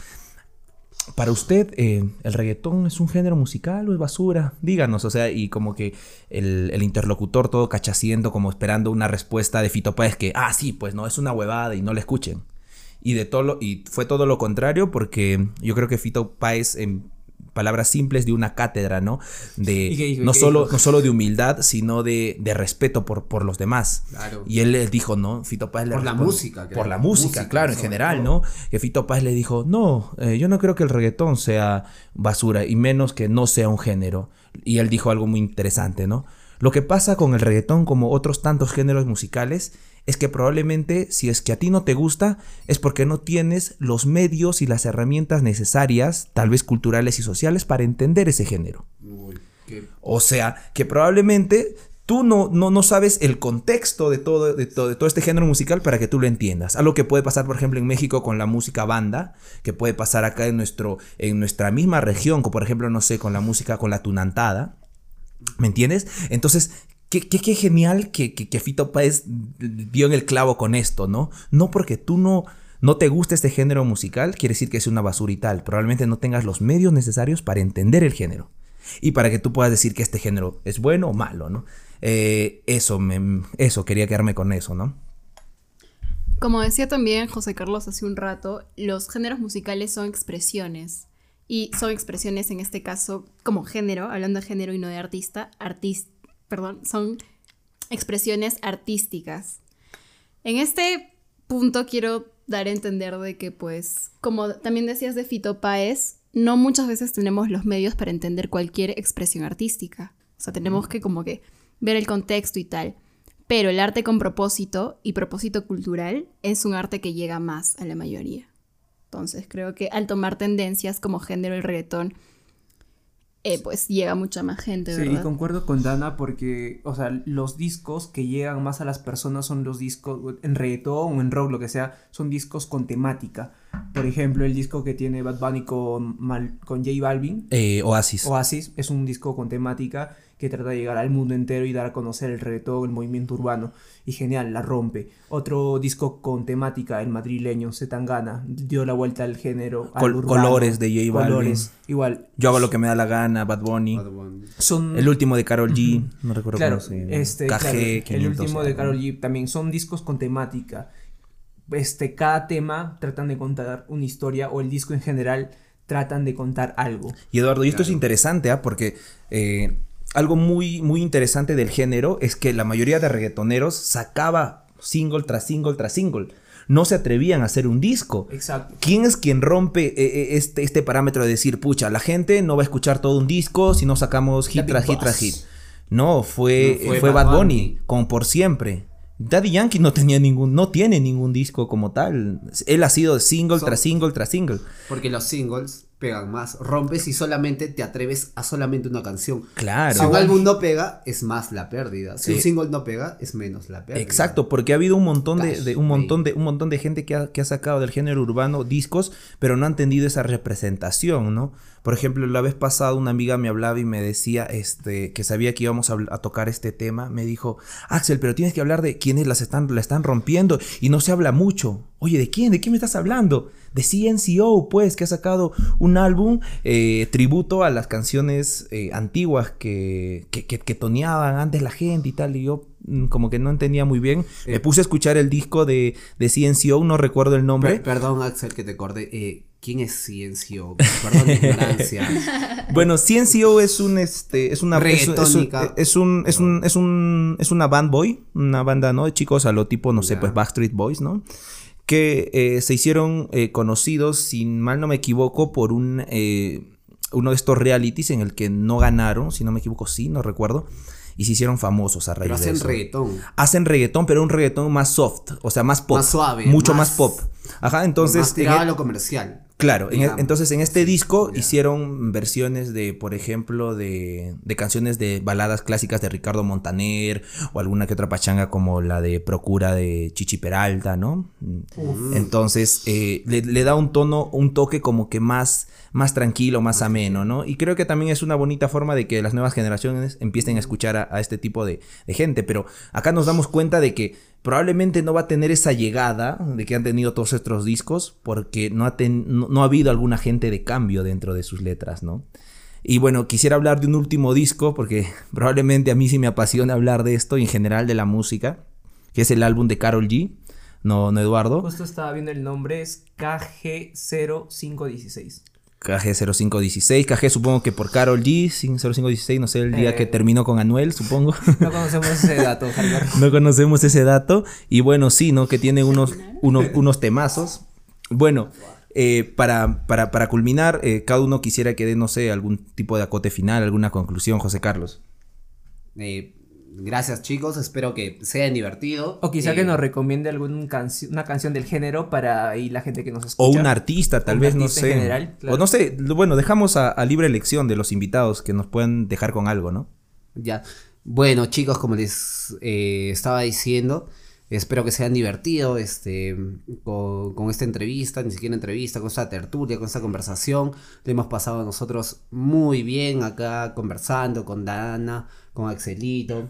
para 1.15 1.31
usted, 1.31 1.73
eh, 1.77 2.09
¿el 2.23 2.33
reggaetón 2.33 2.87
es 2.87 2.99
un 2.99 3.09
género 3.09 3.35
musical 3.35 3.87
o 3.89 3.93
es 3.93 3.99
basura? 3.99 4.53
Díganos, 4.61 5.05
o 5.05 5.09
sea, 5.09 5.29
y 5.29 5.49
como 5.49 5.75
que 5.75 5.93
el, 6.29 6.81
interlocutor 6.81 7.49
todo 7.49 7.69
cachaciendo, 7.69 8.31
como 8.31 8.49
esperando 8.49 8.89
una 8.91 9.07
respuesta 9.07 9.61
de 9.61 9.69
Fito 9.69 9.95
Páez 9.95 10.15
que, 10.15 10.31
ah, 10.35 10.53
sí, 10.53 10.73
pues 10.73 10.95
no, 10.95 11.05
es 11.05 11.17
una 11.17 11.33
huevada 11.33 11.75
y 11.75 11.81
no 11.81 11.93
le 11.93 11.99
escuchen. 11.99 12.43
Y, 13.01 13.13
de 13.13 13.25
todo 13.25 13.57
y 13.59 13.83
fue 13.91 14.05
todo 14.05 14.25
lo 14.25 14.37
contrario 14.37 14.89
porque 14.89 15.49
yo 15.61 15.75
creo 15.75 15.89
que 15.89 15.97
Fito 15.97 16.31
Páez 16.31 16.75
en 16.75 17.11
palabras 17.53 17.87
simples 17.87 18.25
de 18.25 18.33
una 18.33 18.55
cátedra, 18.55 18.99
¿no? 19.01 19.19
De 19.55 20.17
no, 20.21 20.33
solo, 20.33 20.67
no 20.71 20.79
solo 20.79 21.01
de 21.01 21.09
humildad, 21.09 21.61
sino 21.61 22.03
de, 22.03 22.37
respeto 22.53 23.05
por, 23.05 23.25
por 23.25 23.45
los 23.45 23.57
demás. 23.57 24.03
Y 24.45 24.59
él 24.59 24.71
le 24.71 24.87
dijo, 24.87 25.15
¿no? 25.15 25.43
Fito 25.43 25.71
Páez 25.71 25.87
le 25.87 25.95
Por 25.95 26.03
la 26.03 26.13
música. 26.13 26.69
Por 26.69 26.87
la 26.87 26.97
música, 26.97 27.47
claro, 27.47 27.71
en 27.71 27.79
general, 27.79 28.23
¿no? 28.23 28.41
Que 28.69 28.79
Fito 28.79 29.07
Páez 29.07 29.23
le 29.23 29.33
dijo, 29.33 29.63
no, 29.67 30.11
eh, 30.17 30.37
yo 30.37 30.47
no 30.47 30.59
creo 30.59 30.75
que 30.75 30.83
el 30.83 30.89
reggaetón 30.89 31.37
sea 31.37 31.85
basura, 32.13 32.65
y 32.65 32.75
menos 32.75 33.13
que 33.13 33.29
no 33.29 33.47
sea 33.47 33.69
un 33.69 33.79
género. 33.79 34.29
Y 34.63 34.79
él 34.79 34.89
dijo 34.89 35.11
algo 35.11 35.27
muy 35.27 35.39
interesante, 35.39 36.07
¿no? 36.07 36.25
Lo 36.59 36.71
que 36.71 36.81
pasa 36.81 37.15
con 37.15 37.33
el 37.33 37.39
reggaetón, 37.41 37.85
como 37.85 38.11
otros 38.11 38.41
tantos 38.41 38.71
géneros 38.71 39.05
musicales, 39.05 39.73
es 40.05 40.17
que 40.17 40.29
probablemente 40.29 41.11
si 41.11 41.29
es 41.29 41.41
que 41.41 41.53
a 41.53 41.57
ti 41.57 41.69
no 41.69 41.83
te 41.83 41.93
gusta 41.93 42.37
es 42.67 42.79
porque 42.79 43.05
no 43.05 43.19
tienes 43.19 43.75
los 43.79 44.05
medios 44.05 44.61
y 44.61 44.67
las 44.67 44.85
herramientas 44.85 45.43
necesarias, 45.43 46.29
tal 46.33 46.49
vez 46.49 46.63
culturales 46.63 47.19
y 47.19 47.23
sociales, 47.23 47.65
para 47.65 47.83
entender 47.83 48.27
ese 48.27 48.45
género. 48.45 48.85
O 50.01 50.19
sea, 50.19 50.71
que 50.73 50.85
probablemente 50.85 51.75
tú 52.05 52.23
no, 52.23 52.49
no, 52.51 52.69
no, 52.69 52.83
sabes 52.83 53.19
el 53.21 53.39
contexto 53.39 54.09
de 54.09 54.17
todo, 54.17 54.53
de, 54.53 54.65
todo, 54.65 54.89
de 54.89 54.95
todo 54.95 55.07
este 55.07 55.21
género 55.21 55.45
musical 55.45 55.81
para 55.81 55.99
que 55.99 56.07
tú 56.07 56.19
lo 56.19 56.27
entiendas. 56.27 56.75
Algo 56.75 56.93
que 56.93 57.05
puede 57.05 57.23
pasar, 57.23 57.45
por 57.45 57.55
ejemplo, 57.55 57.79
en 57.79 57.87
México 57.87 58.23
con 58.23 58.37
la 58.37 58.45
música 58.45 58.85
banda, 58.85 59.35
que 59.63 59.73
puede 59.73 59.93
pasar 59.93 60.25
acá 60.25 60.47
en, 60.47 60.57
nuestro, 60.57 60.97
en 61.17 61.39
nuestra 61.39 61.71
misma 61.71 62.01
región, 62.01 62.41
como 62.41 62.51
por 62.51 62.63
ejemplo, 62.63 62.89
no 62.89 63.01
sé, 63.01 63.19
con 63.19 63.33
la 63.33 63.39
música, 63.39 63.77
con 63.77 63.89
la 63.89 64.03
tunantada. 64.03 64.77
¿Me 65.57 65.67
entiendes? 65.67 66.07
Entonces, 66.29 66.71
Qué, 67.21 67.53
genial 67.53 68.09
que, 68.09 68.33
que, 68.33 68.59
Fito 68.59 68.91
Páez 68.91 69.25
dio 69.59 70.07
en 70.07 70.13
el 70.13 70.25
clavo 70.25 70.57
con 70.57 70.73
esto, 70.73 71.07
¿no? 71.07 71.29
No 71.51 71.69
porque 71.69 71.95
tú 71.95 72.17
no, 72.17 72.45
no 72.81 72.97
te 72.97 73.07
guste 73.07 73.35
este 73.35 73.51
género 73.51 73.85
musical, 73.85 74.33
quiere 74.33 74.53
decir 74.53 74.71
que 74.71 74.77
es 74.77 74.87
una 74.87 75.01
basura 75.01 75.31
y 75.31 75.37
tal. 75.37 75.63
Probablemente 75.63 76.07
no 76.07 76.17
tengas 76.17 76.43
los 76.43 76.59
medios 76.59 76.91
necesarios 76.91 77.43
para 77.43 77.59
entender 77.59 78.03
el 78.03 78.13
género. 78.13 78.49
Y 78.99 79.11
para 79.11 79.29
que 79.29 79.37
tú 79.37 79.53
puedas 79.53 79.69
decir 79.69 79.93
que 79.93 80.01
este 80.01 80.17
género 80.17 80.59
es 80.65 80.79
bueno 80.79 81.09
o 81.09 81.13
malo, 81.13 81.51
¿no? 81.51 81.65
Eh, 82.01 82.63
eso, 82.65 82.97
me, 82.97 83.43
eso, 83.59 83.85
quería 83.85 84.07
quedarme 84.07 84.33
con 84.33 84.51
eso, 84.51 84.73
¿no? 84.73 84.97
Como 86.39 86.61
decía 86.61 86.87
también 86.87 87.27
José 87.27 87.53
Carlos 87.53 87.87
hace 87.87 88.05
un 88.05 88.15
rato, 88.15 88.63
los 88.75 89.07
géneros 89.07 89.39
musicales 89.39 89.93
son 89.93 90.07
expresiones. 90.07 91.07
Y 91.47 91.69
son 91.79 91.91
expresiones 91.91 92.49
en 92.49 92.59
este 92.59 92.81
caso 92.81 93.25
como 93.43 93.65
género, 93.65 94.09
hablando 94.09 94.39
de 94.39 94.45
género 94.45 94.73
y 94.73 94.79
no 94.79 94.87
de 94.87 94.97
artista, 94.97 95.51
artista 95.59 96.12
perdón, 96.47 96.85
son 96.85 97.17
expresiones 97.89 98.57
artísticas. 98.61 99.59
En 100.43 100.57
este 100.57 101.13
punto 101.47 101.85
quiero 101.85 102.31
dar 102.47 102.67
a 102.67 102.71
entender 102.71 103.17
de 103.17 103.37
que, 103.37 103.51
pues, 103.51 104.11
como 104.21 104.55
también 104.55 104.85
decías 104.85 105.15
de 105.15 105.23
Fito 105.23 105.61
Páez, 105.61 106.17
no 106.33 106.57
muchas 106.57 106.87
veces 106.87 107.13
tenemos 107.13 107.49
los 107.49 107.65
medios 107.65 107.95
para 107.95 108.11
entender 108.11 108.49
cualquier 108.49 108.91
expresión 108.91 109.43
artística. 109.43 110.15
O 110.37 110.41
sea, 110.41 110.51
tenemos 110.51 110.87
que 110.87 110.99
como 110.99 111.23
que 111.23 111.41
ver 111.79 111.95
el 111.95 112.07
contexto 112.07 112.59
y 112.59 112.65
tal. 112.65 112.95
Pero 113.47 113.69
el 113.69 113.79
arte 113.79 114.03
con 114.03 114.19
propósito 114.19 114.99
y 115.03 115.13
propósito 115.13 115.67
cultural 115.67 116.27
es 116.41 116.65
un 116.65 116.73
arte 116.73 117.01
que 117.01 117.13
llega 117.13 117.39
más 117.39 117.77
a 117.77 117.85
la 117.85 117.95
mayoría. 117.95 118.47
Entonces, 119.05 119.45
creo 119.47 119.75
que 119.75 119.89
al 119.89 120.07
tomar 120.07 120.37
tendencias 120.37 120.99
como 120.99 121.19
género 121.19 121.53
el 121.53 121.61
reggaetón 121.63 122.15
eh, 123.45 123.61
pues 123.61 123.89
llega 123.89 124.15
mucha 124.15 124.41
más 124.41 124.59
gente, 124.59 124.95
¿verdad? 124.95 125.17
Sí, 125.17 125.21
concuerdo 125.21 125.65
con 125.65 125.83
Dana 125.83 126.15
porque, 126.15 126.79
o 126.85 126.95
sea, 126.95 127.21
los 127.25 127.57
discos 127.57 128.07
que 128.07 128.25
llegan 128.25 128.63
más 128.63 128.79
a 128.79 128.85
las 128.85 128.99
personas 128.99 129.45
son 129.45 129.65
los 129.65 129.79
discos 129.79 130.35
en 130.43 130.55
reggaetón 130.55 131.17
o 131.17 131.21
en 131.21 131.29
rock, 131.29 131.51
lo 131.51 131.59
que 131.59 131.67
sea, 131.67 131.97
son 132.11 132.29
discos 132.29 132.65
con 132.65 132.87
temática. 132.87 133.51
Por 133.93 134.05
ejemplo, 134.05 134.45
el 134.45 134.53
disco 134.53 134.85
que 134.85 134.93
tiene 134.93 135.23
Bad 135.23 135.39
Bunny 135.39 135.65
con, 135.65 136.17
con 136.65 136.85
J 136.85 136.91
Balvin. 137.01 137.47
Eh, 137.49 137.81
Oasis. 137.83 138.25
Oasis 138.25 138.71
es 138.77 138.89
un 138.89 139.05
disco 139.05 139.35
con 139.35 139.49
temática 139.49 140.15
que 140.43 140.49
trata 140.49 140.71
de 140.71 140.77
llegar 140.77 140.97
al 140.97 141.09
mundo 141.09 141.33
entero 141.33 141.65
y 141.65 141.71
dar 141.71 141.85
a 141.85 141.93
conocer 141.93 142.29
el 142.29 142.41
reggaetón, 142.41 142.83
el 142.83 142.91
movimiento 142.91 143.33
urbano. 143.33 143.71
Y 144.05 144.11
genial, 144.11 144.51
la 144.51 144.61
rompe. 144.61 145.07
Otro 145.29 145.79
disco 145.79 146.21
con 146.21 146.45
temática, 146.45 147.01
el 147.01 147.07
madrileño, 147.07 147.71
Zetangana, 147.71 148.43
dio 148.45 148.83
la 148.83 148.91
vuelta 148.91 149.23
al 149.23 149.37
género. 149.37 149.89
al 149.93 150.21
colores 150.21 150.79
de 150.79 150.89
J 150.89 151.13
Balvin. 151.13 151.33
Colores, 151.33 151.71
igual. 151.87 152.27
Yo 152.35 152.49
hago 152.49 152.59
lo 152.59 152.69
que 152.69 152.77
me 152.77 152.87
da 152.87 152.95
la 152.95 153.05
gana, 153.05 153.45
Bad 153.45 153.61
Bunny. 153.61 153.97
Son... 154.57 154.97
El 154.97 155.07
último 155.07 155.37
de 155.37 155.45
Carol 155.45 155.73
G, 155.73 156.03
no 156.23 156.33
recuerdo 156.33 156.59
cómo 156.59 156.81
se 156.81 157.21
Este, 157.21 157.47
el 158.13 158.27
último 158.27 158.63
de 158.63 158.75
Carol 158.75 158.99
G 158.99 159.21
también 159.21 159.47
son 159.47 159.71
discos 159.71 160.01
con 160.01 160.19
temática. 160.19 160.91
Este, 161.71 162.15
cada 162.15 162.47
tema 162.47 162.97
tratan 162.99 163.29
de 163.29 163.37
contar 163.37 163.85
una 163.87 164.03
historia 164.03 164.49
o 164.49 164.59
el 164.59 164.69
disco 164.69 164.93
en 164.93 164.99
general 164.99 165.51
tratan 165.85 166.25
de 166.25 166.35
contar 166.35 166.73
algo. 166.75 167.13
Y 167.31 167.39
Eduardo, 167.39 167.63
y 167.63 167.69
esto 167.69 167.83
es 167.83 167.89
interesante, 167.89 168.51
¿ah? 168.51 168.61
Porque 168.61 168.97
eh, 169.31 169.77
algo 170.13 170.35
muy, 170.35 170.81
muy 170.81 171.01
interesante 171.01 171.55
del 171.55 171.69
género 171.69 172.17
es 172.21 172.35
que 172.35 172.53
la 172.53 172.63
mayoría 172.63 172.99
de 172.99 173.09
reggaetoneros 173.09 173.75
sacaba 173.75 174.67
single 174.79 175.23
tras 175.23 175.47
single 175.47 175.73
tras 175.73 175.93
single. 175.93 176.27
No 176.67 176.85
se 176.85 176.95
atrevían 176.95 177.41
a 177.41 177.45
hacer 177.45 177.67
un 177.67 177.81
disco. 177.81 178.27
Exacto. 178.31 178.75
¿Quién 178.79 179.03
es 179.03 179.17
quien 179.17 179.41
rompe 179.41 179.87
eh, 179.87 179.93
eh, 179.97 180.37
este, 180.37 180.63
este 180.63 180.81
parámetro 180.81 181.23
de 181.23 181.29
decir, 181.29 181.59
pucha, 181.59 181.89
la 181.89 181.99
gente 181.99 182.41
no 182.41 182.55
va 182.55 182.61
a 182.61 182.65
escuchar 182.65 182.99
todo 182.99 183.17
un 183.17 183.27
disco 183.27 183.73
si 183.73 183.85
no 183.85 183.95
sacamos 183.95 184.47
hit 184.47 184.65
tras 184.65 184.85
hit 184.85 184.99
tras 184.99 185.17
hit? 185.17 185.35
No, 185.89 186.23
fue, 186.23 186.97
fue, 186.99 187.11
Bad 187.11 187.35
Bunny, 187.35 187.79
como 187.85 188.07
por 188.07 188.25
siempre. 188.25 188.87
Daddy 189.19 189.51
Yankee 189.51 189.79
no 189.79 189.93
tenía 189.93 190.19
ningún, 190.19 190.55
no 190.55 190.69
tiene 190.69 190.99
ningún 190.99 191.33
disco 191.33 191.67
como 191.67 191.91
tal. 191.91 192.41
Él 192.65 192.83
ha 192.83 192.89
sido 192.89 193.19
single 193.19 193.59
tras 193.59 193.81
single 193.81 194.11
tras 194.11 194.29
single. 194.29 194.59
Porque 194.89 195.09
los 195.09 195.25
singles 195.25 195.85
pegan 196.03 196.29
más. 196.29 196.57
Rompes 196.59 197.07
y 197.07 197.13
solamente 197.13 197.69
te 197.69 197.81
atreves 197.81 198.33
a 198.35 198.43
solamente 198.43 198.89
una 198.89 199.01
canción. 199.01 199.45
Claro. 199.53 199.97
Si 199.97 200.05
un 200.05 200.15
álbum 200.17 200.43
no 200.43 200.59
pega, 200.59 201.01
es 201.05 201.23
más 201.23 201.53
la 201.53 201.69
pérdida. 201.69 202.17
Si 202.17 202.33
un 202.33 202.41
single 202.41 202.69
no 202.69 202.83
pega, 202.83 203.17
es 203.21 203.35
menos 203.35 203.69
la 203.69 203.85
pérdida. 203.85 204.03
Exacto, 204.03 204.49
porque 204.49 204.73
ha 204.73 204.75
habido 204.75 204.97
un 204.97 205.05
montón 205.05 205.39
de, 205.39 205.77
un 205.77 205.87
montón 205.87 206.25
de 206.25 206.33
un 206.33 206.43
montón 206.43 206.69
de 206.69 206.77
gente 206.77 207.05
que 207.05 207.15
ha, 207.15 207.31
que 207.31 207.39
ha 207.39 207.45
sacado 207.45 207.79
del 207.79 207.89
género 207.89 208.21
urbano 208.21 208.65
discos, 208.65 209.13
pero 209.39 209.55
no 209.55 209.65
han 209.65 209.77
tenido 209.77 210.05
esa 210.05 210.23
representación, 210.23 211.33
¿no? 211.33 211.53
Por 211.83 211.93
ejemplo, 211.93 212.25
la 212.27 212.39
vez 212.39 212.53
pasada 212.53 212.93
una 212.93 213.11
amiga 213.11 213.37
me 213.37 213.49
hablaba 213.49 213.77
y 213.77 213.85
me 213.85 214.01
decía 214.01 214.45
este, 214.45 215.11
que 215.11 215.23
sabía 215.25 215.53
que 215.53 215.63
íbamos 215.63 215.89
a, 215.89 216.17
tocar 216.19 216.47
este 216.47 216.71
tema. 216.71 217.09
Me 217.09 217.25
dijo, 217.25 217.57
Axel, 217.89 218.19
pero 218.19 218.35
tienes 218.35 218.53
que 218.53 218.61
hablar 218.61 218.81
de 218.81 218.97
quiénes 218.97 219.27
las 219.27 219.41
están, 219.41 219.73
la 219.73 219.81
están 219.81 220.03
rompiendo 220.03 220.59
y 220.79 220.87
no 220.89 221.01
se 221.01 221.11
habla 221.11 221.33
mucho. 221.33 221.81
Oye, 221.99 222.17
¿de 222.17 222.29
quién? 222.29 222.51
¿De 222.51 222.61
quién 222.61 222.71
me 222.71 222.77
estás 222.77 222.95
hablando? 222.95 223.51
De 223.73 223.83
CNCO, 223.83 224.69
pues, 224.69 224.95
que 224.95 225.03
ha 225.03 225.07
sacado 225.07 225.51
un 225.79 225.97
álbum 225.97 226.39
eh, 226.63 227.07
tributo 227.11 227.63
a 227.63 227.69
las 227.69 227.87
canciones 227.87 228.67
eh, 228.71 228.89
antiguas 228.93 229.51
que, 229.51 230.25
que, 230.31 230.45
que, 230.45 230.75
toneaban 230.75 231.35
antes 231.35 231.61
la 231.61 231.71
gente 231.71 232.09
y 232.09 232.11
tal. 232.11 232.35
Y 232.35 232.43
yo 232.43 232.67
mm, 232.85 233.05
como 233.05 233.29
que 233.29 233.39
no 233.39 233.49
entendía 233.49 233.85
muy 233.85 233.99
bien. 233.99 234.25
me 234.47 234.55
eh, 234.55 234.59
puse 234.59 234.81
a 234.81 234.83
escuchar 234.83 235.17
el 235.17 235.29
disco 235.29 235.65
de, 235.65 235.95
de 236.19 236.29
CNCO, 236.29 236.83
no 236.83 236.97
recuerdo 236.97 237.35
el 237.35 237.45
nombre. 237.45 237.79
perdón, 237.79 238.21
Axel, 238.21 238.53
que 238.53 238.63
te 238.63 238.71
acordé. 238.71 239.43
¿Quién 239.63 239.79
es 239.79 240.05
CNCO? 240.05 240.75
Perdón 241.01 241.25
mi 241.25 241.33
ignorancia. 241.33 242.67
bueno, 242.73 242.97
CNCO 242.97 243.61
es 243.61 243.79
un 243.79 243.97
este 243.97 244.51
es 244.51 244.61
una 244.61 244.77
es, 244.79 245.07
un, 245.07 245.15
es, 245.77 245.95
un, 245.95 246.23
es 246.27 246.35
un 246.35 246.61
es 246.65 246.75
un 246.75 247.37
es 247.39 247.51
una 247.51 247.67
band 247.67 247.89
boy, 247.89 248.19
una 248.33 248.61
banda 248.63 248.91
no 248.91 249.05
de 249.05 249.13
chicos 249.13 249.45
a 249.45 249.53
lo 249.53 249.67
tipo 249.67 249.93
no 249.93 250.03
sé, 250.03 250.17
pues 250.17 250.33
Backstreet 250.33 250.73
Boys, 250.73 250.99
¿no? 250.99 251.23
Que 251.85 252.31
eh, 252.33 252.61
se 252.61 252.73
hicieron 252.73 253.29
eh, 253.31 253.51
conocidos, 253.51 254.19
si 254.19 254.45
mal 254.45 254.79
no 254.79 254.87
me 254.87 254.95
equivoco, 254.95 255.51
por 255.51 255.73
un 255.73 256.05
eh, 256.07 256.61
uno 257.11 257.31
de 257.31 257.35
estos 257.35 257.57
realities 257.57 258.09
en 258.11 258.21
el 258.21 258.33
que 258.33 258.49
no 258.49 258.77
ganaron, 258.77 259.31
si 259.31 259.43
no 259.43 259.51
me 259.51 259.59
equivoco, 259.59 259.85
sí, 259.85 260.09
no 260.09 260.21
recuerdo 260.21 260.65
y 261.15 261.25
se 261.25 261.33
hicieron 261.33 261.57
famosos 261.59 262.09
a 262.09 262.15
raíz 262.15 262.31
pero 262.31 262.35
hacen 262.35 262.59
reggaetón. 262.59 263.21
Hacen 263.35 263.65
reggaetón, 263.65 264.05
pero 264.05 264.23
un 264.23 264.29
reggaetón 264.29 264.71
más 264.71 264.89
soft, 264.89 265.33
o 265.41 265.51
sea, 265.51 265.63
más 265.63 265.81
pop. 265.81 265.97
Más 265.97 266.09
suave. 266.09 266.45
Mucho 266.47 266.73
más, 266.73 266.91
pop. 266.91 267.19
Ajá, 267.61 267.85
entonces. 267.85 268.35
Más 268.37 268.59
a 268.59 268.65
lo 268.65 268.75
comercial. 268.75 269.43
Claro, 269.57 269.91
e, 269.91 270.03
entonces 270.17 270.51
en 270.51 270.59
este 270.59 270.83
disco 270.83 271.31
hicieron 271.33 272.11
versiones 272.11 272.73
de, 272.73 272.93
por 272.93 273.13
ejemplo, 273.13 273.75
de, 273.75 274.35
de, 274.41 274.55
canciones 274.57 274.99
de 274.99 275.21
baladas 275.23 275.61
clásicas 275.61 276.01
de 276.01 276.09
Ricardo 276.09 276.43
Montaner 276.43 277.23
o 277.53 277.61
alguna 277.61 277.87
que 277.87 277.93
otra 277.93 278.09
pachanga 278.09 278.49
como 278.49 278.81
la 278.81 278.99
de 278.99 279.21
Procura 279.21 279.73
de 279.73 280.11
Chichi 280.13 280.37
Peralta, 280.37 280.97
¿no? 280.97 281.29
Entonces 282.13 282.81
eh, 282.87 283.23
le, 283.25 283.63
da 283.63 283.75
un 283.75 283.93
tono, 283.93 284.25
un 284.33 284.53
toque 284.53 284.81
como 284.81 285.07
que 285.07 285.21
más, 285.21 285.67
más 285.93 286.13
tranquilo, 286.13 286.59
más 286.59 286.81
ameno, 286.81 287.23
¿no? 287.23 287.45
Y 287.45 287.55
creo 287.55 287.77
que 287.77 287.85
también 287.85 288.11
es 288.11 288.21
una 288.21 288.35
bonita 288.35 288.67
forma 288.67 288.95
de 288.95 289.07
que 289.07 289.21
las 289.21 289.33
nuevas 289.33 289.53
generaciones 289.53 290.17
empiecen 290.19 290.57
a 290.57 290.59
escuchar 290.59 290.97
a, 291.09 291.19
este 291.21 291.37
tipo 291.37 291.63
de, 291.63 291.79
de 292.05 292.13
gente, 292.13 292.43
pero 292.43 292.65
acá 292.91 293.13
nos 293.13 293.27
damos 293.27 293.47
cuenta 293.47 293.79
de 293.79 293.93
que 293.93 294.32
probablemente 294.43 295.01
no 295.01 295.13
va 295.13 295.21
a 295.21 295.27
tener 295.27 295.49
esa 295.49 295.71
llegada 295.71 296.37
de 296.39 296.65
que 296.65 296.75
han 296.75 296.83
tenido 296.83 297.13
todos 297.13 297.33
estos 297.33 297.65
discos 297.65 298.15
porque 298.21 298.69
no 298.69 298.85
ha, 298.85 298.95
no, 298.99 299.61
ha 299.61 299.65
habido 299.65 299.89
alguna 299.89 300.19
gente 300.19 300.51
de 300.51 300.63
cambio 300.63 301.01
dentro 301.03 301.33
de 301.33 301.41
sus 301.43 301.61
letras, 301.61 302.03
¿no? 302.03 302.25
Y 302.83 302.97
bueno, 302.97 303.27
quisiera 303.27 303.55
hablar 303.55 303.79
de 303.79 303.87
un 303.87 303.95
último 303.95 304.33
disco 304.33 304.73
porque 304.73 305.07
probablemente 305.33 305.91
a 305.91 305.95
mí 305.95 306.09
sí 306.09 306.19
me 306.19 306.27
apasiona 306.27 306.73
hablar 306.73 307.03
de 307.03 307.13
esto 307.15 307.37
y 307.37 307.43
en 307.43 307.47
general 307.47 307.87
de 307.87 307.93
la 307.95 308.03
música, 308.05 308.65
que 309.13 309.21
es 309.21 309.31
el 309.31 309.41
álbum 309.41 309.69
de 309.69 309.77
Carol 309.77 310.09
G. 310.09 310.33
No, 310.83 311.13
no 311.13 311.21
Eduardo. 311.21 311.61
Justo 311.61 311.85
estaba 311.85 312.11
viendo 312.11 312.31
el 312.31 312.43
nombre, 312.43 312.81
es 312.81 313.05
KG0516. 313.17 315.52
KG0516, 315.83 317.05
KG 317.05 317.29
supongo 317.29 317.61
que 317.61 317.71
por 317.71 317.91
Carol 317.91 318.23
G, 318.23 318.49
0516, 318.49 319.39
no 319.39 319.47
sé, 319.47 319.59
el 319.59 319.73
día 319.73 319.95
que 319.95 320.03
eh. 320.03 320.07
terminó 320.07 320.43
con 320.43 320.59
Anuel, 320.59 320.93
supongo. 320.93 321.35
No 321.59 321.71
conocemos 321.71 322.07
ese 322.07 322.35
dato, 322.35 322.67
No 323.19 323.31
conocemos 323.31 323.83
ese 323.83 324.03
dato. 324.03 324.45
Y 324.69 324.81
bueno, 324.81 325.09
sí, 325.09 325.31
¿no? 325.31 325.47
Que 325.47 325.59
tiene 325.59 325.83
unos, 325.83 326.15
unos, 326.41 326.67
unos 326.73 326.99
temazos. 326.99 327.65
Bueno, 328.09 328.49
eh, 328.95 329.33
para, 329.35 329.85
para, 329.87 330.11
para, 330.11 330.29
culminar, 330.29 330.79
eh, 330.83 331.03
cada 331.05 331.21
uno 331.21 331.41
quisiera 331.41 331.73
que 331.73 331.85
dé, 331.85 331.95
no 331.95 332.07
sé, 332.07 332.31
algún 332.31 332.57
tipo 332.57 332.97
de 332.97 333.03
acote 333.03 333.29
final, 333.29 333.63
alguna 333.63 333.89
conclusión, 333.89 334.39
José 334.39 334.61
Carlos. 334.61 335.01
Gracias 336.75 337.21
chicos, 337.21 337.57
espero 337.57 337.93
que 337.93 338.19
sea 338.23 338.49
divertido. 338.49 339.19
O 339.21 339.29
quizá 339.29 339.53
que 339.53 339.61
eh, 339.61 339.65
nos 339.65 339.79
recomiende 339.79 340.29
alguna 340.29 340.67
canción, 340.67 341.11
una 341.11 341.23
canción 341.23 341.53
del 341.53 341.65
género 341.65 342.09
para 342.09 342.49
ahí 342.49 342.69
la 342.69 342.81
gente 342.81 343.03
que 343.03 343.11
nos 343.11 343.25
escucha. 343.25 343.47
O 343.47 343.61
un 343.61 343.67
artista, 343.67 344.23
tal 344.25 344.39
vez, 344.39 344.55
no 344.55 344.67
sé. 344.67 345.31
O 345.47 345.57
no 345.57 345.67
sé, 345.67 345.95
bueno, 345.99 346.35
dejamos 346.35 346.75
a, 346.77 347.03
libre 347.05 347.27
elección 347.27 347.67
de 347.67 347.75
los 347.75 347.91
invitados 347.91 348.41
que 348.41 348.53
nos 348.53 348.67
puedan 348.67 349.07
dejar 349.07 349.33
con 349.33 349.47
algo, 349.47 349.71
¿no? 349.71 349.87
Ya. 350.35 350.63
Bueno 351.03 351.47
chicos, 351.47 351.77
como 351.77 351.95
les 351.95 352.55
eh, 352.61 353.09
estaba 353.11 353.41
diciendo, 353.41 354.09
espero 354.49 354.85
que 354.85 354.91
sean 354.91 355.13
divertidos 355.13 355.79
este, 355.79 356.35
con, 356.83 357.35
con, 357.35 357.49
esta 357.49 357.65
entrevista, 357.65 358.23
ni 358.23 358.31
siquiera 358.31 358.55
entrevista, 358.55 358.99
con 358.99 359.07
esta 359.09 359.29
tertulia, 359.29 359.77
con 359.77 359.85
esta 359.85 360.01
conversación. 360.01 360.71
Lo 361.03 361.11
hemos 361.11 361.27
pasado 361.27 361.63
nosotros 361.65 362.21
muy 362.31 362.83
bien 362.83 363.21
acá 363.21 363.73
conversando 363.75 364.45
con 364.45 364.65
Dana, 364.65 365.27
con 365.53 365.69
Axelito 365.69 366.49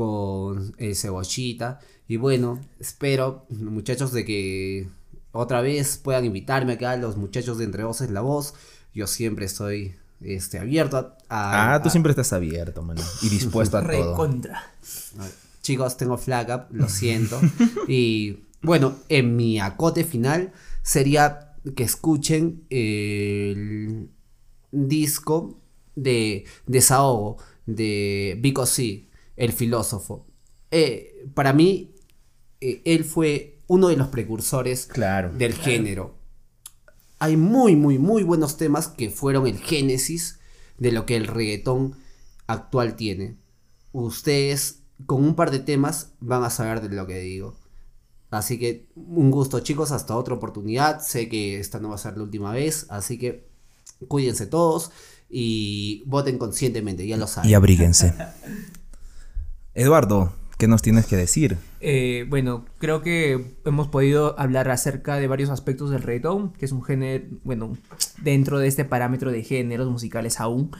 con 0.00 0.72
el 0.78 0.96
cebollita. 0.96 1.78
Y 2.08 2.16
bueno, 2.16 2.58
espero, 2.78 3.44
muchachos, 3.50 4.12
de 4.12 4.24
que 4.24 4.88
otra 5.30 5.60
vez 5.60 5.98
puedan 5.98 6.24
invitarme 6.24 6.72
acá, 6.72 6.96
los 6.96 7.18
muchachos 7.18 7.58
de 7.58 7.64
Entre 7.64 7.84
Voces 7.84 8.10
La 8.10 8.22
Voz. 8.22 8.54
Yo 8.94 9.06
siempre 9.06 9.44
estoy 9.44 9.96
este, 10.22 10.58
abierto 10.58 10.96
a, 11.28 11.74
Ah, 11.74 11.82
tú 11.82 11.90
siempre 11.90 12.12
estás 12.12 12.32
abierto, 12.32 12.82
mano. 12.82 13.02
Y 13.20 13.28
dispuesto 13.28 13.76
a 13.76 13.86
todo. 13.90 14.16
contra. 14.16 14.72
Chicos, 15.60 15.98
tengo 15.98 16.16
flag 16.16 16.48
up, 16.48 16.74
lo 16.74 16.88
siento. 16.88 17.38
y 17.86 18.44
bueno, 18.62 18.94
en 19.10 19.36
mi 19.36 19.60
acote 19.60 20.04
final 20.04 20.54
sería 20.80 21.56
que 21.76 21.84
escuchen 21.84 22.64
el 22.70 24.08
disco 24.72 25.60
de 25.94 26.46
Desahogo 26.66 27.36
de 27.66 28.38
Vico 28.40 28.64
C 28.64 29.09
el 29.40 29.52
filósofo. 29.52 30.26
Eh, 30.70 31.26
para 31.34 31.54
mí, 31.54 31.94
eh, 32.60 32.82
él 32.84 33.04
fue 33.04 33.58
uno 33.66 33.88
de 33.88 33.96
los 33.96 34.08
precursores 34.08 34.88
del 35.38 35.54
género. 35.54 36.14
Hay 37.18 37.38
muy, 37.38 37.74
muy, 37.74 37.98
muy 37.98 38.22
buenos 38.22 38.58
temas 38.58 38.88
que 38.88 39.08
fueron 39.08 39.46
el 39.46 39.58
génesis 39.58 40.40
de 40.76 40.92
lo 40.92 41.06
que 41.06 41.16
el 41.16 41.26
reggaetón 41.26 41.96
actual 42.46 42.96
tiene. 42.96 43.38
Ustedes, 43.92 44.80
con 45.06 45.24
un 45.24 45.34
par 45.34 45.50
de 45.50 45.60
temas, 45.60 46.12
van 46.20 46.44
a 46.44 46.50
saber 46.50 46.82
de 46.82 46.94
lo 46.94 47.06
que 47.06 47.20
digo. 47.20 47.56
Así 48.30 48.58
que 48.58 48.88
un 48.94 49.30
gusto 49.30 49.60
chicos, 49.60 49.90
hasta 49.90 50.16
otra 50.16 50.34
oportunidad. 50.34 51.00
Sé 51.00 51.30
que 51.30 51.58
esta 51.58 51.80
no 51.80 51.88
va 51.88 51.94
a 51.94 51.98
ser 51.98 52.16
la 52.16 52.24
última 52.24 52.52
vez, 52.52 52.86
así 52.90 53.18
que 53.18 53.48
cuídense 54.06 54.46
todos. 54.46 54.90
y 55.32 56.02
voten 56.06 56.38
conscientemente, 56.38 57.06
ya 57.06 57.16
lo 57.16 57.28
saben. 57.28 57.48
Y 57.48 57.54
abríguense. 57.54 58.12
Eduardo, 59.74 60.32
¿qué 60.58 60.66
nos 60.66 60.82
tienes 60.82 61.06
que 61.06 61.16
decir? 61.16 61.56
Eh, 61.80 62.26
bueno, 62.28 62.64
creo 62.78 63.02
que 63.02 63.54
hemos 63.64 63.86
podido 63.86 64.38
hablar 64.38 64.68
acerca 64.68 65.16
de 65.16 65.28
varios 65.28 65.48
aspectos 65.48 65.90
del 65.90 66.02
reggaetón, 66.02 66.52
que 66.54 66.64
es 66.64 66.72
un 66.72 66.82
género, 66.82 67.24
bueno, 67.44 67.76
dentro 68.20 68.58
de 68.58 68.66
este 68.66 68.84
parámetro 68.84 69.30
de 69.30 69.44
géneros 69.44 69.88
musicales 69.88 70.40
aún, 70.40 70.72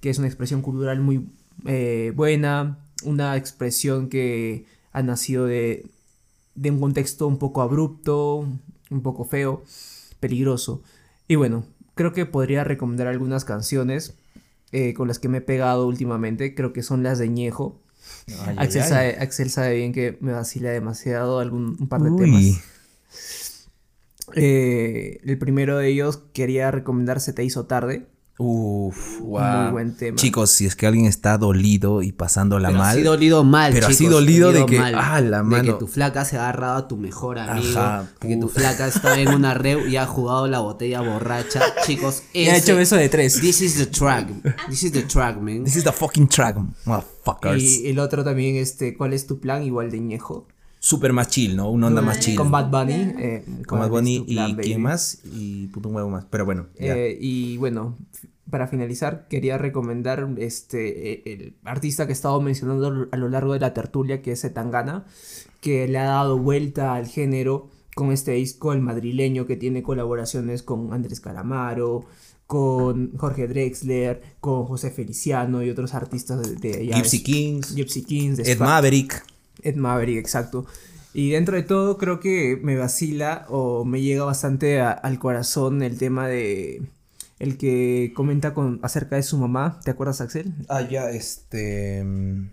que 0.00 0.10
es 0.10 0.18
una 0.18 0.28
expresión 0.28 0.62
cultural 0.62 1.00
muy 1.00 1.28
eh, 1.66 2.12
buena, 2.14 2.78
una 3.02 3.36
expresión 3.36 4.08
que 4.08 4.66
ha 4.92 5.02
nacido 5.02 5.46
de, 5.46 5.90
un 6.54 6.80
contexto 6.80 7.26
un 7.26 7.38
poco 7.38 7.62
abrupto, 7.62 8.46
un 8.90 9.02
poco 9.02 9.24
feo, 9.24 9.64
peligroso. 10.20 10.82
Y 11.26 11.34
bueno, 11.34 11.64
creo 11.96 12.12
que 12.12 12.26
podría 12.26 12.62
recomendar 12.62 13.08
algunas 13.08 13.44
canciones 13.44 14.16
eh, 14.70 14.94
con 14.94 15.08
las 15.08 15.18
que 15.18 15.28
me 15.28 15.38
he 15.38 15.42
pegado 15.42 15.88
últimamente. 15.88 16.54
Creo 16.54 16.72
que 16.72 16.82
son 16.82 17.02
las 17.02 17.18
de 17.18 17.28
Ñejo. 17.28 17.80
Axel, 18.58 19.50
Sabe, 19.50 19.76
bien 19.76 19.92
que 19.92 20.18
me 20.20 20.32
vacila 20.32 20.70
demasiado 20.70 21.38
algún, 21.38 21.76
un 21.78 21.88
par 21.88 22.02
de 22.02 22.10
temas. 22.16 22.42
Eh, 24.34 25.20
el 25.24 25.38
primero 25.38 25.78
de 25.78 25.88
ellos 25.88 26.20
quería 26.32 26.72
recomendar 26.72 27.20
Se 27.20 27.32
te 27.32 27.44
hizo 27.44 27.66
tarde. 27.66 28.06
Uf, 28.38 29.20
wow. 29.20 29.40
Muy 29.40 29.72
buen 29.72 29.96
tema. 29.96 30.16
Chicos, 30.16 30.50
si 30.50 30.66
es 30.66 30.76
que 30.76 30.86
alguien 30.86 31.06
está 31.06 31.38
dolido 31.38 32.02
y 32.02 32.12
pasándola 32.12 32.68
pero 32.68 32.80
mal. 32.80 32.90
Así 32.90 33.02
dolido 33.02 33.44
mal, 33.44 33.72
Pero 33.72 33.86
así 33.86 34.06
dolido, 34.06 34.52
de 34.52 34.66
que. 34.66 34.78
Ah, 34.78 35.20
la 35.22 35.42
mano. 35.42 35.62
De 35.62 35.70
que 35.70 35.78
tu 35.78 35.86
flaca 35.86 36.24
se 36.26 36.36
ha 36.36 36.42
agarrado 36.42 36.76
a 36.76 36.88
tu 36.88 36.98
mejor 36.98 37.38
amigo. 37.38 37.78
Ajá, 37.78 38.10
que 38.20 38.36
tu 38.36 38.48
flaca 38.48 38.88
está 38.88 39.18
en 39.18 39.28
una 39.28 39.54
reu 39.54 39.86
y 39.86 39.96
ha 39.96 40.06
jugado 40.06 40.48
la 40.48 40.60
botella 40.60 41.00
borracha. 41.00 41.62
Chicos, 41.86 42.24
ese, 42.34 42.50
ha 42.50 42.56
hecho 42.58 42.78
eso 42.78 42.96
de 42.96 43.08
tres. 43.08 43.40
This 43.40 43.62
is 43.62 43.76
the 43.76 43.86
track. 43.86 44.28
This 44.68 44.82
is 44.82 44.92
the 44.92 45.02
track, 45.02 45.38
man. 45.38 45.64
This 45.64 45.76
is 45.76 45.84
the 45.84 45.92
fucking 45.92 46.28
track, 46.28 46.56
motherfuckers. 46.84 47.62
Y 47.62 47.88
el 47.88 47.98
otro 47.98 48.22
también, 48.22 48.56
este, 48.56 48.96
¿cuál 48.96 49.14
es 49.14 49.26
tu 49.26 49.40
plan? 49.40 49.62
Igual 49.62 49.90
de 49.90 50.00
Ñejo. 50.00 50.46
Super 50.86 51.12
más 51.12 51.26
chill, 51.30 51.56
¿no? 51.56 51.68
Una 51.68 51.88
onda 51.88 52.00
más 52.00 52.20
chill. 52.20 52.36
Con 52.36 52.52
Bad 52.52 52.70
Bunny. 52.70 53.12
Eh, 53.18 53.44
con 53.66 53.80
Bad 53.80 53.90
Bunny 53.90 54.24
y 54.24 54.54
quién 54.54 54.80
más. 54.80 55.18
Y 55.24 55.66
puto 55.66 55.88
un 55.88 55.96
huevo 55.96 56.10
más. 56.10 56.26
Pero 56.30 56.44
bueno. 56.44 56.68
Eh, 56.76 57.18
y 57.20 57.56
bueno, 57.56 57.98
para 58.48 58.68
finalizar, 58.68 59.26
quería 59.26 59.58
recomendar 59.58 60.28
este, 60.38 61.10
e, 61.10 61.22
el 61.24 61.56
artista 61.64 62.06
que 62.06 62.12
he 62.12 62.14
estado 62.14 62.40
mencionando 62.40 63.08
a 63.10 63.16
lo 63.16 63.28
largo 63.28 63.54
de 63.54 63.58
la 63.58 63.74
tertulia, 63.74 64.22
que 64.22 64.30
es 64.30 64.44
Etangana, 64.44 65.06
que 65.60 65.88
le 65.88 65.98
ha 65.98 66.04
dado 66.04 66.38
vuelta 66.38 66.94
al 66.94 67.08
género 67.08 67.68
con 67.96 68.12
este 68.12 68.34
disco, 68.34 68.72
el 68.72 68.80
madrileño, 68.80 69.44
que 69.44 69.56
tiene 69.56 69.82
colaboraciones 69.82 70.62
con 70.62 70.92
Andrés 70.92 71.18
Calamaro, 71.18 72.04
con 72.46 73.16
Jorge 73.16 73.48
Drexler, 73.48 74.22
con 74.38 74.66
José 74.66 74.92
Feliciano 74.92 75.64
y 75.64 75.70
otros 75.70 75.94
artistas 75.94 76.42
de, 76.42 76.54
de 76.54 76.86
Gypsy 76.86 77.24
Kings, 77.24 77.74
Gypsy 77.74 78.04
Kings, 78.04 78.38
Ed 78.38 78.60
Maverick. 78.60 79.35
Ed 79.62 79.76
Maverick, 79.76 80.18
exacto. 80.18 80.66
Y 81.12 81.30
dentro 81.30 81.56
de 81.56 81.62
todo 81.62 81.96
creo 81.96 82.20
que 82.20 82.58
me 82.62 82.76
vacila 82.76 83.46
o 83.48 83.84
me 83.84 84.02
llega 84.02 84.24
bastante 84.24 84.80
al 84.80 85.18
corazón 85.18 85.82
el 85.82 85.96
tema 85.96 86.28
de 86.28 86.82
el 87.38 87.58
que 87.58 88.12
comenta 88.14 88.54
con, 88.54 88.80
acerca 88.82 89.16
de 89.16 89.22
su 89.22 89.38
mamá. 89.38 89.80
¿Te 89.84 89.90
acuerdas, 89.90 90.20
Axel? 90.20 90.54
Ah, 90.68 90.82
ya, 90.82 91.10
este... 91.10 92.02
Mm, 92.04 92.50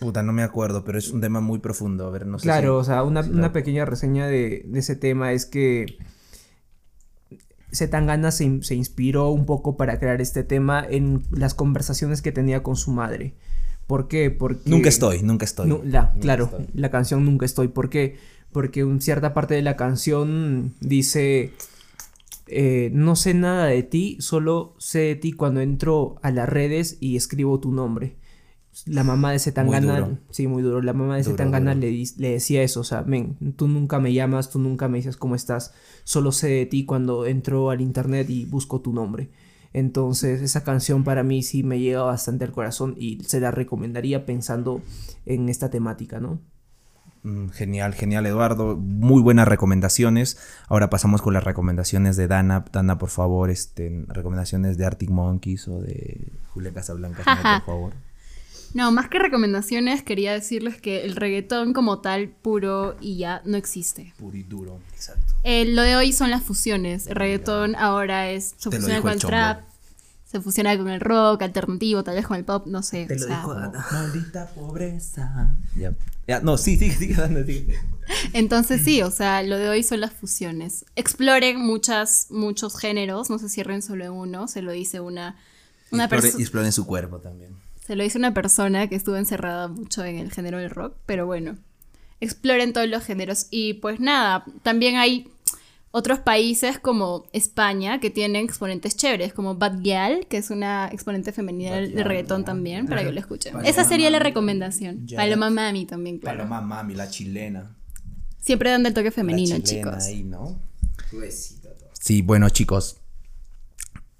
puta, 0.00 0.22
no 0.22 0.32
me 0.32 0.42
acuerdo, 0.42 0.84
pero 0.84 0.98
es 0.98 1.10
un 1.10 1.20
tema 1.20 1.40
muy 1.40 1.58
profundo. 1.58 2.06
A 2.06 2.10
ver, 2.10 2.26
no 2.26 2.38
sé. 2.38 2.44
Claro, 2.44 2.76
o 2.76 2.84
sea, 2.84 3.02
una, 3.02 3.52
pequeña 3.52 3.84
reseña 3.84 4.26
de, 4.26 4.68
ese 4.74 4.96
tema 4.96 5.32
es 5.32 5.46
que 5.46 5.98
Zetangana 7.72 8.30
se, 8.30 8.62
se 8.62 8.74
inspiró 8.74 9.30
un 9.30 9.46
poco 9.46 9.76
para 9.76 9.98
crear 9.98 10.20
este 10.20 10.42
tema 10.42 10.84
en 10.88 11.22
las 11.30 11.54
conversaciones 11.54 12.22
que 12.22 12.32
tenía 12.32 12.62
con 12.62 12.76
su 12.76 12.90
madre. 12.90 13.34
¿Por 13.86 14.08
qué? 14.08 14.30
Porque... 14.30 14.68
Nunca 14.68 14.88
estoy, 14.88 15.22
nunca 15.22 15.44
estoy. 15.44 15.72
la, 15.84 16.12
claro, 16.20 16.50
la 16.74 16.90
canción 16.90 17.24
Nunca 17.24 17.46
estoy. 17.46 17.68
¿Por 17.68 17.88
qué? 17.88 18.16
Porque 18.52 18.80
en 18.80 19.00
cierta 19.00 19.34
parte 19.34 19.54
de 19.54 19.62
la 19.62 19.76
canción 19.76 20.74
dice 20.80 21.52
eh, 22.48 22.90
no 22.92 23.16
sé 23.16 23.34
nada 23.34 23.66
de 23.66 23.82
ti, 23.82 24.16
solo 24.20 24.74
sé 24.78 25.00
de 25.00 25.16
ti 25.16 25.32
cuando 25.32 25.60
entro 25.60 26.16
a 26.22 26.30
las 26.30 26.48
redes 26.48 26.96
y 27.00 27.16
escribo 27.16 27.58
tu 27.58 27.72
nombre. 27.72 28.16
La 28.84 29.04
mamá 29.04 29.32
de 29.32 29.38
Zetangana, 29.38 30.20
sí, 30.30 30.46
muy 30.46 30.62
duro. 30.62 30.82
La 30.82 30.92
mamá 30.92 31.16
de 31.16 31.24
Zetangana 31.24 31.74
le, 31.74 31.90
le, 32.18 32.30
decía 32.30 32.62
eso, 32.62 32.80
o 32.80 32.84
sea, 32.84 33.02
men, 33.02 33.36
tú 33.56 33.68
nunca 33.68 33.98
me 33.98 34.12
llamas, 34.12 34.50
tú 34.50 34.58
nunca 34.58 34.86
me 34.86 34.98
dices 34.98 35.16
cómo 35.16 35.34
estás, 35.34 35.72
solo 36.04 36.30
sé 36.30 36.48
de 36.48 36.66
ti 36.66 36.84
cuando 36.84 37.24
entro 37.26 37.70
al 37.70 37.80
internet 37.80 38.28
y 38.28 38.44
busco 38.44 38.80
tu 38.80 38.92
nombre. 38.92 39.30
Entonces, 39.76 40.40
esa 40.40 40.64
canción 40.64 41.04
para 41.04 41.22
mí 41.22 41.42
sí 41.42 41.62
me 41.62 41.78
llega 41.78 42.00
bastante 42.00 42.46
al 42.46 42.52
corazón 42.52 42.94
y 42.96 43.22
se 43.24 43.40
la 43.40 43.50
recomendaría 43.50 44.24
pensando 44.24 44.80
en 45.26 45.50
esta 45.50 45.68
temática, 45.68 46.18
¿no? 46.18 46.40
Mm, 47.24 47.48
genial, 47.50 47.92
genial 47.92 48.24
Eduardo. 48.24 48.74
Muy 48.78 49.20
buenas 49.20 49.46
recomendaciones. 49.46 50.38
Ahora 50.68 50.88
pasamos 50.88 51.20
con 51.20 51.34
las 51.34 51.44
recomendaciones 51.44 52.16
de 52.16 52.26
Dana. 52.26 52.64
Dana, 52.72 52.96
por 52.96 53.10
favor, 53.10 53.50
este, 53.50 54.06
recomendaciones 54.08 54.78
de 54.78 54.86
Arctic 54.86 55.10
Monkeys 55.10 55.68
o 55.68 55.82
de 55.82 56.32
Julia 56.54 56.72
Casablanca, 56.72 57.22
por 57.24 57.62
favor. 57.66 57.92
No, 58.76 58.92
más 58.92 59.08
que 59.08 59.18
recomendaciones, 59.18 60.02
quería 60.02 60.34
decirles 60.34 60.78
que 60.78 61.02
el 61.06 61.16
reggaetón 61.16 61.72
como 61.72 62.02
tal, 62.02 62.28
puro 62.28 62.94
y 63.00 63.16
ya, 63.16 63.40
no 63.46 63.56
existe. 63.56 64.12
Puro 64.18 64.36
y 64.36 64.42
duro, 64.42 64.80
exacto. 64.92 65.32
Eh, 65.44 65.64
lo 65.64 65.80
de 65.80 65.96
hoy 65.96 66.12
son 66.12 66.30
las 66.30 66.42
fusiones. 66.42 67.06
El 67.06 67.14
reggaetón 67.14 67.74
ahora 67.74 68.28
es, 68.28 68.54
se 68.58 68.70
fusiona 68.70 69.00
con 69.00 69.12
el 69.12 69.18
trap, 69.18 69.62
se 70.26 70.42
fusiona 70.42 70.76
con 70.76 70.90
el 70.90 71.00
rock 71.00 71.40
alternativo, 71.40 72.04
tal 72.04 72.16
vez 72.16 72.26
con 72.26 72.36
el 72.36 72.44
pop, 72.44 72.66
no 72.66 72.82
sé. 72.82 73.06
Te 73.06 73.18
lo 73.18 73.24
dijo 73.24 73.54
Maldita 73.92 74.48
pobreza. 74.48 75.56
Ya. 75.74 75.94
Ya, 76.28 76.40
no, 76.40 76.58
sí, 76.58 76.76
sí, 76.76 76.90
sigue 76.90 77.14
dando, 77.14 77.40
Entonces 78.34 78.82
sí, 78.82 79.00
o 79.00 79.10
sea, 79.10 79.42
lo 79.42 79.56
de 79.56 79.70
hoy 79.70 79.84
son 79.84 80.02
las 80.02 80.12
fusiones. 80.12 80.84
Exploren 80.96 81.58
muchas, 81.58 82.26
muchos 82.28 82.76
géneros, 82.78 83.30
no 83.30 83.38
se 83.38 83.48
cierren 83.48 83.80
solo 83.80 84.04
en 84.04 84.12
uno, 84.12 84.48
se 84.48 84.60
lo 84.60 84.72
dice 84.72 85.00
una, 85.00 85.34
una 85.92 86.10
persona. 86.10 86.34
Exploren 86.38 86.72
su 86.72 86.84
cuerpo 86.84 87.20
también. 87.20 87.64
Se 87.86 87.94
lo 87.94 88.02
dice 88.02 88.18
una 88.18 88.34
persona 88.34 88.88
que 88.88 88.96
estuvo 88.96 89.16
encerrada 89.16 89.68
mucho 89.68 90.04
en 90.04 90.18
el 90.18 90.32
género 90.32 90.58
del 90.58 90.70
rock, 90.70 90.96
pero 91.06 91.24
bueno, 91.24 91.56
exploren 92.20 92.72
todos 92.72 92.88
los 92.88 93.04
géneros. 93.04 93.46
Y 93.50 93.74
pues 93.74 94.00
nada, 94.00 94.44
también 94.64 94.96
hay 94.96 95.28
otros 95.92 96.18
países 96.18 96.80
como 96.80 97.26
España 97.32 98.00
que 98.00 98.10
tienen 98.10 98.44
exponentes 98.44 98.96
chéveres, 98.96 99.32
como 99.32 99.54
Bad 99.54 99.82
Gyal, 99.82 100.26
que 100.26 100.36
es 100.38 100.50
una 100.50 100.88
exponente 100.88 101.30
femenina 101.30 101.76
de 101.76 102.02
reggaetón 102.02 102.44
también, 102.44 102.86
para 102.86 103.04
que 103.04 103.12
lo 103.12 103.20
escuchen. 103.20 103.54
Esa 103.64 103.84
sería 103.84 104.10
la 104.10 104.18
recomendación. 104.18 105.06
Paloma 105.14 105.48
Mami 105.50 105.86
también, 105.86 106.18
claro. 106.18 106.38
Paloma 106.38 106.60
Mami, 106.60 106.94
la 106.94 107.08
chilena. 107.08 107.76
Siempre 108.40 108.70
dando 108.70 108.88
el 108.88 108.94
toque 108.94 109.12
femenino, 109.12 109.58
chicos. 109.60 110.04
Sí, 111.92 112.22
bueno, 112.22 112.50
chicos. 112.50 112.96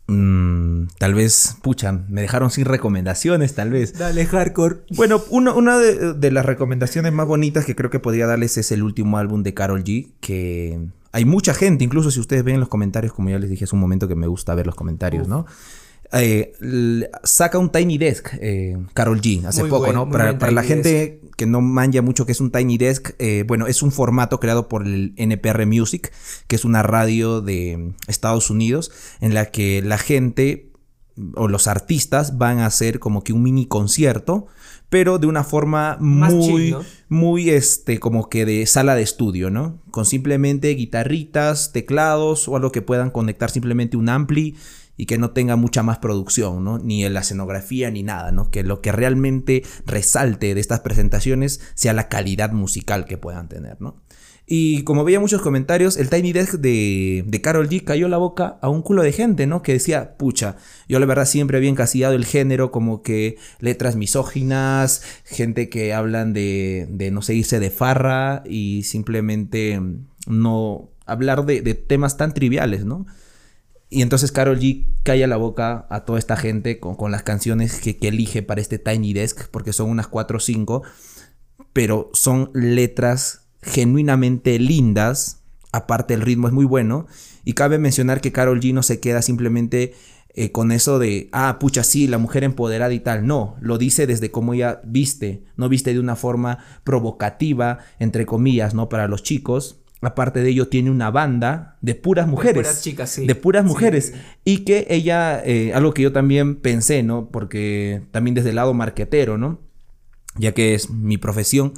Mm, 0.08 0.86
tal 0.98 1.14
vez, 1.14 1.56
pucha, 1.62 1.92
me 1.92 2.20
dejaron 2.20 2.50
sin 2.50 2.64
recomendaciones, 2.64 3.54
tal 3.54 3.70
vez. 3.70 3.98
Dale, 3.98 4.24
hardcore. 4.26 4.82
Bueno, 4.94 5.22
una 5.30 5.78
de, 5.78 6.14
de, 6.14 6.30
las 6.30 6.46
recomendaciones 6.46 7.12
más 7.12 7.26
bonitas 7.26 7.64
que 7.64 7.74
creo 7.74 7.90
que 7.90 7.98
podría 7.98 8.26
darles 8.26 8.56
es 8.56 8.70
el 8.70 8.82
último 8.82 9.18
álbum 9.18 9.42
de 9.42 9.54
Carol 9.54 9.82
G, 9.82 10.12
que 10.20 10.78
hay 11.12 11.24
mucha 11.24 11.54
gente, 11.54 11.82
incluso 11.82 12.10
si 12.10 12.20
ustedes 12.20 12.44
ven 12.44 12.60
los 12.60 12.68
comentarios, 12.68 13.12
como 13.12 13.30
ya 13.30 13.38
les 13.38 13.50
dije 13.50 13.64
hace 13.64 13.74
un 13.74 13.80
momento 13.80 14.06
que 14.06 14.14
me 14.14 14.26
gusta 14.26 14.54
ver 14.54 14.66
los 14.66 14.74
comentarios, 14.74 15.26
¿no? 15.26 15.46
Eh, 16.12 16.52
saca 17.24 17.58
un 17.58 17.70
Tiny 17.70 17.98
Desk, 17.98 18.28
eh, 18.40 18.76
Carol 18.94 19.20
G, 19.20 19.44
hace 19.44 19.64
poco, 19.64 19.92
¿no? 19.92 20.08
Para, 20.08 20.32
la 20.50 20.62
gente 20.62 21.20
que 21.36 21.46
no 21.46 21.60
manja 21.60 22.02
mucho 22.02 22.26
que 22.26 22.32
es 22.32 22.40
un 22.40 22.50
Tiny 22.50 22.78
Desk, 22.78 23.10
eh, 23.18 23.44
bueno, 23.46 23.66
es 23.66 23.82
un 23.82 23.92
formato 23.92 24.40
creado 24.40 24.68
por 24.68 24.86
el 24.86 25.14
NPR 25.16 25.66
Music, 25.66 26.12
que 26.46 26.56
es 26.56 26.64
una 26.64 26.82
radio 26.82 27.40
de 27.40 27.92
Estados 28.06 28.50
Unidos, 28.50 28.92
en 29.20 29.34
la 29.34 29.46
que 29.46 29.82
la 29.82 29.98
gente 29.98 30.72
o 31.34 31.48
los 31.48 31.66
artistas 31.66 32.36
van 32.36 32.58
a 32.58 32.66
hacer 32.66 32.98
como 32.98 33.24
que 33.24 33.32
un 33.32 33.42
mini 33.42 33.66
concierto 33.66 34.48
pero 34.88 35.18
de 35.18 35.26
una 35.26 35.42
forma 35.42 35.96
muy, 36.00 36.76
muy, 37.08 37.50
este, 37.50 37.98
como 37.98 38.28
que 38.28 38.44
de 38.44 38.64
sala 38.66 38.94
de 38.94 39.02
estudio, 39.02 39.50
¿no? 39.50 39.80
Con 39.90 40.04
simplemente 40.04 40.68
guitarritas, 40.70 41.72
teclados 41.72 42.46
o 42.48 42.56
algo 42.56 42.70
que 42.70 42.82
puedan 42.82 43.10
conectar 43.10 43.50
simplemente 43.50 43.96
un 43.96 44.08
ampli 44.08 44.56
y 44.96 45.06
que 45.06 45.18
no 45.18 45.30
tenga 45.30 45.56
mucha 45.56 45.82
más 45.82 45.98
producción, 45.98 46.64
¿no? 46.64 46.78
Ni 46.78 47.04
en 47.04 47.14
la 47.14 47.20
escenografía 47.20 47.90
ni 47.90 48.02
nada, 48.02 48.32
¿no? 48.32 48.50
Que 48.50 48.62
lo 48.62 48.80
que 48.80 48.92
realmente 48.92 49.62
resalte 49.84 50.54
de 50.54 50.60
estas 50.60 50.80
presentaciones 50.80 51.60
sea 51.74 51.92
la 51.92 52.08
calidad 52.08 52.52
musical 52.52 53.04
que 53.04 53.18
puedan 53.18 53.48
tener, 53.48 53.80
¿no? 53.80 54.02
Y 54.48 54.84
como 54.84 55.02
veía 55.02 55.18
muchos 55.18 55.42
comentarios, 55.42 55.96
el 55.96 56.08
Tiny 56.08 56.32
Desk 56.32 56.54
de, 56.54 57.24
de 57.26 57.40
Carol 57.40 57.68
G 57.68 57.82
cayó 57.82 58.06
la 58.08 58.16
boca 58.16 58.58
a 58.62 58.68
un 58.68 58.82
culo 58.82 59.02
de 59.02 59.10
gente, 59.10 59.48
¿no? 59.48 59.60
Que 59.60 59.72
decía, 59.72 60.16
pucha, 60.16 60.56
yo 60.88 61.00
la 61.00 61.06
verdad 61.06 61.24
siempre 61.24 61.56
había 61.56 61.68
encasillado 61.68 62.14
el 62.14 62.24
género 62.24 62.70
como 62.70 63.02
que 63.02 63.38
letras 63.58 63.96
misóginas, 63.96 65.02
gente 65.24 65.68
que 65.68 65.92
hablan 65.92 66.32
de, 66.32 66.86
de 66.90 67.10
no 67.10 67.22
sé, 67.22 67.34
irse 67.34 67.58
de 67.58 67.70
farra 67.70 68.44
y 68.46 68.84
simplemente 68.84 69.80
no 70.28 70.90
hablar 71.06 71.44
de, 71.44 71.60
de 71.60 71.74
temas 71.74 72.16
tan 72.16 72.32
triviales, 72.32 72.84
¿no? 72.84 73.06
Y 73.88 74.02
entonces 74.02 74.32
Carol 74.32 74.58
G 74.58 74.86
calla 75.04 75.26
la 75.26 75.36
boca 75.36 75.86
a 75.90 76.04
toda 76.04 76.18
esta 76.18 76.36
gente 76.36 76.80
con, 76.80 77.10
las 77.10 77.22
canciones 77.22 77.80
que, 77.80 77.96
que, 77.96 78.08
elige 78.08 78.42
para 78.42 78.60
este 78.60 78.78
Tiny 78.78 79.12
Desk, 79.12 79.48
porque 79.50 79.72
son 79.72 79.90
unas 79.90 80.08
4 80.08 80.36
o 80.36 80.40
5, 80.40 80.82
pero 81.72 82.10
son 82.12 82.50
letras 82.52 83.48
genuinamente 83.62 84.58
lindas, 84.58 85.42
aparte 85.72 86.14
el 86.14 86.22
ritmo 86.22 86.48
es 86.48 86.54
muy 86.54 86.64
bueno, 86.64 87.06
y 87.44 87.52
cabe 87.52 87.78
mencionar 87.78 88.20
que 88.20 88.32
Carol 88.32 88.60
G 88.60 88.72
no 88.72 88.82
se 88.82 88.98
queda 88.98 89.22
simplemente 89.22 89.94
eh, 90.38 90.52
con 90.52 90.70
eso 90.70 90.98
de, 90.98 91.30
ah, 91.32 91.58
pucha, 91.58 91.82
sí, 91.82 92.06
la 92.06 92.18
mujer 92.18 92.44
empoderada 92.44 92.92
y 92.92 93.00
tal. 93.00 93.26
No, 93.26 93.56
lo 93.60 93.78
dice 93.78 94.06
desde 94.06 94.30
cómo 94.30 94.52
ella 94.52 94.82
viste, 94.84 95.44
no 95.56 95.70
viste 95.70 95.94
de 95.94 95.98
una 95.98 96.14
forma 96.14 96.58
provocativa, 96.84 97.78
entre 97.98 98.26
comillas, 98.26 98.74
¿no? 98.74 98.90
Para 98.90 99.08
los 99.08 99.22
chicos. 99.22 99.80
Aparte 100.02 100.40
de 100.40 100.50
ello, 100.50 100.68
tiene 100.68 100.90
una 100.90 101.10
banda 101.10 101.78
de 101.80 101.94
puras 101.94 102.28
mujeres. 102.28 102.56
De 102.56 102.62
puras 102.62 102.82
chicas, 102.82 103.10
sí. 103.10 103.26
De 103.26 103.34
puras 103.34 103.64
mujeres. 103.64 104.14
Y 104.44 104.58
que 104.58 104.86
ella, 104.90 105.42
eh, 105.44 105.72
algo 105.74 105.94
que 105.94 106.02
yo 106.02 106.12
también 106.12 106.56
pensé, 106.56 107.02
¿no? 107.02 107.30
Porque 107.30 108.02
también 108.10 108.34
desde 108.34 108.50
el 108.50 108.56
lado 108.56 108.74
marquetero, 108.74 109.38
¿no? 109.38 109.60
Ya 110.36 110.52
que 110.52 110.74
es 110.74 110.90
mi 110.90 111.16
profesión 111.16 111.72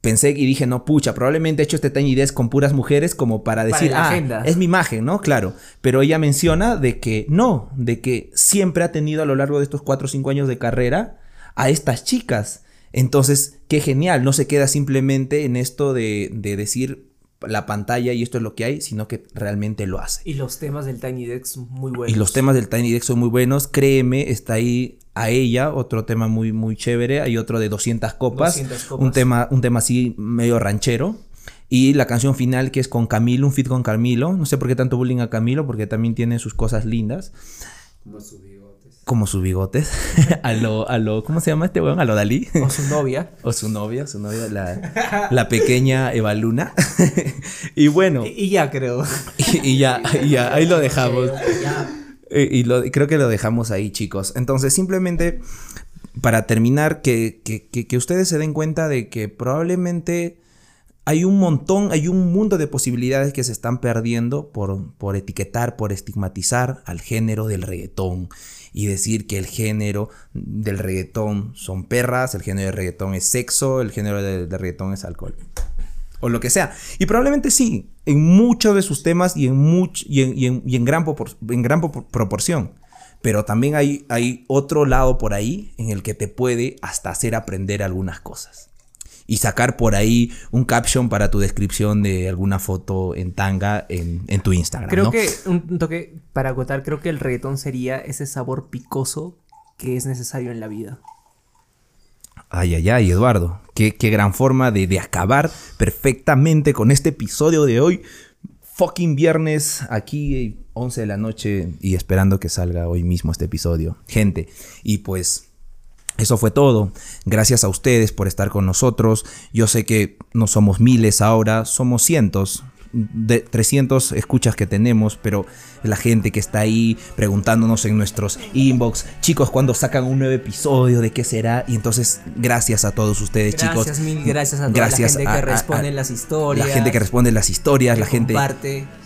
pensé 0.00 0.30
y 0.30 0.46
dije, 0.46 0.66
no, 0.66 0.84
pucha, 0.84 1.14
probablemente 1.14 1.62
he 1.62 1.64
hecho 1.64 1.76
este 1.76 1.90
Desk 1.90 2.34
con 2.34 2.50
puras 2.50 2.72
mujeres 2.72 3.14
como 3.14 3.42
para 3.42 3.64
decir, 3.64 3.92
ah, 3.94 4.42
es 4.44 4.56
mi 4.56 4.64
imagen, 4.64 5.04
¿no? 5.04 5.20
Claro. 5.20 5.54
Pero 5.80 6.02
ella 6.02 6.18
menciona 6.18 6.76
de 6.76 7.00
que 7.00 7.26
no, 7.28 7.70
de 7.76 8.00
que 8.00 8.30
siempre 8.34 8.84
ha 8.84 8.92
tenido 8.92 9.22
a 9.22 9.26
lo 9.26 9.34
largo 9.34 9.58
de 9.58 9.64
estos 9.64 9.82
4 9.82 10.06
o 10.06 10.08
5 10.08 10.30
años 10.30 10.48
de 10.48 10.58
carrera 10.58 11.18
a 11.56 11.68
estas 11.68 12.04
chicas. 12.04 12.64
Entonces, 12.92 13.58
qué 13.68 13.80
genial, 13.80 14.24
no 14.24 14.32
se 14.32 14.46
queda 14.46 14.66
simplemente 14.66 15.44
en 15.44 15.56
esto 15.56 15.92
de, 15.92 16.30
de 16.32 16.56
decir 16.56 17.07
la 17.46 17.66
pantalla 17.66 18.12
y 18.12 18.22
esto 18.22 18.38
es 18.38 18.42
lo 18.42 18.54
que 18.54 18.64
hay, 18.64 18.80
sino 18.80 19.08
que 19.08 19.24
realmente 19.34 19.86
lo 19.86 20.00
hace. 20.00 20.22
Y 20.24 20.34
los 20.34 20.58
temas 20.58 20.86
del 20.86 21.00
Tiny 21.00 21.26
Desk 21.26 21.46
son 21.46 21.68
muy 21.70 21.92
buenos. 21.92 22.14
Y 22.14 22.18
los 22.18 22.32
temas 22.32 22.54
del 22.54 22.68
Tiny 22.68 22.92
Desk 22.92 23.04
son 23.04 23.18
muy 23.18 23.28
buenos, 23.28 23.68
créeme, 23.68 24.30
está 24.30 24.54
ahí 24.54 24.98
a 25.14 25.30
ella, 25.30 25.72
otro 25.72 26.04
tema 26.04 26.28
muy, 26.28 26.52
muy 26.52 26.76
chévere, 26.76 27.20
hay 27.20 27.36
otro 27.36 27.58
de 27.58 27.68
200 27.68 28.14
copas, 28.14 28.62
Un, 28.90 29.12
tema, 29.12 29.48
un 29.50 29.60
tema 29.60 29.80
así 29.80 30.14
medio 30.16 30.58
ranchero. 30.58 31.16
Y 31.70 31.92
la 31.94 32.06
canción 32.06 32.34
final 32.34 32.70
que 32.70 32.80
es 32.80 32.88
con 32.88 33.06
Camilo, 33.06 33.46
un 33.46 33.52
fit 33.52 33.68
con 33.68 33.82
Camilo. 33.82 34.32
No 34.32 34.46
sé 34.46 34.56
por 34.56 34.68
qué 34.68 34.76
tanto 34.76 34.96
bullying 34.96 35.18
a 35.18 35.28
Camilo, 35.28 35.66
porque 35.66 35.86
también 35.86 36.14
tiene 36.14 36.38
sus 36.38 36.54
cosas 36.54 36.86
lindas. 36.86 37.32
Como. 38.02 38.18
Como 39.08 39.26
sus 39.26 39.42
bigotes. 39.42 39.90
a 40.42 40.52
lo, 40.52 40.86
a 40.86 40.98
lo, 40.98 41.24
¿cómo 41.24 41.40
se 41.40 41.50
llama 41.50 41.64
este 41.64 41.80
weón? 41.80 41.98
A 41.98 42.04
lo 42.04 42.14
Dalí. 42.14 42.46
O 42.62 42.68
su 42.68 42.82
novia. 42.88 43.30
o 43.42 43.54
su 43.54 43.70
novia, 43.70 44.06
su 44.06 44.18
novia, 44.18 44.48
la, 44.50 45.28
la 45.30 45.48
pequeña 45.48 46.12
Eva 46.12 46.34
Luna. 46.34 46.74
y 47.74 47.88
bueno. 47.88 48.26
Y, 48.26 48.50
ya 48.50 48.70
creo. 48.70 49.04
y, 49.38 49.78
ya, 49.78 50.02
y 50.22 50.28
ya, 50.28 50.52
ahí 50.52 50.66
lo 50.66 50.78
dejamos. 50.78 51.30
Eh, 52.28 52.48
y, 52.52 52.64
lo, 52.64 52.82
creo 52.90 53.06
que 53.06 53.16
lo 53.16 53.28
dejamos 53.28 53.70
ahí, 53.70 53.92
chicos. 53.92 54.34
Entonces, 54.36 54.74
simplemente 54.74 55.40
para 56.20 56.46
terminar, 56.46 57.00
que, 57.00 57.40
que, 57.42 57.96
ustedes 57.96 58.28
se 58.28 58.36
den 58.36 58.52
cuenta 58.52 58.88
de 58.88 59.08
que 59.08 59.30
probablemente 59.30 60.38
hay 61.06 61.24
un 61.24 61.38
montón, 61.38 61.92
hay 61.92 62.08
un 62.08 62.30
mundo 62.30 62.58
de 62.58 62.66
posibilidades 62.66 63.32
que 63.32 63.42
se 63.42 63.52
están 63.52 63.80
perdiendo 63.80 64.50
por, 64.50 64.92
por 64.98 65.16
etiquetar, 65.16 65.76
por 65.76 65.94
estigmatizar 65.94 66.82
al 66.84 67.00
género 67.00 67.46
del 67.46 67.62
reggaetón 67.62 68.28
y 68.72 68.86
decir 68.86 69.26
que 69.26 69.38
el 69.38 69.46
género 69.46 70.10
del 70.34 70.78
reggaetón 70.78 71.52
son 71.54 71.84
perras, 71.84 72.34
el 72.34 72.42
género 72.42 72.66
del 72.66 72.76
reggaetón 72.76 73.14
es 73.14 73.24
sexo, 73.24 73.80
el 73.80 73.90
género 73.90 74.22
del 74.22 74.50
reggaetón 74.50 74.92
es 74.92 75.04
alcohol 75.04 75.34
o 76.20 76.28
lo 76.28 76.40
que 76.40 76.50
sea. 76.50 76.74
Y 76.98 77.06
probablemente 77.06 77.50
sí, 77.50 77.90
en 78.06 78.20
muchos 78.20 78.74
de 78.74 78.82
sus 78.82 79.02
temas 79.02 79.36
y 79.36 79.46
en, 79.46 79.92
y 80.06 80.46
en, 80.76 80.84
gran, 80.84 81.04
en 81.48 81.62
gran 81.62 81.80
proporción. 81.80 82.72
Pero 83.20 83.44
también 83.44 83.74
hay, 83.74 84.06
hay 84.08 84.44
otro 84.46 84.86
lado 84.86 85.18
por 85.18 85.34
ahí 85.34 85.74
en 85.76 85.90
el 85.90 86.02
que 86.02 86.14
te 86.14 86.28
puede 86.28 86.76
hasta 86.82 87.10
hacer 87.10 87.34
aprender 87.34 87.82
algunas 87.82 88.20
cosas. 88.20 88.67
Y 89.28 89.36
sacar 89.36 89.76
por 89.76 89.94
ahí 89.94 90.32
un 90.50 90.64
caption 90.64 91.08
para 91.08 91.30
tu 91.30 91.38
descripción 91.38 92.02
de 92.02 92.28
alguna 92.28 92.58
foto 92.58 93.14
en 93.14 93.32
tanga 93.34 93.86
en, 93.88 94.40
tu 94.40 94.52
Instagram. 94.52 94.88
Creo 94.88 95.10
que, 95.10 95.28
un 95.44 95.78
toque 95.78 96.16
para 96.32 96.48
agotar, 96.48 96.82
creo 96.82 97.00
que 97.00 97.10
el 97.10 97.20
reggaetón 97.20 97.58
sería 97.58 97.98
ese 97.98 98.26
sabor 98.26 98.70
picoso 98.70 99.38
que 99.76 99.96
es 99.96 100.06
necesario 100.06 100.50
en 100.50 100.60
la 100.60 100.68
vida. 100.68 100.98
Ay, 102.48 102.74
ay, 102.74 102.88
ay, 102.88 103.10
Eduardo. 103.10 103.60
Qué, 103.74 103.90
gran 104.10 104.32
forma 104.32 104.70
de, 104.70 104.86
de, 104.86 104.98
acabar 104.98 105.50
perfectamente 105.76 106.72
con 106.72 106.90
este 106.90 107.10
episodio 107.10 107.64
de 107.64 107.80
hoy. 107.80 108.02
Fucking 108.62 109.14
viernes, 109.14 109.82
aquí 109.90 110.64
11 110.72 111.00
de 111.02 111.06
la 111.06 111.16
noche 111.16 111.74
y 111.80 111.94
esperando 111.94 112.40
que 112.40 112.48
salga 112.48 112.88
hoy 112.88 113.04
mismo 113.04 113.32
este 113.32 113.44
episodio. 113.44 113.98
Gente, 114.06 114.48
y 114.82 114.98
pues 114.98 115.47
eso 116.18 116.36
fue 116.36 116.50
todo. 116.50 116.92
Gracias 117.24 117.64
a 117.64 117.68
ustedes 117.68 118.12
por 118.12 118.26
estar 118.28 118.50
con 118.50 118.66
nosotros. 118.66 119.24
Yo 119.52 119.66
sé 119.66 119.86
que 119.86 120.18
no 120.34 120.46
somos 120.46 120.80
miles 120.80 121.22
ahora, 121.22 121.64
somos 121.64 122.02
cientos 122.02 122.64
de 122.92 123.40
300 123.40 124.12
escuchas 124.12 124.56
que 124.56 124.66
tenemos, 124.66 125.18
pero 125.20 125.46
la 125.82 125.96
gente 125.96 126.30
que 126.30 126.40
está 126.40 126.60
ahí 126.60 126.96
preguntándonos 127.16 127.84
en 127.84 127.96
nuestros 127.96 128.38
inbox, 128.52 129.06
chicos, 129.20 129.50
cuando 129.50 129.74
sacan 129.74 130.04
un 130.04 130.18
nuevo 130.18 130.34
episodio, 130.34 131.00
de 131.00 131.10
qué 131.12 131.24
será. 131.24 131.64
Y 131.68 131.74
entonces, 131.74 132.20
gracias 132.36 132.84
a 132.84 132.92
todos 132.92 133.20
ustedes, 133.20 133.56
chicos. 133.56 133.86
Gracias, 133.86 134.00
mil 134.00 134.24
gracias 134.24 134.60
a 134.60 134.72
toda 134.72 134.88
la 134.88 134.96
gente 134.96 135.24
que 135.24 135.40
responde 135.40 135.90
las 135.92 136.10
historias. 136.10 136.66
La 136.66 136.74
gente 136.74 136.90
que 136.90 136.98
responde 136.98 137.32
las 137.32 137.50
historias, 137.50 137.98
la 137.98 138.06
gente 138.06 138.34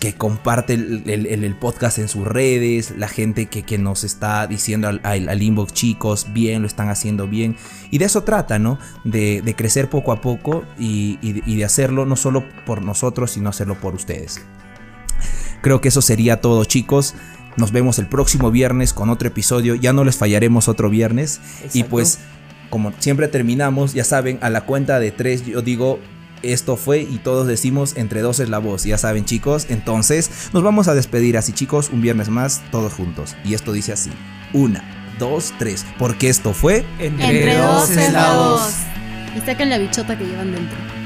que 0.01 0.15
comparte 0.15 0.75
el, 0.75 1.57
podcast 1.61 1.99
en 1.99 2.09
sus 2.09 2.27
redes, 2.27 2.95
la 2.97 3.09
gente 3.09 3.47
que, 3.47 3.63
que 3.63 3.79
nos 3.79 4.05
está 4.05 4.47
diciendo 4.47 4.89
al, 4.89 5.43
inbox, 5.43 5.73
chicos, 5.73 6.27
bien, 6.33 6.63
lo 6.63 6.69
están 6.69 6.89
haciendo 6.89 7.27
bien. 7.27 7.57
Y 7.91 7.99
de 7.99 8.07
eso 8.07 8.23
trata, 8.23 8.59
¿no? 8.59 8.79
De, 9.05 9.55
crecer 9.57 9.91
poco 9.91 10.13
a 10.13 10.21
poco 10.23 10.65
y, 10.79 11.19
y 11.21 11.57
de 11.57 11.65
hacerlo 11.65 12.07
no 12.07 12.17
solo 12.17 12.43
por 12.65 12.81
nosotros, 12.81 13.33
sino 13.33 13.51
hacerlo 13.51 13.79
por 13.83 13.95
ustedes. 13.95 14.41
Creo 15.61 15.83
que 15.83 15.89
eso 15.89 16.01
sería 16.01 16.41
todo 16.41 16.65
chicos. 16.65 17.15
Nos 17.57 17.71
vemos 17.71 17.99
el 17.99 18.07
próximo 18.07 18.51
viernes 18.51 18.95
con 18.95 19.11
otro 19.11 19.29
episodio. 19.29 19.75
Ya 19.75 19.93
no 19.93 20.05
les 20.05 20.17
fallaremos 20.17 20.69
otro 20.69 20.89
viernes. 20.89 21.41
Y 21.75 21.85
pues, 21.85 22.21
como 22.71 22.95
siempre 22.99 23.29
terminamos, 23.29 23.93
ya 23.93 24.05
saben, 24.05 24.39
a 24.41 24.49
la 24.49 24.63
cuenta 24.63 24.99
de 24.99 25.11
tres 25.11 25.45
yo 25.45 25.61
digo, 25.61 26.01
esto 26.43 26.77
fue 26.77 27.03
y 27.03 27.19
todos 27.19 27.47
decimos 27.47 27.95
entre 27.97 28.23
dos 28.23 28.41
es 28.41 28.49
la 28.49 28.59
voz. 28.59 28.85
Ya 28.85 28.97
saben 28.97 29.25
chicos. 29.25 29.67
Entonces, 29.69 30.31
nos 30.55 30.63
vamos 30.63 30.89
a 30.89 30.95
despedir 30.95 31.37
así 31.37 31.53
chicos, 31.53 31.91
un 31.91 32.01
viernes 32.01 32.29
más, 32.31 32.63
todos 32.71 32.95
juntos. 32.95 33.37
Y 33.45 33.55
esto 33.55 33.73
dice 33.73 33.93
así. 33.93 34.11
Una, 34.53 34.83
dos, 35.19 35.53
tres. 35.59 35.85
Porque 35.99 36.29
esto 36.29 36.55
fue... 36.55 36.85
Entre, 36.99 37.57
dos 37.57 37.91
es 37.91 38.13
la 38.13 38.35
voz. 38.35 38.75
Y 39.37 39.41
saquen 39.47 39.71
la 39.71 39.79
bichota 39.79 40.17
que 40.17 40.25
llevan 40.25 40.53
dentro. 40.53 41.02